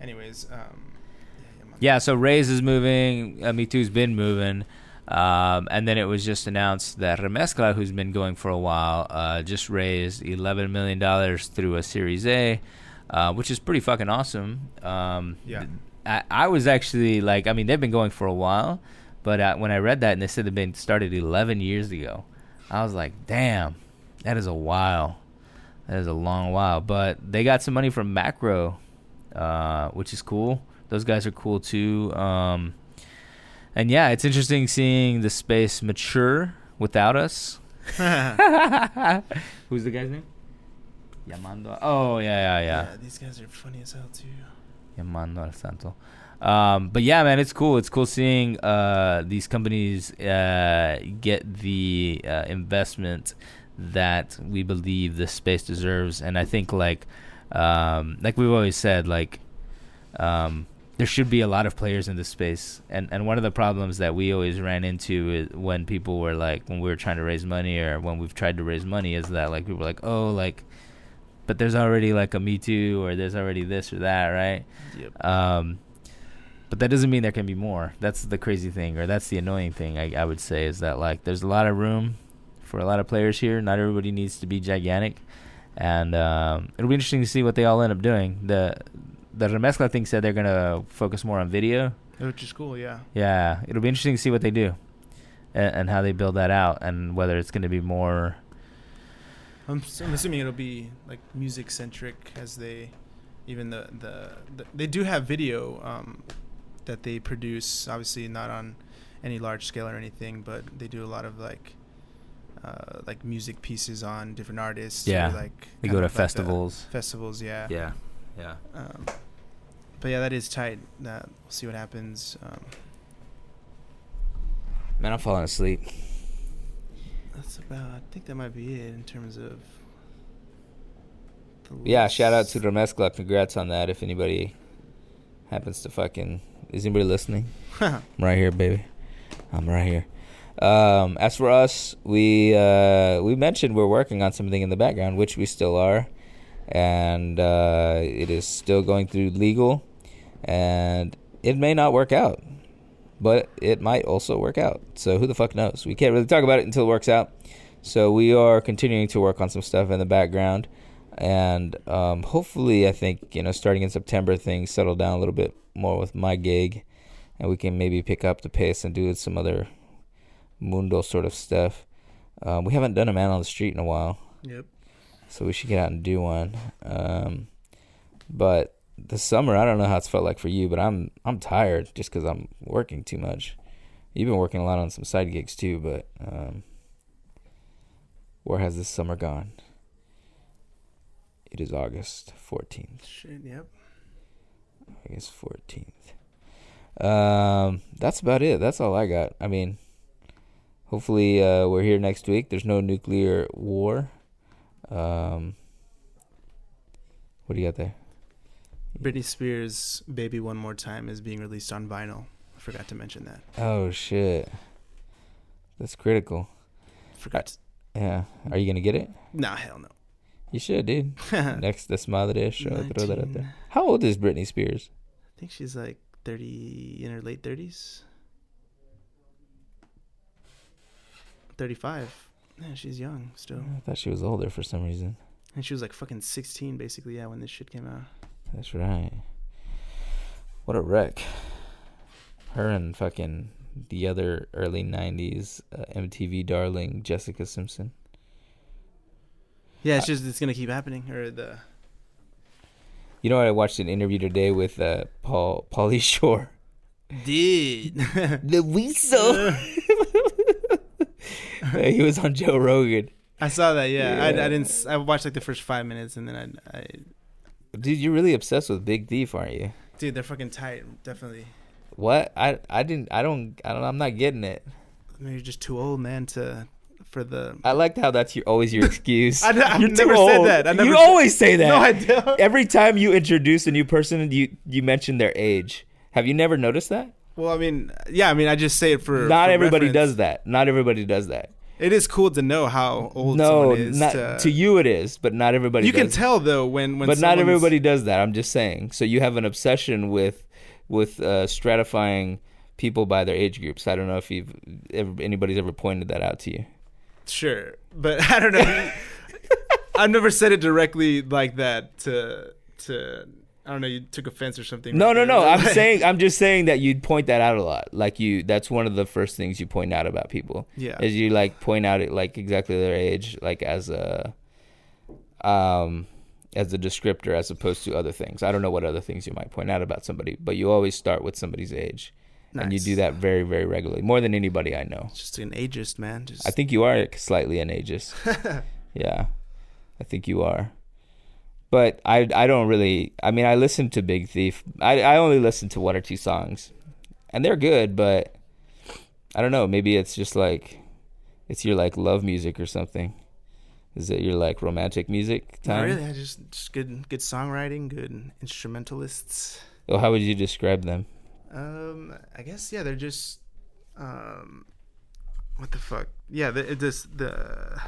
anyways, 0.00 0.46
um, 0.50 0.92
yeah, 1.38 1.74
yeah. 1.80 1.98
So 1.98 2.14
Raze 2.14 2.50
is 2.50 2.60
moving. 2.62 3.44
Uh, 3.44 3.52
Mitu's 3.52 3.90
been 3.90 4.16
moving. 4.16 4.64
Um, 5.06 5.68
and 5.70 5.88
then 5.88 5.96
it 5.96 6.04
was 6.04 6.22
just 6.22 6.46
announced 6.46 6.98
that 6.98 7.18
Remezcla, 7.18 7.74
who's 7.74 7.92
been 7.92 8.12
going 8.12 8.34
for 8.34 8.50
a 8.50 8.58
while, 8.58 9.06
uh, 9.08 9.42
just 9.42 9.70
raised 9.70 10.22
$11 10.22 10.70
million 10.70 11.00
through 11.38 11.76
a 11.76 11.82
Series 11.82 12.26
A, 12.26 12.60
uh, 13.08 13.32
which 13.32 13.50
is 13.50 13.58
pretty 13.58 13.80
fucking 13.80 14.10
awesome. 14.10 14.68
Um, 14.82 15.38
Yeah. 15.46 15.64
I, 16.08 16.22
I 16.30 16.48
was 16.48 16.66
actually 16.66 17.20
like, 17.20 17.46
I 17.46 17.52
mean, 17.52 17.66
they've 17.66 17.78
been 17.78 17.90
going 17.90 18.10
for 18.10 18.26
a 18.26 18.32
while, 18.32 18.80
but 19.22 19.40
uh, 19.40 19.56
when 19.56 19.70
I 19.70 19.76
read 19.76 20.00
that 20.00 20.14
and 20.14 20.22
they 20.22 20.26
said 20.26 20.46
they've 20.46 20.54
been 20.54 20.74
started 20.74 21.12
11 21.12 21.60
years 21.60 21.92
ago, 21.92 22.24
I 22.70 22.82
was 22.82 22.94
like, 22.94 23.12
damn, 23.26 23.76
that 24.24 24.36
is 24.38 24.46
a 24.46 24.54
while. 24.54 25.18
That 25.86 25.98
is 25.98 26.06
a 26.06 26.12
long 26.14 26.52
while. 26.52 26.80
But 26.80 27.18
they 27.30 27.44
got 27.44 27.62
some 27.62 27.74
money 27.74 27.90
from 27.90 28.14
Macro, 28.14 28.78
uh, 29.34 29.90
which 29.90 30.12
is 30.12 30.22
cool. 30.22 30.62
Those 30.88 31.04
guys 31.04 31.26
are 31.26 31.30
cool 31.30 31.60
too. 31.60 32.12
Um, 32.14 32.74
and 33.74 33.90
yeah, 33.90 34.08
it's 34.08 34.24
interesting 34.24 34.66
seeing 34.66 35.20
the 35.20 35.30
space 35.30 35.82
mature 35.82 36.54
without 36.78 37.16
us. 37.16 37.60
Who's 39.68 39.84
the 39.84 39.90
guy's 39.90 40.10
name? 40.10 40.24
Llamando. 41.28 41.78
Oh 41.82 42.18
yeah, 42.18 42.60
yeah, 42.60 42.64
yeah. 42.64 42.96
These 43.02 43.18
guys 43.18 43.40
are 43.40 43.48
funny 43.48 43.82
as 43.82 43.92
hell 43.92 44.08
too. 44.12 44.26
Llamando 44.98 45.38
al 45.38 45.52
Santo. 45.52 45.94
Um, 46.40 46.90
but 46.90 47.02
yeah, 47.02 47.22
man, 47.24 47.38
it's 47.38 47.52
cool. 47.52 47.78
It's 47.78 47.88
cool 47.88 48.06
seeing 48.06 48.58
uh, 48.60 49.24
these 49.26 49.46
companies 49.46 50.12
uh, 50.20 51.00
get 51.20 51.52
the 51.52 52.20
uh, 52.24 52.44
investment 52.48 53.34
that 53.78 54.38
we 54.48 54.62
believe 54.62 55.16
this 55.16 55.32
space 55.32 55.62
deserves, 55.62 56.20
and 56.22 56.38
I 56.38 56.44
think 56.44 56.72
like 56.72 57.06
um, 57.52 58.18
like 58.20 58.36
we've 58.36 58.50
always 58.50 58.76
said, 58.76 59.08
like 59.08 59.40
um, 60.18 60.66
there 60.96 61.06
should 61.06 61.30
be 61.30 61.40
a 61.40 61.48
lot 61.48 61.66
of 61.66 61.76
players 61.76 62.08
in 62.08 62.16
this 62.16 62.28
space, 62.28 62.82
and 62.88 63.08
and 63.10 63.26
one 63.26 63.36
of 63.36 63.42
the 63.42 63.50
problems 63.50 63.98
that 63.98 64.14
we 64.14 64.32
always 64.32 64.60
ran 64.60 64.84
into 64.84 65.48
when 65.54 65.86
people 65.86 66.20
were 66.20 66.34
like 66.34 66.68
when 66.68 66.80
we 66.80 66.88
were 66.88 66.96
trying 66.96 67.16
to 67.16 67.22
raise 67.22 67.44
money 67.44 67.78
or 67.78 67.98
when 68.00 68.18
we've 68.18 68.34
tried 68.34 68.56
to 68.58 68.64
raise 68.64 68.84
money 68.84 69.14
is 69.14 69.28
that 69.28 69.50
like 69.50 69.64
people 69.66 69.78
were 69.78 69.84
like 69.84 70.04
oh 70.04 70.30
like 70.30 70.64
but 71.48 71.58
there's 71.58 71.74
already 71.74 72.12
like 72.12 72.34
a 72.34 72.38
Mitu 72.38 73.00
or 73.00 73.16
there's 73.16 73.34
already 73.34 73.64
this 73.64 73.90
or 73.92 74.00
that, 74.00 74.28
right? 74.28 74.64
Yep. 74.96 75.24
Um, 75.24 75.78
but 76.68 76.78
that 76.80 76.88
doesn't 76.88 77.08
mean 77.08 77.22
there 77.22 77.32
can 77.32 77.46
be 77.46 77.54
more. 77.54 77.94
That's 78.00 78.22
the 78.26 78.36
crazy 78.36 78.70
thing, 78.70 78.98
or 78.98 79.06
that's 79.06 79.28
the 79.28 79.38
annoying 79.38 79.72
thing. 79.72 79.98
I, 79.98 80.12
I 80.14 80.26
would 80.26 80.40
say 80.40 80.66
is 80.66 80.80
that 80.80 80.98
like 80.98 81.24
there's 81.24 81.42
a 81.42 81.48
lot 81.48 81.66
of 81.66 81.78
room 81.78 82.18
for 82.62 82.78
a 82.78 82.84
lot 82.84 83.00
of 83.00 83.08
players 83.08 83.40
here. 83.40 83.62
Not 83.62 83.78
everybody 83.78 84.12
needs 84.12 84.38
to 84.40 84.46
be 84.46 84.60
gigantic, 84.60 85.16
and 85.74 86.14
um, 86.14 86.68
it'll 86.76 86.90
be 86.90 86.94
interesting 86.94 87.22
to 87.22 87.26
see 87.26 87.42
what 87.42 87.54
they 87.54 87.64
all 87.64 87.80
end 87.80 87.92
up 87.92 88.02
doing. 88.02 88.40
The 88.44 88.76
the 89.32 89.48
Remezcla 89.48 89.90
thing 89.90 90.04
said 90.04 90.22
they're 90.22 90.34
gonna 90.34 90.84
focus 90.88 91.24
more 91.24 91.40
on 91.40 91.48
video. 91.48 91.92
Which 92.18 92.42
is 92.42 92.52
cool. 92.52 92.76
Yeah. 92.76 93.00
Yeah, 93.14 93.62
it'll 93.66 93.80
be 93.80 93.88
interesting 93.88 94.14
to 94.14 94.18
see 94.18 94.30
what 94.30 94.42
they 94.42 94.50
do, 94.50 94.74
and, 95.54 95.74
and 95.74 95.90
how 95.90 96.02
they 96.02 96.12
build 96.12 96.34
that 96.34 96.50
out, 96.50 96.78
and 96.82 97.16
whether 97.16 97.38
it's 97.38 97.50
gonna 97.50 97.70
be 97.70 97.80
more. 97.80 98.36
I'm, 99.68 99.82
I'm 100.00 100.14
assuming 100.14 100.40
it'll 100.40 100.52
be 100.52 100.90
like 101.06 101.20
music 101.34 101.70
centric 101.70 102.32
as 102.36 102.56
they, 102.56 102.90
even 103.46 103.70
the, 103.70 103.88
the 103.92 104.30
the 104.56 104.64
they 104.74 104.86
do 104.86 105.02
have 105.04 105.24
video 105.24 105.80
um, 105.84 106.22
that 106.86 107.02
they 107.02 107.18
produce. 107.18 107.86
Obviously 107.86 108.26
not 108.28 108.50
on 108.50 108.76
any 109.22 109.38
large 109.38 109.66
scale 109.66 109.86
or 109.86 109.96
anything, 109.96 110.42
but 110.42 110.64
they 110.78 110.88
do 110.88 111.04
a 111.04 111.06
lot 111.06 111.24
of 111.24 111.38
like. 111.38 111.74
Uh, 112.64 112.98
like 113.06 113.24
music 113.24 113.62
pieces 113.62 114.02
on 114.02 114.34
different 114.34 114.58
artists. 114.58 115.06
Yeah. 115.06 115.28
like 115.28 115.68
They 115.80 115.86
go 115.86 115.98
to 116.00 116.02
like 116.02 116.10
festivals. 116.10 116.86
festivals, 116.90 117.40
yeah. 117.40 117.68
Yeah, 117.70 117.92
yeah. 118.36 118.56
Um, 118.74 119.06
but 120.00 120.08
yeah, 120.08 120.18
that 120.18 120.32
is 120.32 120.48
tight. 120.48 120.80
Uh, 121.00 121.20
we'll 121.24 121.50
see 121.50 121.66
what 121.66 121.76
happens. 121.76 122.36
Um, 122.42 122.58
Man, 124.98 125.12
I'm 125.12 125.20
falling 125.20 125.44
asleep. 125.44 125.82
That's 127.38 127.58
about. 127.58 127.90
I 127.90 128.00
think 128.10 128.26
that 128.26 128.34
might 128.34 128.54
be 128.54 128.74
it 128.80 128.94
in 128.94 129.04
terms 129.04 129.36
of. 129.36 129.60
the 131.64 131.76
Yeah, 131.84 132.08
shout 132.08 132.32
out 132.32 132.46
to 132.48 132.58
list. 132.58 132.96
Remezcla. 132.96 133.14
Congrats 133.14 133.56
on 133.56 133.68
that. 133.68 133.88
If 133.88 134.02
anybody 134.02 134.56
happens 135.50 135.80
to 135.82 135.88
fucking 135.88 136.40
is 136.70 136.84
anybody 136.84 137.04
listening? 137.04 137.46
I'm 137.80 138.02
right 138.18 138.36
here, 138.36 138.50
baby. 138.50 138.84
I'm 139.52 139.68
right 139.68 139.86
here. 139.86 140.06
Um, 140.60 141.16
as 141.20 141.36
for 141.36 141.50
us, 141.50 141.94
we 142.02 142.54
uh, 142.56 143.22
we 143.22 143.36
mentioned 143.36 143.76
we're 143.76 143.86
working 143.86 144.22
on 144.22 144.32
something 144.32 144.60
in 144.60 144.70
the 144.70 144.76
background, 144.76 145.16
which 145.16 145.36
we 145.36 145.46
still 145.46 145.76
are, 145.76 146.08
and 146.66 147.38
uh, 147.38 148.00
it 148.02 148.28
is 148.28 148.46
still 148.46 148.82
going 148.82 149.06
through 149.06 149.30
legal, 149.30 149.86
and 150.42 151.16
it 151.44 151.56
may 151.56 151.74
not 151.74 151.92
work 151.92 152.10
out, 152.10 152.42
but 153.20 153.48
it 153.60 153.80
might 153.80 154.04
also 154.04 154.38
work 154.38 154.58
out. 154.58 154.80
So 154.94 155.18
who 155.18 155.26
the 155.26 155.34
fuck 155.34 155.54
knows? 155.54 155.84
We 155.86 155.94
can't 155.94 156.12
really 156.12 156.26
talk 156.26 156.44
about 156.44 156.58
it 156.60 156.64
until 156.66 156.84
it 156.84 156.88
works 156.88 157.08
out. 157.08 157.32
So 157.82 158.10
we 158.12 158.34
are 158.34 158.60
continuing 158.60 159.08
to 159.08 159.20
work 159.20 159.40
on 159.40 159.48
some 159.48 159.62
stuff 159.62 159.90
in 159.90 159.98
the 159.98 160.06
background, 160.06 160.66
and 161.16 161.76
um, 161.88 162.22
hopefully, 162.24 162.86
I 162.88 162.92
think 162.92 163.34
you 163.34 163.42
know, 163.42 163.52
starting 163.52 163.82
in 163.82 163.90
September, 163.90 164.36
things 164.36 164.70
settle 164.70 164.96
down 164.96 165.12
a 165.14 165.18
little 165.18 165.34
bit 165.34 165.54
more 165.74 165.96
with 165.98 166.14
my 166.14 166.34
gig, 166.36 166.84
and 167.38 167.48
we 167.48 167.56
can 167.56 167.78
maybe 167.78 168.02
pick 168.02 168.24
up 168.24 168.40
the 168.40 168.48
pace 168.48 168.84
and 168.84 168.94
do 168.94 169.14
some 169.14 169.38
other 169.38 169.68
mundo 170.60 171.02
sort 171.02 171.24
of 171.24 171.32
stuff. 171.34 171.86
Um, 172.42 172.64
we 172.64 172.72
haven't 172.72 172.94
done 172.94 173.08
a 173.08 173.12
man 173.12 173.30
on 173.30 173.38
the 173.40 173.44
street 173.44 173.74
in 173.74 173.80
a 173.80 173.84
while, 173.84 174.18
Yep. 174.42 174.64
so 175.28 175.44
we 175.44 175.52
should 175.52 175.68
get 175.68 175.78
out 175.78 175.90
and 175.90 176.02
do 176.02 176.20
one. 176.20 176.56
Um, 176.82 177.46
but 178.28 178.77
the 179.06 179.18
summer. 179.18 179.56
I 179.56 179.64
don't 179.64 179.78
know 179.78 179.86
how 179.86 179.96
it's 179.96 180.08
felt 180.08 180.24
like 180.24 180.38
for 180.38 180.48
you, 180.48 180.68
but 180.68 180.78
I'm 180.78 181.10
I'm 181.24 181.38
tired 181.38 181.90
just 181.94 182.10
because 182.10 182.24
I'm 182.24 182.48
working 182.60 183.04
too 183.04 183.18
much. 183.18 183.56
You've 184.14 184.28
been 184.28 184.36
working 184.36 184.60
a 184.60 184.64
lot 184.64 184.78
on 184.78 184.90
some 184.90 185.04
side 185.04 185.32
gigs 185.32 185.54
too, 185.54 185.78
but 185.78 186.08
um, 186.20 186.64
where 188.42 188.58
has 188.58 188.76
this 188.76 188.88
summer 188.88 189.16
gone? 189.16 189.52
It 191.50 191.60
is 191.60 191.72
August 191.72 192.32
fourteenth. 192.36 193.06
Shit, 193.06 193.40
yep. 193.44 193.66
August 195.06 195.30
fourteenth. 195.30 196.12
Um, 197.00 197.82
that's 197.96 198.20
about 198.20 198.42
it. 198.42 198.58
That's 198.58 198.80
all 198.80 198.94
I 198.94 199.06
got. 199.06 199.34
I 199.40 199.46
mean, 199.46 199.78
hopefully 200.86 201.42
uh, 201.42 201.68
we're 201.68 201.82
here 201.82 201.98
next 201.98 202.26
week. 202.26 202.50
There's 202.50 202.64
no 202.64 202.80
nuclear 202.80 203.46
war. 203.54 204.10
Um, 204.90 205.54
what 207.46 207.54
do 207.54 207.62
you 207.62 207.68
got 207.68 207.76
there? 207.76 207.94
Britney 209.00 209.24
Spears' 209.24 210.02
"Baby 210.12 210.40
One 210.40 210.56
More 210.56 210.74
Time" 210.74 211.08
is 211.08 211.20
being 211.20 211.40
released 211.40 211.72
on 211.72 211.88
vinyl. 211.88 212.26
I 212.56 212.60
forgot 212.60 212.88
to 212.88 212.94
mention 212.94 213.24
that. 213.24 213.40
Oh 213.56 213.90
shit, 213.90 214.50
that's 215.78 215.94
critical. 215.94 216.48
Forgot. 217.16 217.56
Yeah, 217.94 218.24
are 218.50 218.58
you 218.58 218.66
gonna 218.66 218.80
get 218.80 218.94
it? 218.94 219.10
Nah, 219.32 219.56
hell 219.56 219.78
no. 219.78 219.88
You 220.50 220.60
should, 220.60 220.86
dude. 220.86 221.12
Next 221.32 221.88
Desmadre 221.90 222.52
show, 222.52 222.70
throw 222.94 223.06
that 223.06 223.18
out 223.18 223.32
there. 223.32 223.54
How 223.70 223.86
old 223.86 224.02
is 224.02 224.16
Britney 224.16 224.46
Spears? 224.46 224.90
I 225.36 225.40
think 225.40 225.52
she's 225.52 225.76
like 225.76 225.98
30 226.24 227.00
in 227.04 227.12
her 227.12 227.20
late 227.20 227.42
30s. 227.42 228.02
35. 231.58 232.28
Yeah, 232.60 232.74
she's 232.74 232.98
young 232.98 233.32
still. 233.34 233.62
I 233.76 233.80
thought 233.80 233.98
she 233.98 234.10
was 234.10 234.22
older 234.22 234.48
for 234.48 234.62
some 234.62 234.84
reason. 234.84 235.16
And 235.54 235.64
she 235.64 235.74
was 235.74 235.82
like 235.82 235.92
fucking 235.92 236.22
16 236.22 236.76
basically, 236.76 237.16
yeah, 237.16 237.26
when 237.26 237.40
this 237.40 237.50
shit 237.50 237.70
came 237.70 237.86
out. 237.86 238.02
That's 238.52 238.74
right. 238.74 239.12
What 240.64 240.76
a 240.76 240.80
wreck. 240.80 241.22
Her 242.52 242.68
and 242.68 242.96
fucking 242.96 243.50
the 243.88 244.06
other 244.08 244.48
early 244.54 244.82
90s 244.82 245.60
uh, 245.72 245.84
MTV 245.94 246.44
darling, 246.44 247.02
Jessica 247.02 247.46
Simpson. 247.46 247.92
Yeah, 249.82 249.98
it's 249.98 250.06
just 250.06 250.26
it's 250.26 250.40
going 250.40 250.48
to 250.48 250.54
keep 250.54 250.68
happening 250.68 251.08
or 251.10 251.30
the 251.30 251.58
You 253.22 253.30
know 253.30 253.36
what? 253.36 253.46
I 253.46 253.52
watched 253.52 253.78
an 253.78 253.88
interview 253.88 254.18
today 254.18 254.50
with 254.50 254.80
uh, 254.80 255.04
Paul 255.22 255.66
Pauly 255.72 256.00
Shore. 256.02 256.50
Dude. 257.24 257.94
The 257.94 258.62
weasel. 258.64 259.52
he 261.80 262.02
was 262.02 262.18
on 262.18 262.34
Joe 262.34 262.56
Rogan. 262.56 263.08
I 263.40 263.48
saw 263.48 263.72
that, 263.74 263.86
yeah. 263.86 264.22
I, 264.22 264.28
I 264.28 264.48
didn't 264.48 264.84
I 264.88 264.96
watched 264.96 265.24
like 265.24 265.34
the 265.34 265.40
first 265.40 265.62
5 265.62 265.86
minutes 265.86 266.16
and 266.16 266.28
then 266.28 266.58
I 266.66 266.78
I 266.78 266.86
Dude, 267.78 267.98
you're 267.98 268.12
really 268.12 268.34
obsessed 268.34 268.70
with 268.70 268.84
Big 268.84 269.08
Thief, 269.08 269.34
aren't 269.34 269.52
you? 269.52 269.72
dude, 269.98 270.14
they're 270.14 270.22
fucking 270.22 270.50
tight, 270.50 270.84
definitely. 271.02 271.44
What? 271.96 272.32
I 272.36 272.58
I 272.70 272.82
didn't 272.84 273.08
I 273.10 273.22
don't 273.22 273.60
I 273.64 273.72
don't 273.72 273.82
I'm 273.84 273.98
not 273.98 274.16
getting 274.16 274.44
it. 274.44 274.64
Maybe 275.18 275.34
you're 275.34 275.42
just 275.42 275.60
too 275.60 275.78
old, 275.78 275.98
man, 276.00 276.26
to 276.26 276.68
for 277.10 277.24
the 277.24 277.56
I 277.64 277.72
liked 277.72 277.98
how 277.98 278.10
that's 278.12 278.36
your 278.36 278.44
always 278.46 278.72
your 278.72 278.84
excuse. 278.92 279.42
I, 279.42 279.48
I've 279.50 279.80
You're 279.80 279.90
never 279.90 280.16
said 280.16 280.44
that. 280.44 280.68
I 280.68 280.72
never 280.72 280.88
you 280.88 280.94
said- 280.96 281.00
always 281.04 281.36
say 281.36 281.56
that. 281.56 281.68
No, 281.68 281.76
I 281.76 281.92
don't. 281.92 282.38
Every 282.40 282.64
time 282.66 282.96
you 282.96 283.12
introduce 283.12 283.66
a 283.66 283.72
new 283.72 283.84
person, 283.84 284.30
you 284.30 284.56
you 284.66 284.82
mention 284.82 285.18
their 285.18 285.32
age. 285.34 285.86
Have 286.12 286.26
you 286.26 286.34
never 286.34 286.56
noticed 286.56 286.88
that? 286.90 287.10
Well, 287.34 287.52
I 287.52 287.58
mean, 287.58 287.90
yeah, 288.10 288.30
I 288.30 288.34
mean, 288.34 288.48
I 288.48 288.54
just 288.56 288.78
say 288.78 288.92
it 288.92 289.02
for. 289.02 289.26
Not 289.28 289.46
for 289.48 289.52
everybody 289.52 289.86
reference. 289.86 290.10
does 290.10 290.16
that. 290.16 290.46
Not 290.46 290.68
everybody 290.68 291.04
does 291.04 291.26
that. 291.28 291.50
It 291.78 291.92
is 291.92 292.06
cool 292.06 292.30
to 292.32 292.42
know 292.42 292.66
how 292.66 293.12
old 293.14 293.36
no, 293.36 293.44
someone 293.44 293.78
is. 293.78 293.98
not 293.98 294.12
to, 294.12 294.38
to 294.40 294.50
you 294.50 294.78
it 294.78 294.86
is, 294.86 295.16
but 295.16 295.32
not 295.32 295.54
everybody. 295.54 295.86
you 295.86 295.92
can 295.92 296.10
tell 296.10 296.40
though 296.40 296.66
when 296.66 296.98
when. 296.98 297.06
but 297.06 297.18
not 297.18 297.38
everybody 297.38 297.78
does 297.78 298.04
that. 298.04 298.20
I'm 298.20 298.32
just 298.32 298.50
saying. 298.50 298.92
So 298.92 299.04
you 299.04 299.20
have 299.20 299.36
an 299.36 299.44
obsession 299.44 300.10
with 300.10 300.44
with 300.88 301.20
uh, 301.20 301.46
stratifying 301.46 302.38
people 302.76 303.06
by 303.06 303.24
their 303.24 303.34
age 303.34 303.60
groups. 303.60 303.86
I 303.86 303.94
don't 303.94 304.08
know 304.08 304.16
if 304.16 304.30
you've 304.30 304.54
ever, 304.90 305.22
anybody's 305.22 305.58
ever 305.58 305.72
pointed 305.72 306.08
that 306.08 306.22
out 306.22 306.40
to 306.40 306.52
you. 306.52 306.64
Sure, 307.26 307.74
but 307.94 308.20
I 308.30 308.40
don't 308.40 308.52
know. 308.52 308.92
I've 309.94 310.10
never 310.10 310.30
said 310.30 310.52
it 310.52 310.60
directly 310.60 311.22
like 311.22 311.56
that 311.56 311.98
to 311.98 312.54
to. 312.78 313.28
I 313.68 313.72
don't 313.72 313.82
know. 313.82 313.86
You 313.86 314.00
took 314.00 314.26
offense 314.26 314.58
or 314.58 314.64
something. 314.64 314.96
No, 314.96 315.08
right 315.08 315.12
no, 315.12 315.18
there, 315.18 315.26
no. 315.26 315.44
I'm 315.68 315.74
saying 315.74 316.02
I'm 316.02 316.18
just 316.18 316.38
saying 316.38 316.64
that 316.64 316.80
you'd 316.80 317.02
point 317.02 317.26
that 317.26 317.42
out 317.42 317.58
a 317.58 317.62
lot. 317.62 317.88
Like 317.92 318.18
you 318.18 318.42
that's 318.42 318.70
one 318.70 318.86
of 318.86 318.96
the 318.96 319.04
first 319.04 319.36
things 319.36 319.60
you 319.60 319.66
point 319.66 319.92
out 319.92 320.06
about 320.06 320.30
people. 320.30 320.66
Yeah. 320.74 320.98
Is 321.02 321.14
you 321.14 321.28
like 321.28 321.60
point 321.60 321.84
out 321.84 322.00
it 322.00 322.10
like 322.10 322.38
exactly 322.38 322.80
their 322.80 322.94
age 322.94 323.36
like 323.42 323.62
as 323.62 323.90
a 323.90 324.32
um 325.42 326.06
as 326.56 326.72
a 326.72 326.78
descriptor 326.78 327.34
as 327.34 327.50
opposed 327.50 327.84
to 327.84 327.94
other 327.94 328.10
things. 328.10 328.42
I 328.42 328.52
don't 328.52 328.62
know 328.62 328.70
what 328.70 328.84
other 328.84 329.02
things 329.02 329.26
you 329.26 329.34
might 329.34 329.50
point 329.50 329.70
out 329.70 329.82
about 329.82 330.02
somebody, 330.02 330.38
but 330.40 330.56
you 330.56 330.70
always 330.70 330.94
start 330.94 331.22
with 331.22 331.36
somebody's 331.36 331.72
age. 331.72 332.14
And 332.54 332.72
you 332.72 332.80
do 332.80 332.96
that 332.96 333.12
very 333.14 333.42
very 333.42 333.66
regularly. 333.66 334.00
More 334.00 334.22
than 334.22 334.34
anybody 334.34 334.74
I 334.74 334.84
know. 334.84 335.10
Just 335.14 335.38
an 335.38 335.50
ageist 335.50 335.98
man. 335.98 336.24
Just 336.24 336.48
I 336.48 336.50
think 336.50 336.72
you 336.72 336.84
are 336.84 337.06
slightly 337.14 337.60
an 337.60 337.68
ageist. 337.68 338.14
yeah. 338.94 339.26
I 340.00 340.04
think 340.04 340.26
you 340.26 340.42
are. 340.42 340.72
But 341.70 342.00
I 342.04 342.28
I 342.34 342.46
don't 342.46 342.68
really 342.68 343.12
I 343.22 343.30
mean 343.30 343.44
I 343.44 343.54
listen 343.54 343.90
to 343.90 344.02
Big 344.02 344.28
Thief. 344.28 344.64
I 344.80 345.02
I 345.02 345.16
only 345.16 345.38
listen 345.38 345.68
to 345.70 345.80
one 345.80 345.96
or 345.96 346.00
two 346.00 346.16
songs. 346.16 346.72
And 347.30 347.44
they're 347.44 347.56
good, 347.56 347.94
but 347.94 348.36
I 349.34 349.42
don't 349.42 349.52
know, 349.52 349.66
maybe 349.66 349.96
it's 349.96 350.14
just 350.14 350.34
like 350.34 350.78
it's 351.48 351.64
your 351.64 351.76
like 351.76 351.96
love 351.96 352.24
music 352.24 352.58
or 352.58 352.66
something. 352.66 353.14
Is 353.94 354.10
it 354.10 354.20
your 354.20 354.34
like 354.34 354.62
romantic 354.62 355.08
music 355.08 355.58
not 355.66 355.74
time? 355.74 355.84
really. 355.84 356.04
I 356.04 356.12
just 356.12 356.38
just 356.50 356.72
good 356.72 357.08
good 357.08 357.20
songwriting, 357.20 357.88
good 357.88 358.30
instrumentalists. 358.40 359.60
Well, 359.88 359.98
how 359.98 360.10
would 360.12 360.22
you 360.22 360.34
describe 360.34 360.84
them? 360.84 361.06
Um, 361.52 362.14
I 362.36 362.42
guess 362.42 362.72
yeah, 362.72 362.82
they're 362.82 362.94
just 362.94 363.40
um, 363.96 364.66
what 365.56 365.72
the 365.72 365.78
fuck? 365.78 366.08
Yeah, 366.30 366.50
the, 366.50 366.72
it 366.72 366.80
just 366.80 367.16
the 367.16 367.80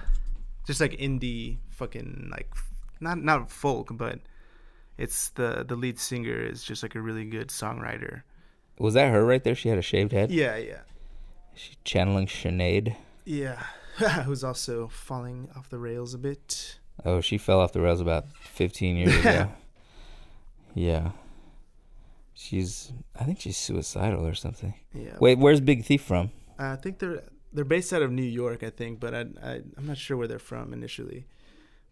just 0.66 0.80
like 0.80 0.92
indie 0.92 1.58
fucking 1.70 2.28
like 2.30 2.50
not 3.01 3.18
not 3.18 3.51
folk, 3.51 3.90
but 3.92 4.20
it's 4.98 5.30
the 5.30 5.64
the 5.66 5.76
lead 5.76 5.98
singer 5.98 6.38
is 6.40 6.62
just 6.62 6.82
like 6.82 6.94
a 6.94 7.01
really 7.01 7.24
good 7.24 7.48
songwriter. 7.48 8.22
Was 8.78 8.94
that 8.94 9.12
her 9.12 9.24
right 9.24 9.42
there? 9.44 9.55
She 9.55 9.68
had 9.68 9.78
a 9.78 9.82
shaved 9.82 10.12
head. 10.12 10.30
Yeah, 10.30 10.57
yeah, 10.57 10.80
She 11.55 11.74
channeling 11.84 12.26
Sinead. 12.26 12.96
yeah. 13.24 13.62
Who's 14.24 14.42
also 14.42 14.88
falling 14.88 15.51
off 15.55 15.68
the 15.68 15.78
rails 15.78 16.14
a 16.14 16.18
bit. 16.18 16.78
Oh, 17.05 17.20
she 17.20 17.36
fell 17.36 17.61
off 17.61 17.72
the 17.72 17.80
rails 17.82 18.01
about 18.01 18.32
15 18.40 18.96
years 18.96 19.14
ago. 19.18 19.51
yeah. 20.74 21.11
She's, 22.32 22.92
I 23.18 23.24
think 23.24 23.40
she's 23.40 23.59
suicidal 23.59 24.26
or 24.26 24.34
something. 24.34 24.72
Yeah. 24.94 25.16
Wait, 25.20 25.38
where's 25.38 25.61
Big 25.61 25.84
Thief 25.84 26.03
from? 26.03 26.30
I 26.59 26.76
think 26.76 26.98
they're 26.98 27.22
they're 27.53 27.64
based 27.64 27.92
out 27.92 28.01
of 28.01 28.11
New 28.12 28.22
York, 28.22 28.62
I 28.62 28.70
think, 28.70 29.01
but 29.01 29.14
I, 29.14 29.20
I 29.42 29.61
I'm 29.76 29.86
not 29.86 29.98
sure 29.98 30.16
where 30.16 30.28
they're 30.28 30.38
from 30.38 30.72
initially. 30.72 31.26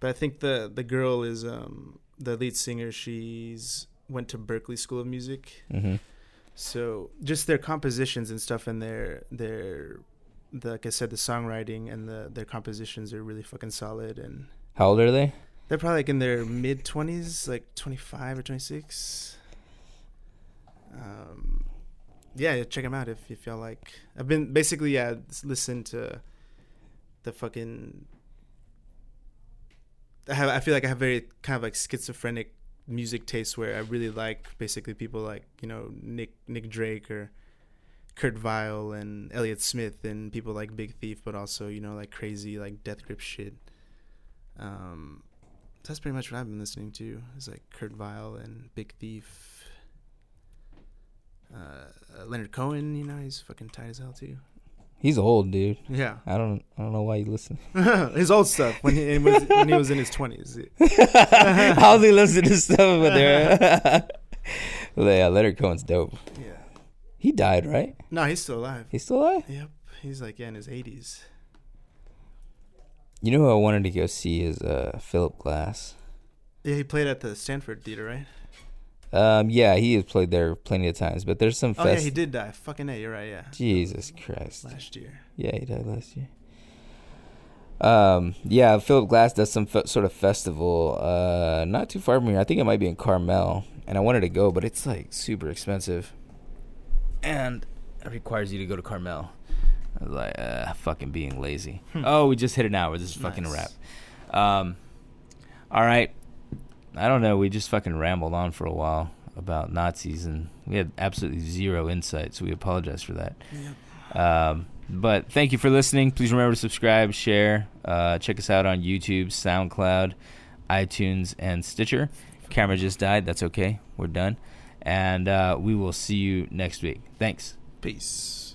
But 0.01 0.11
I 0.11 0.13
think 0.13 0.41
the 0.41 0.71
the 0.73 0.83
girl 0.85 1.23
is 1.23 1.45
um 1.45 1.99
the 2.19 2.37
lead 2.37 2.57
singer. 2.57 2.91
She's 2.93 3.87
went 4.09 4.29
to 4.29 4.39
Berklee 4.39 4.79
School 4.79 5.01
of 5.01 5.07
Music, 5.07 5.65
hmm 5.71 5.97
so 6.55 7.11
just 7.23 7.47
their 7.47 7.59
compositions 7.59 8.31
and 8.33 8.41
stuff, 8.41 8.67
and 8.67 8.83
their 8.83 9.23
their 9.31 10.01
the, 10.53 10.71
like 10.73 10.87
I 10.87 10.89
said, 10.91 11.11
the 11.11 11.17
songwriting 11.17 11.93
and 11.93 12.09
the 12.09 12.29
their 12.33 12.45
compositions 12.45 13.13
are 13.15 13.23
really 13.23 13.43
fucking 13.45 13.71
solid, 13.71 14.19
and 14.19 14.47
How 14.75 14.89
old 14.89 14.99
are 15.01 15.13
they? 15.13 15.33
they're 15.69 15.79
probably 15.79 15.99
like 15.99 16.09
in 16.09 16.19
their 16.19 16.45
mid 16.45 16.85
twenties, 16.85 17.47
like 17.47 17.75
twenty 17.77 17.97
five 17.97 18.39
or 18.39 18.43
twenty 18.43 18.59
six. 18.59 19.37
Um, 20.95 21.65
yeah, 22.35 22.55
yeah, 22.55 22.65
check 22.65 22.85
them 22.85 22.95
out 22.95 23.09
if 23.09 23.31
if 23.31 23.47
y'all 23.47 23.59
like. 23.59 23.93
I've 24.19 24.27
been 24.29 24.53
basically 24.53 24.91
yeah, 24.93 25.15
listen 25.45 25.85
to 25.85 26.21
the 27.23 27.33
fucking. 27.33 28.05
I 30.29 30.35
have 30.35 30.49
I 30.49 30.61
feel 30.61 30.74
like 30.74 30.85
I 30.85 30.89
have 30.89 30.99
very 30.99 31.29
kind 31.43 31.57
of 31.57 31.62
like 31.62 31.74
schizophrenic 31.74 32.55
music 32.87 33.26
taste 33.26 33.59
where 33.59 33.76
I 33.76 33.81
really 33.81 34.11
like 34.11 34.47
basically 34.59 34.95
people 34.95 35.20
like 35.20 35.45
you 35.61 35.68
know 35.68 35.91
Nick 36.03 36.35
Nick 36.47 36.68
Drake 36.68 37.11
or 37.11 37.31
Kurt 38.14 38.37
Vile 38.37 38.93
and 38.93 39.33
Elliott 39.33 39.62
Smith 39.62 40.05
and 40.05 40.33
people 40.33 40.53
like 40.53 40.74
Big 40.74 40.95
Thief, 40.97 41.22
but 41.24 41.35
also 41.35 41.68
you 41.68 41.81
know 41.81 41.95
like 41.95 42.11
crazy 42.11 42.59
like 42.59 42.83
Death 42.85 43.05
Grip 43.05 43.20
shit. 43.20 43.55
Um, 44.59 45.22
that's 45.85 46.01
pretty 46.01 46.14
much 46.14 46.33
what 46.33 46.39
I've 46.39 46.47
been 46.47 46.59
listening 46.59 46.91
to. 46.93 47.22
Is 47.37 47.49
like 47.49 47.62
Kurt 47.70 47.93
Vile 47.93 48.37
and 48.37 48.74
Big 48.74 48.95
Thief. 48.99 49.64
Uh, 51.55 52.24
Leonard 52.26 52.53
Cohen, 52.53 52.95
you 52.95 53.05
know, 53.05 53.16
he's 53.16 53.41
fucking 53.41 53.70
tight 53.70 53.89
as 53.89 53.99
hell 53.99 54.12
too. 54.12 54.37
He's 55.01 55.17
old, 55.17 55.53
dude. 55.53 55.79
Yeah, 55.89 56.17
I 56.27 56.37
don't, 56.37 56.65
I 56.77 56.83
don't 56.83 56.93
know 56.93 57.03
why 57.03 57.17
you 57.17 57.27
listen. 57.27 57.59
his 58.15 58.33
old 58.33 58.49
stuff 58.49 58.83
when 58.83 58.97
he 58.97 59.19
was, 59.19 59.45
when 59.45 59.69
he 59.69 59.75
was 59.75 59.91
in 59.91 59.99
his 59.99 60.11
twenties. 60.11 60.59
How's 60.79 62.03
he 62.03 62.11
listen 62.11 62.45
to 62.45 62.57
stuff 62.57 62.81
over 62.81 63.11
there? 63.11 64.09
yeah, 64.97 65.29
Leonard 65.29 65.57
Cohen's 65.57 65.85
dope. 65.85 66.15
Yeah. 66.37 66.57
He 67.17 67.31
died, 67.31 67.65
right? 67.65 67.95
No, 68.11 68.25
he's 68.25 68.43
still 68.43 68.59
alive. 68.59 68.87
He's 68.91 69.05
still 69.05 69.23
alive. 69.23 69.45
Yep, 69.49 69.71
he's 70.03 70.21
like 70.21 70.39
yeah 70.41 70.49
in 70.49 70.57
his 70.57 70.69
eighties. 70.69 71.25
You 73.23 73.33
know 73.33 73.39
who 73.39 73.51
I 73.51 73.55
wanted 73.55 73.85
to 73.85 73.91
go 73.91 74.07
see 74.07 74.43
is 74.43 74.59
uh, 74.59 74.99
Philip 75.01 75.39
Glass. 75.39 75.95
Yeah, 76.65 76.75
he 76.75 76.85
played 76.85 77.07
at 77.07 77.21
the 77.21 77.37
Stanford 77.37 77.85
Theater, 77.85 78.05
right? 78.05 78.27
Um, 79.13 79.49
yeah, 79.51 79.77
he 79.77 79.95
has 79.95 80.05
played 80.05 80.31
there 80.31 80.55
plenty 80.55 80.89
of 80.89 80.97
times, 80.97 81.25
but 81.25 81.39
there's 81.39 81.59
some. 81.59 81.75
Oh 81.79 81.87
yeah, 81.87 81.95
he 81.99 82.11
did 82.11 82.31
die. 82.33 82.51
Fucking 82.51 82.89
a, 82.89 83.01
you're 83.01 83.13
right. 83.13 83.29
Yeah, 83.29 83.45
Jesus 83.53 84.13
Christ. 84.25 84.65
last 84.65 84.97
year. 84.97 85.21
Yeah, 85.37 85.57
he 85.59 85.65
died 85.65 85.87
last 85.87 86.17
year. 86.17 86.29
Um, 87.81 88.35
yeah, 88.45 88.79
Philip 88.79 89.09
Glass 89.09 89.33
does 89.33 89.53
some 89.53 89.65
fe- 89.65 89.85
sort 89.87 90.05
of 90.05 90.13
festival, 90.13 90.99
uh, 91.01 91.65
not 91.65 91.89
too 91.89 92.01
far 92.01 92.17
from 92.19 92.29
here. 92.29 92.41
I 92.41 92.45
think 92.45 92.61
it 92.61 92.65
might 92.65 92.81
be 92.81 92.89
in 92.89 92.97
Carmel, 92.97 93.65
and 93.87 93.97
I 93.97 94.01
wanted 94.01 94.21
to 94.21 94.29
go, 94.29 94.51
but 94.51 94.65
it's 94.65 94.85
like 94.85 95.13
super 95.13 95.49
expensive, 95.49 96.13
and 97.23 97.65
it 98.05 98.11
requires 98.11 98.53
you 98.53 98.59
to 98.59 98.67
go 98.67 98.75
to 98.77 98.83
Carmel. 98.83 99.31
I 100.01 100.05
was 100.05 100.13
like, 100.13 100.35
uh, 100.39 100.73
fucking 100.75 101.11
being 101.13 101.41
lazy. 101.41 101.83
Hmm. 101.93 102.03
Oh, 102.05 102.27
we 102.27 102.37
just 102.37 102.57
hit 102.57 102.67
an 102.67 102.75
hour. 102.75 102.99
This 102.99 103.11
is 103.11 103.17
fucking 103.17 103.47
a 103.47 103.51
wrap. 103.51 103.71
Um, 104.35 104.77
all 105.71 105.83
right. 105.83 106.13
I 106.97 107.09
don't 107.09 107.22
know. 107.22 107.36
We 107.36 107.49
just 107.49 107.68
fucking 107.68 107.97
rambled 107.97 108.34
on 108.34 108.51
for 108.51 108.66
a 108.66 108.72
while 108.72 109.11
about 109.36 109.72
Nazis, 109.72 110.26
and 110.26 110.49
we 110.66 110.76
had 110.76 110.91
absolutely 110.99 111.41
zero 111.41 111.89
insight. 111.89 112.34
So 112.34 112.45
we 112.45 112.53
apologize 112.53 113.03
for 113.03 113.12
that. 113.14 113.36
Um, 114.14 114.66
but 114.91 115.30
thank 115.30 115.53
you 115.53 115.59
for 115.59 115.70
listening. 115.70 116.11
Please 116.11 116.32
remember 116.32 116.55
to 116.55 116.61
subscribe, 116.61 117.12
share, 117.12 117.68
uh, 117.84 118.18
check 118.18 118.39
us 118.39 118.51
out 118.51 118.66
on 118.66 118.80
YouTube, 118.80 119.26
SoundCloud, 119.26 120.14
iTunes, 120.70 121.34
and 121.39 121.64
Stitcher. 121.64 122.09
Camera 122.51 122.76
just 122.76 122.99
died. 122.99 123.26
That's 123.26 123.43
okay. 123.43 123.80
We're 123.97 124.07
done. 124.07 124.39
And 124.82 125.28
uh, 125.28 125.59
we 125.61 125.74
will 125.74 125.93
see 125.93 126.16
you 126.16 126.49
next 126.51 126.82
week. 126.82 127.03
Thanks. 127.18 127.57
Peace. 127.80 128.48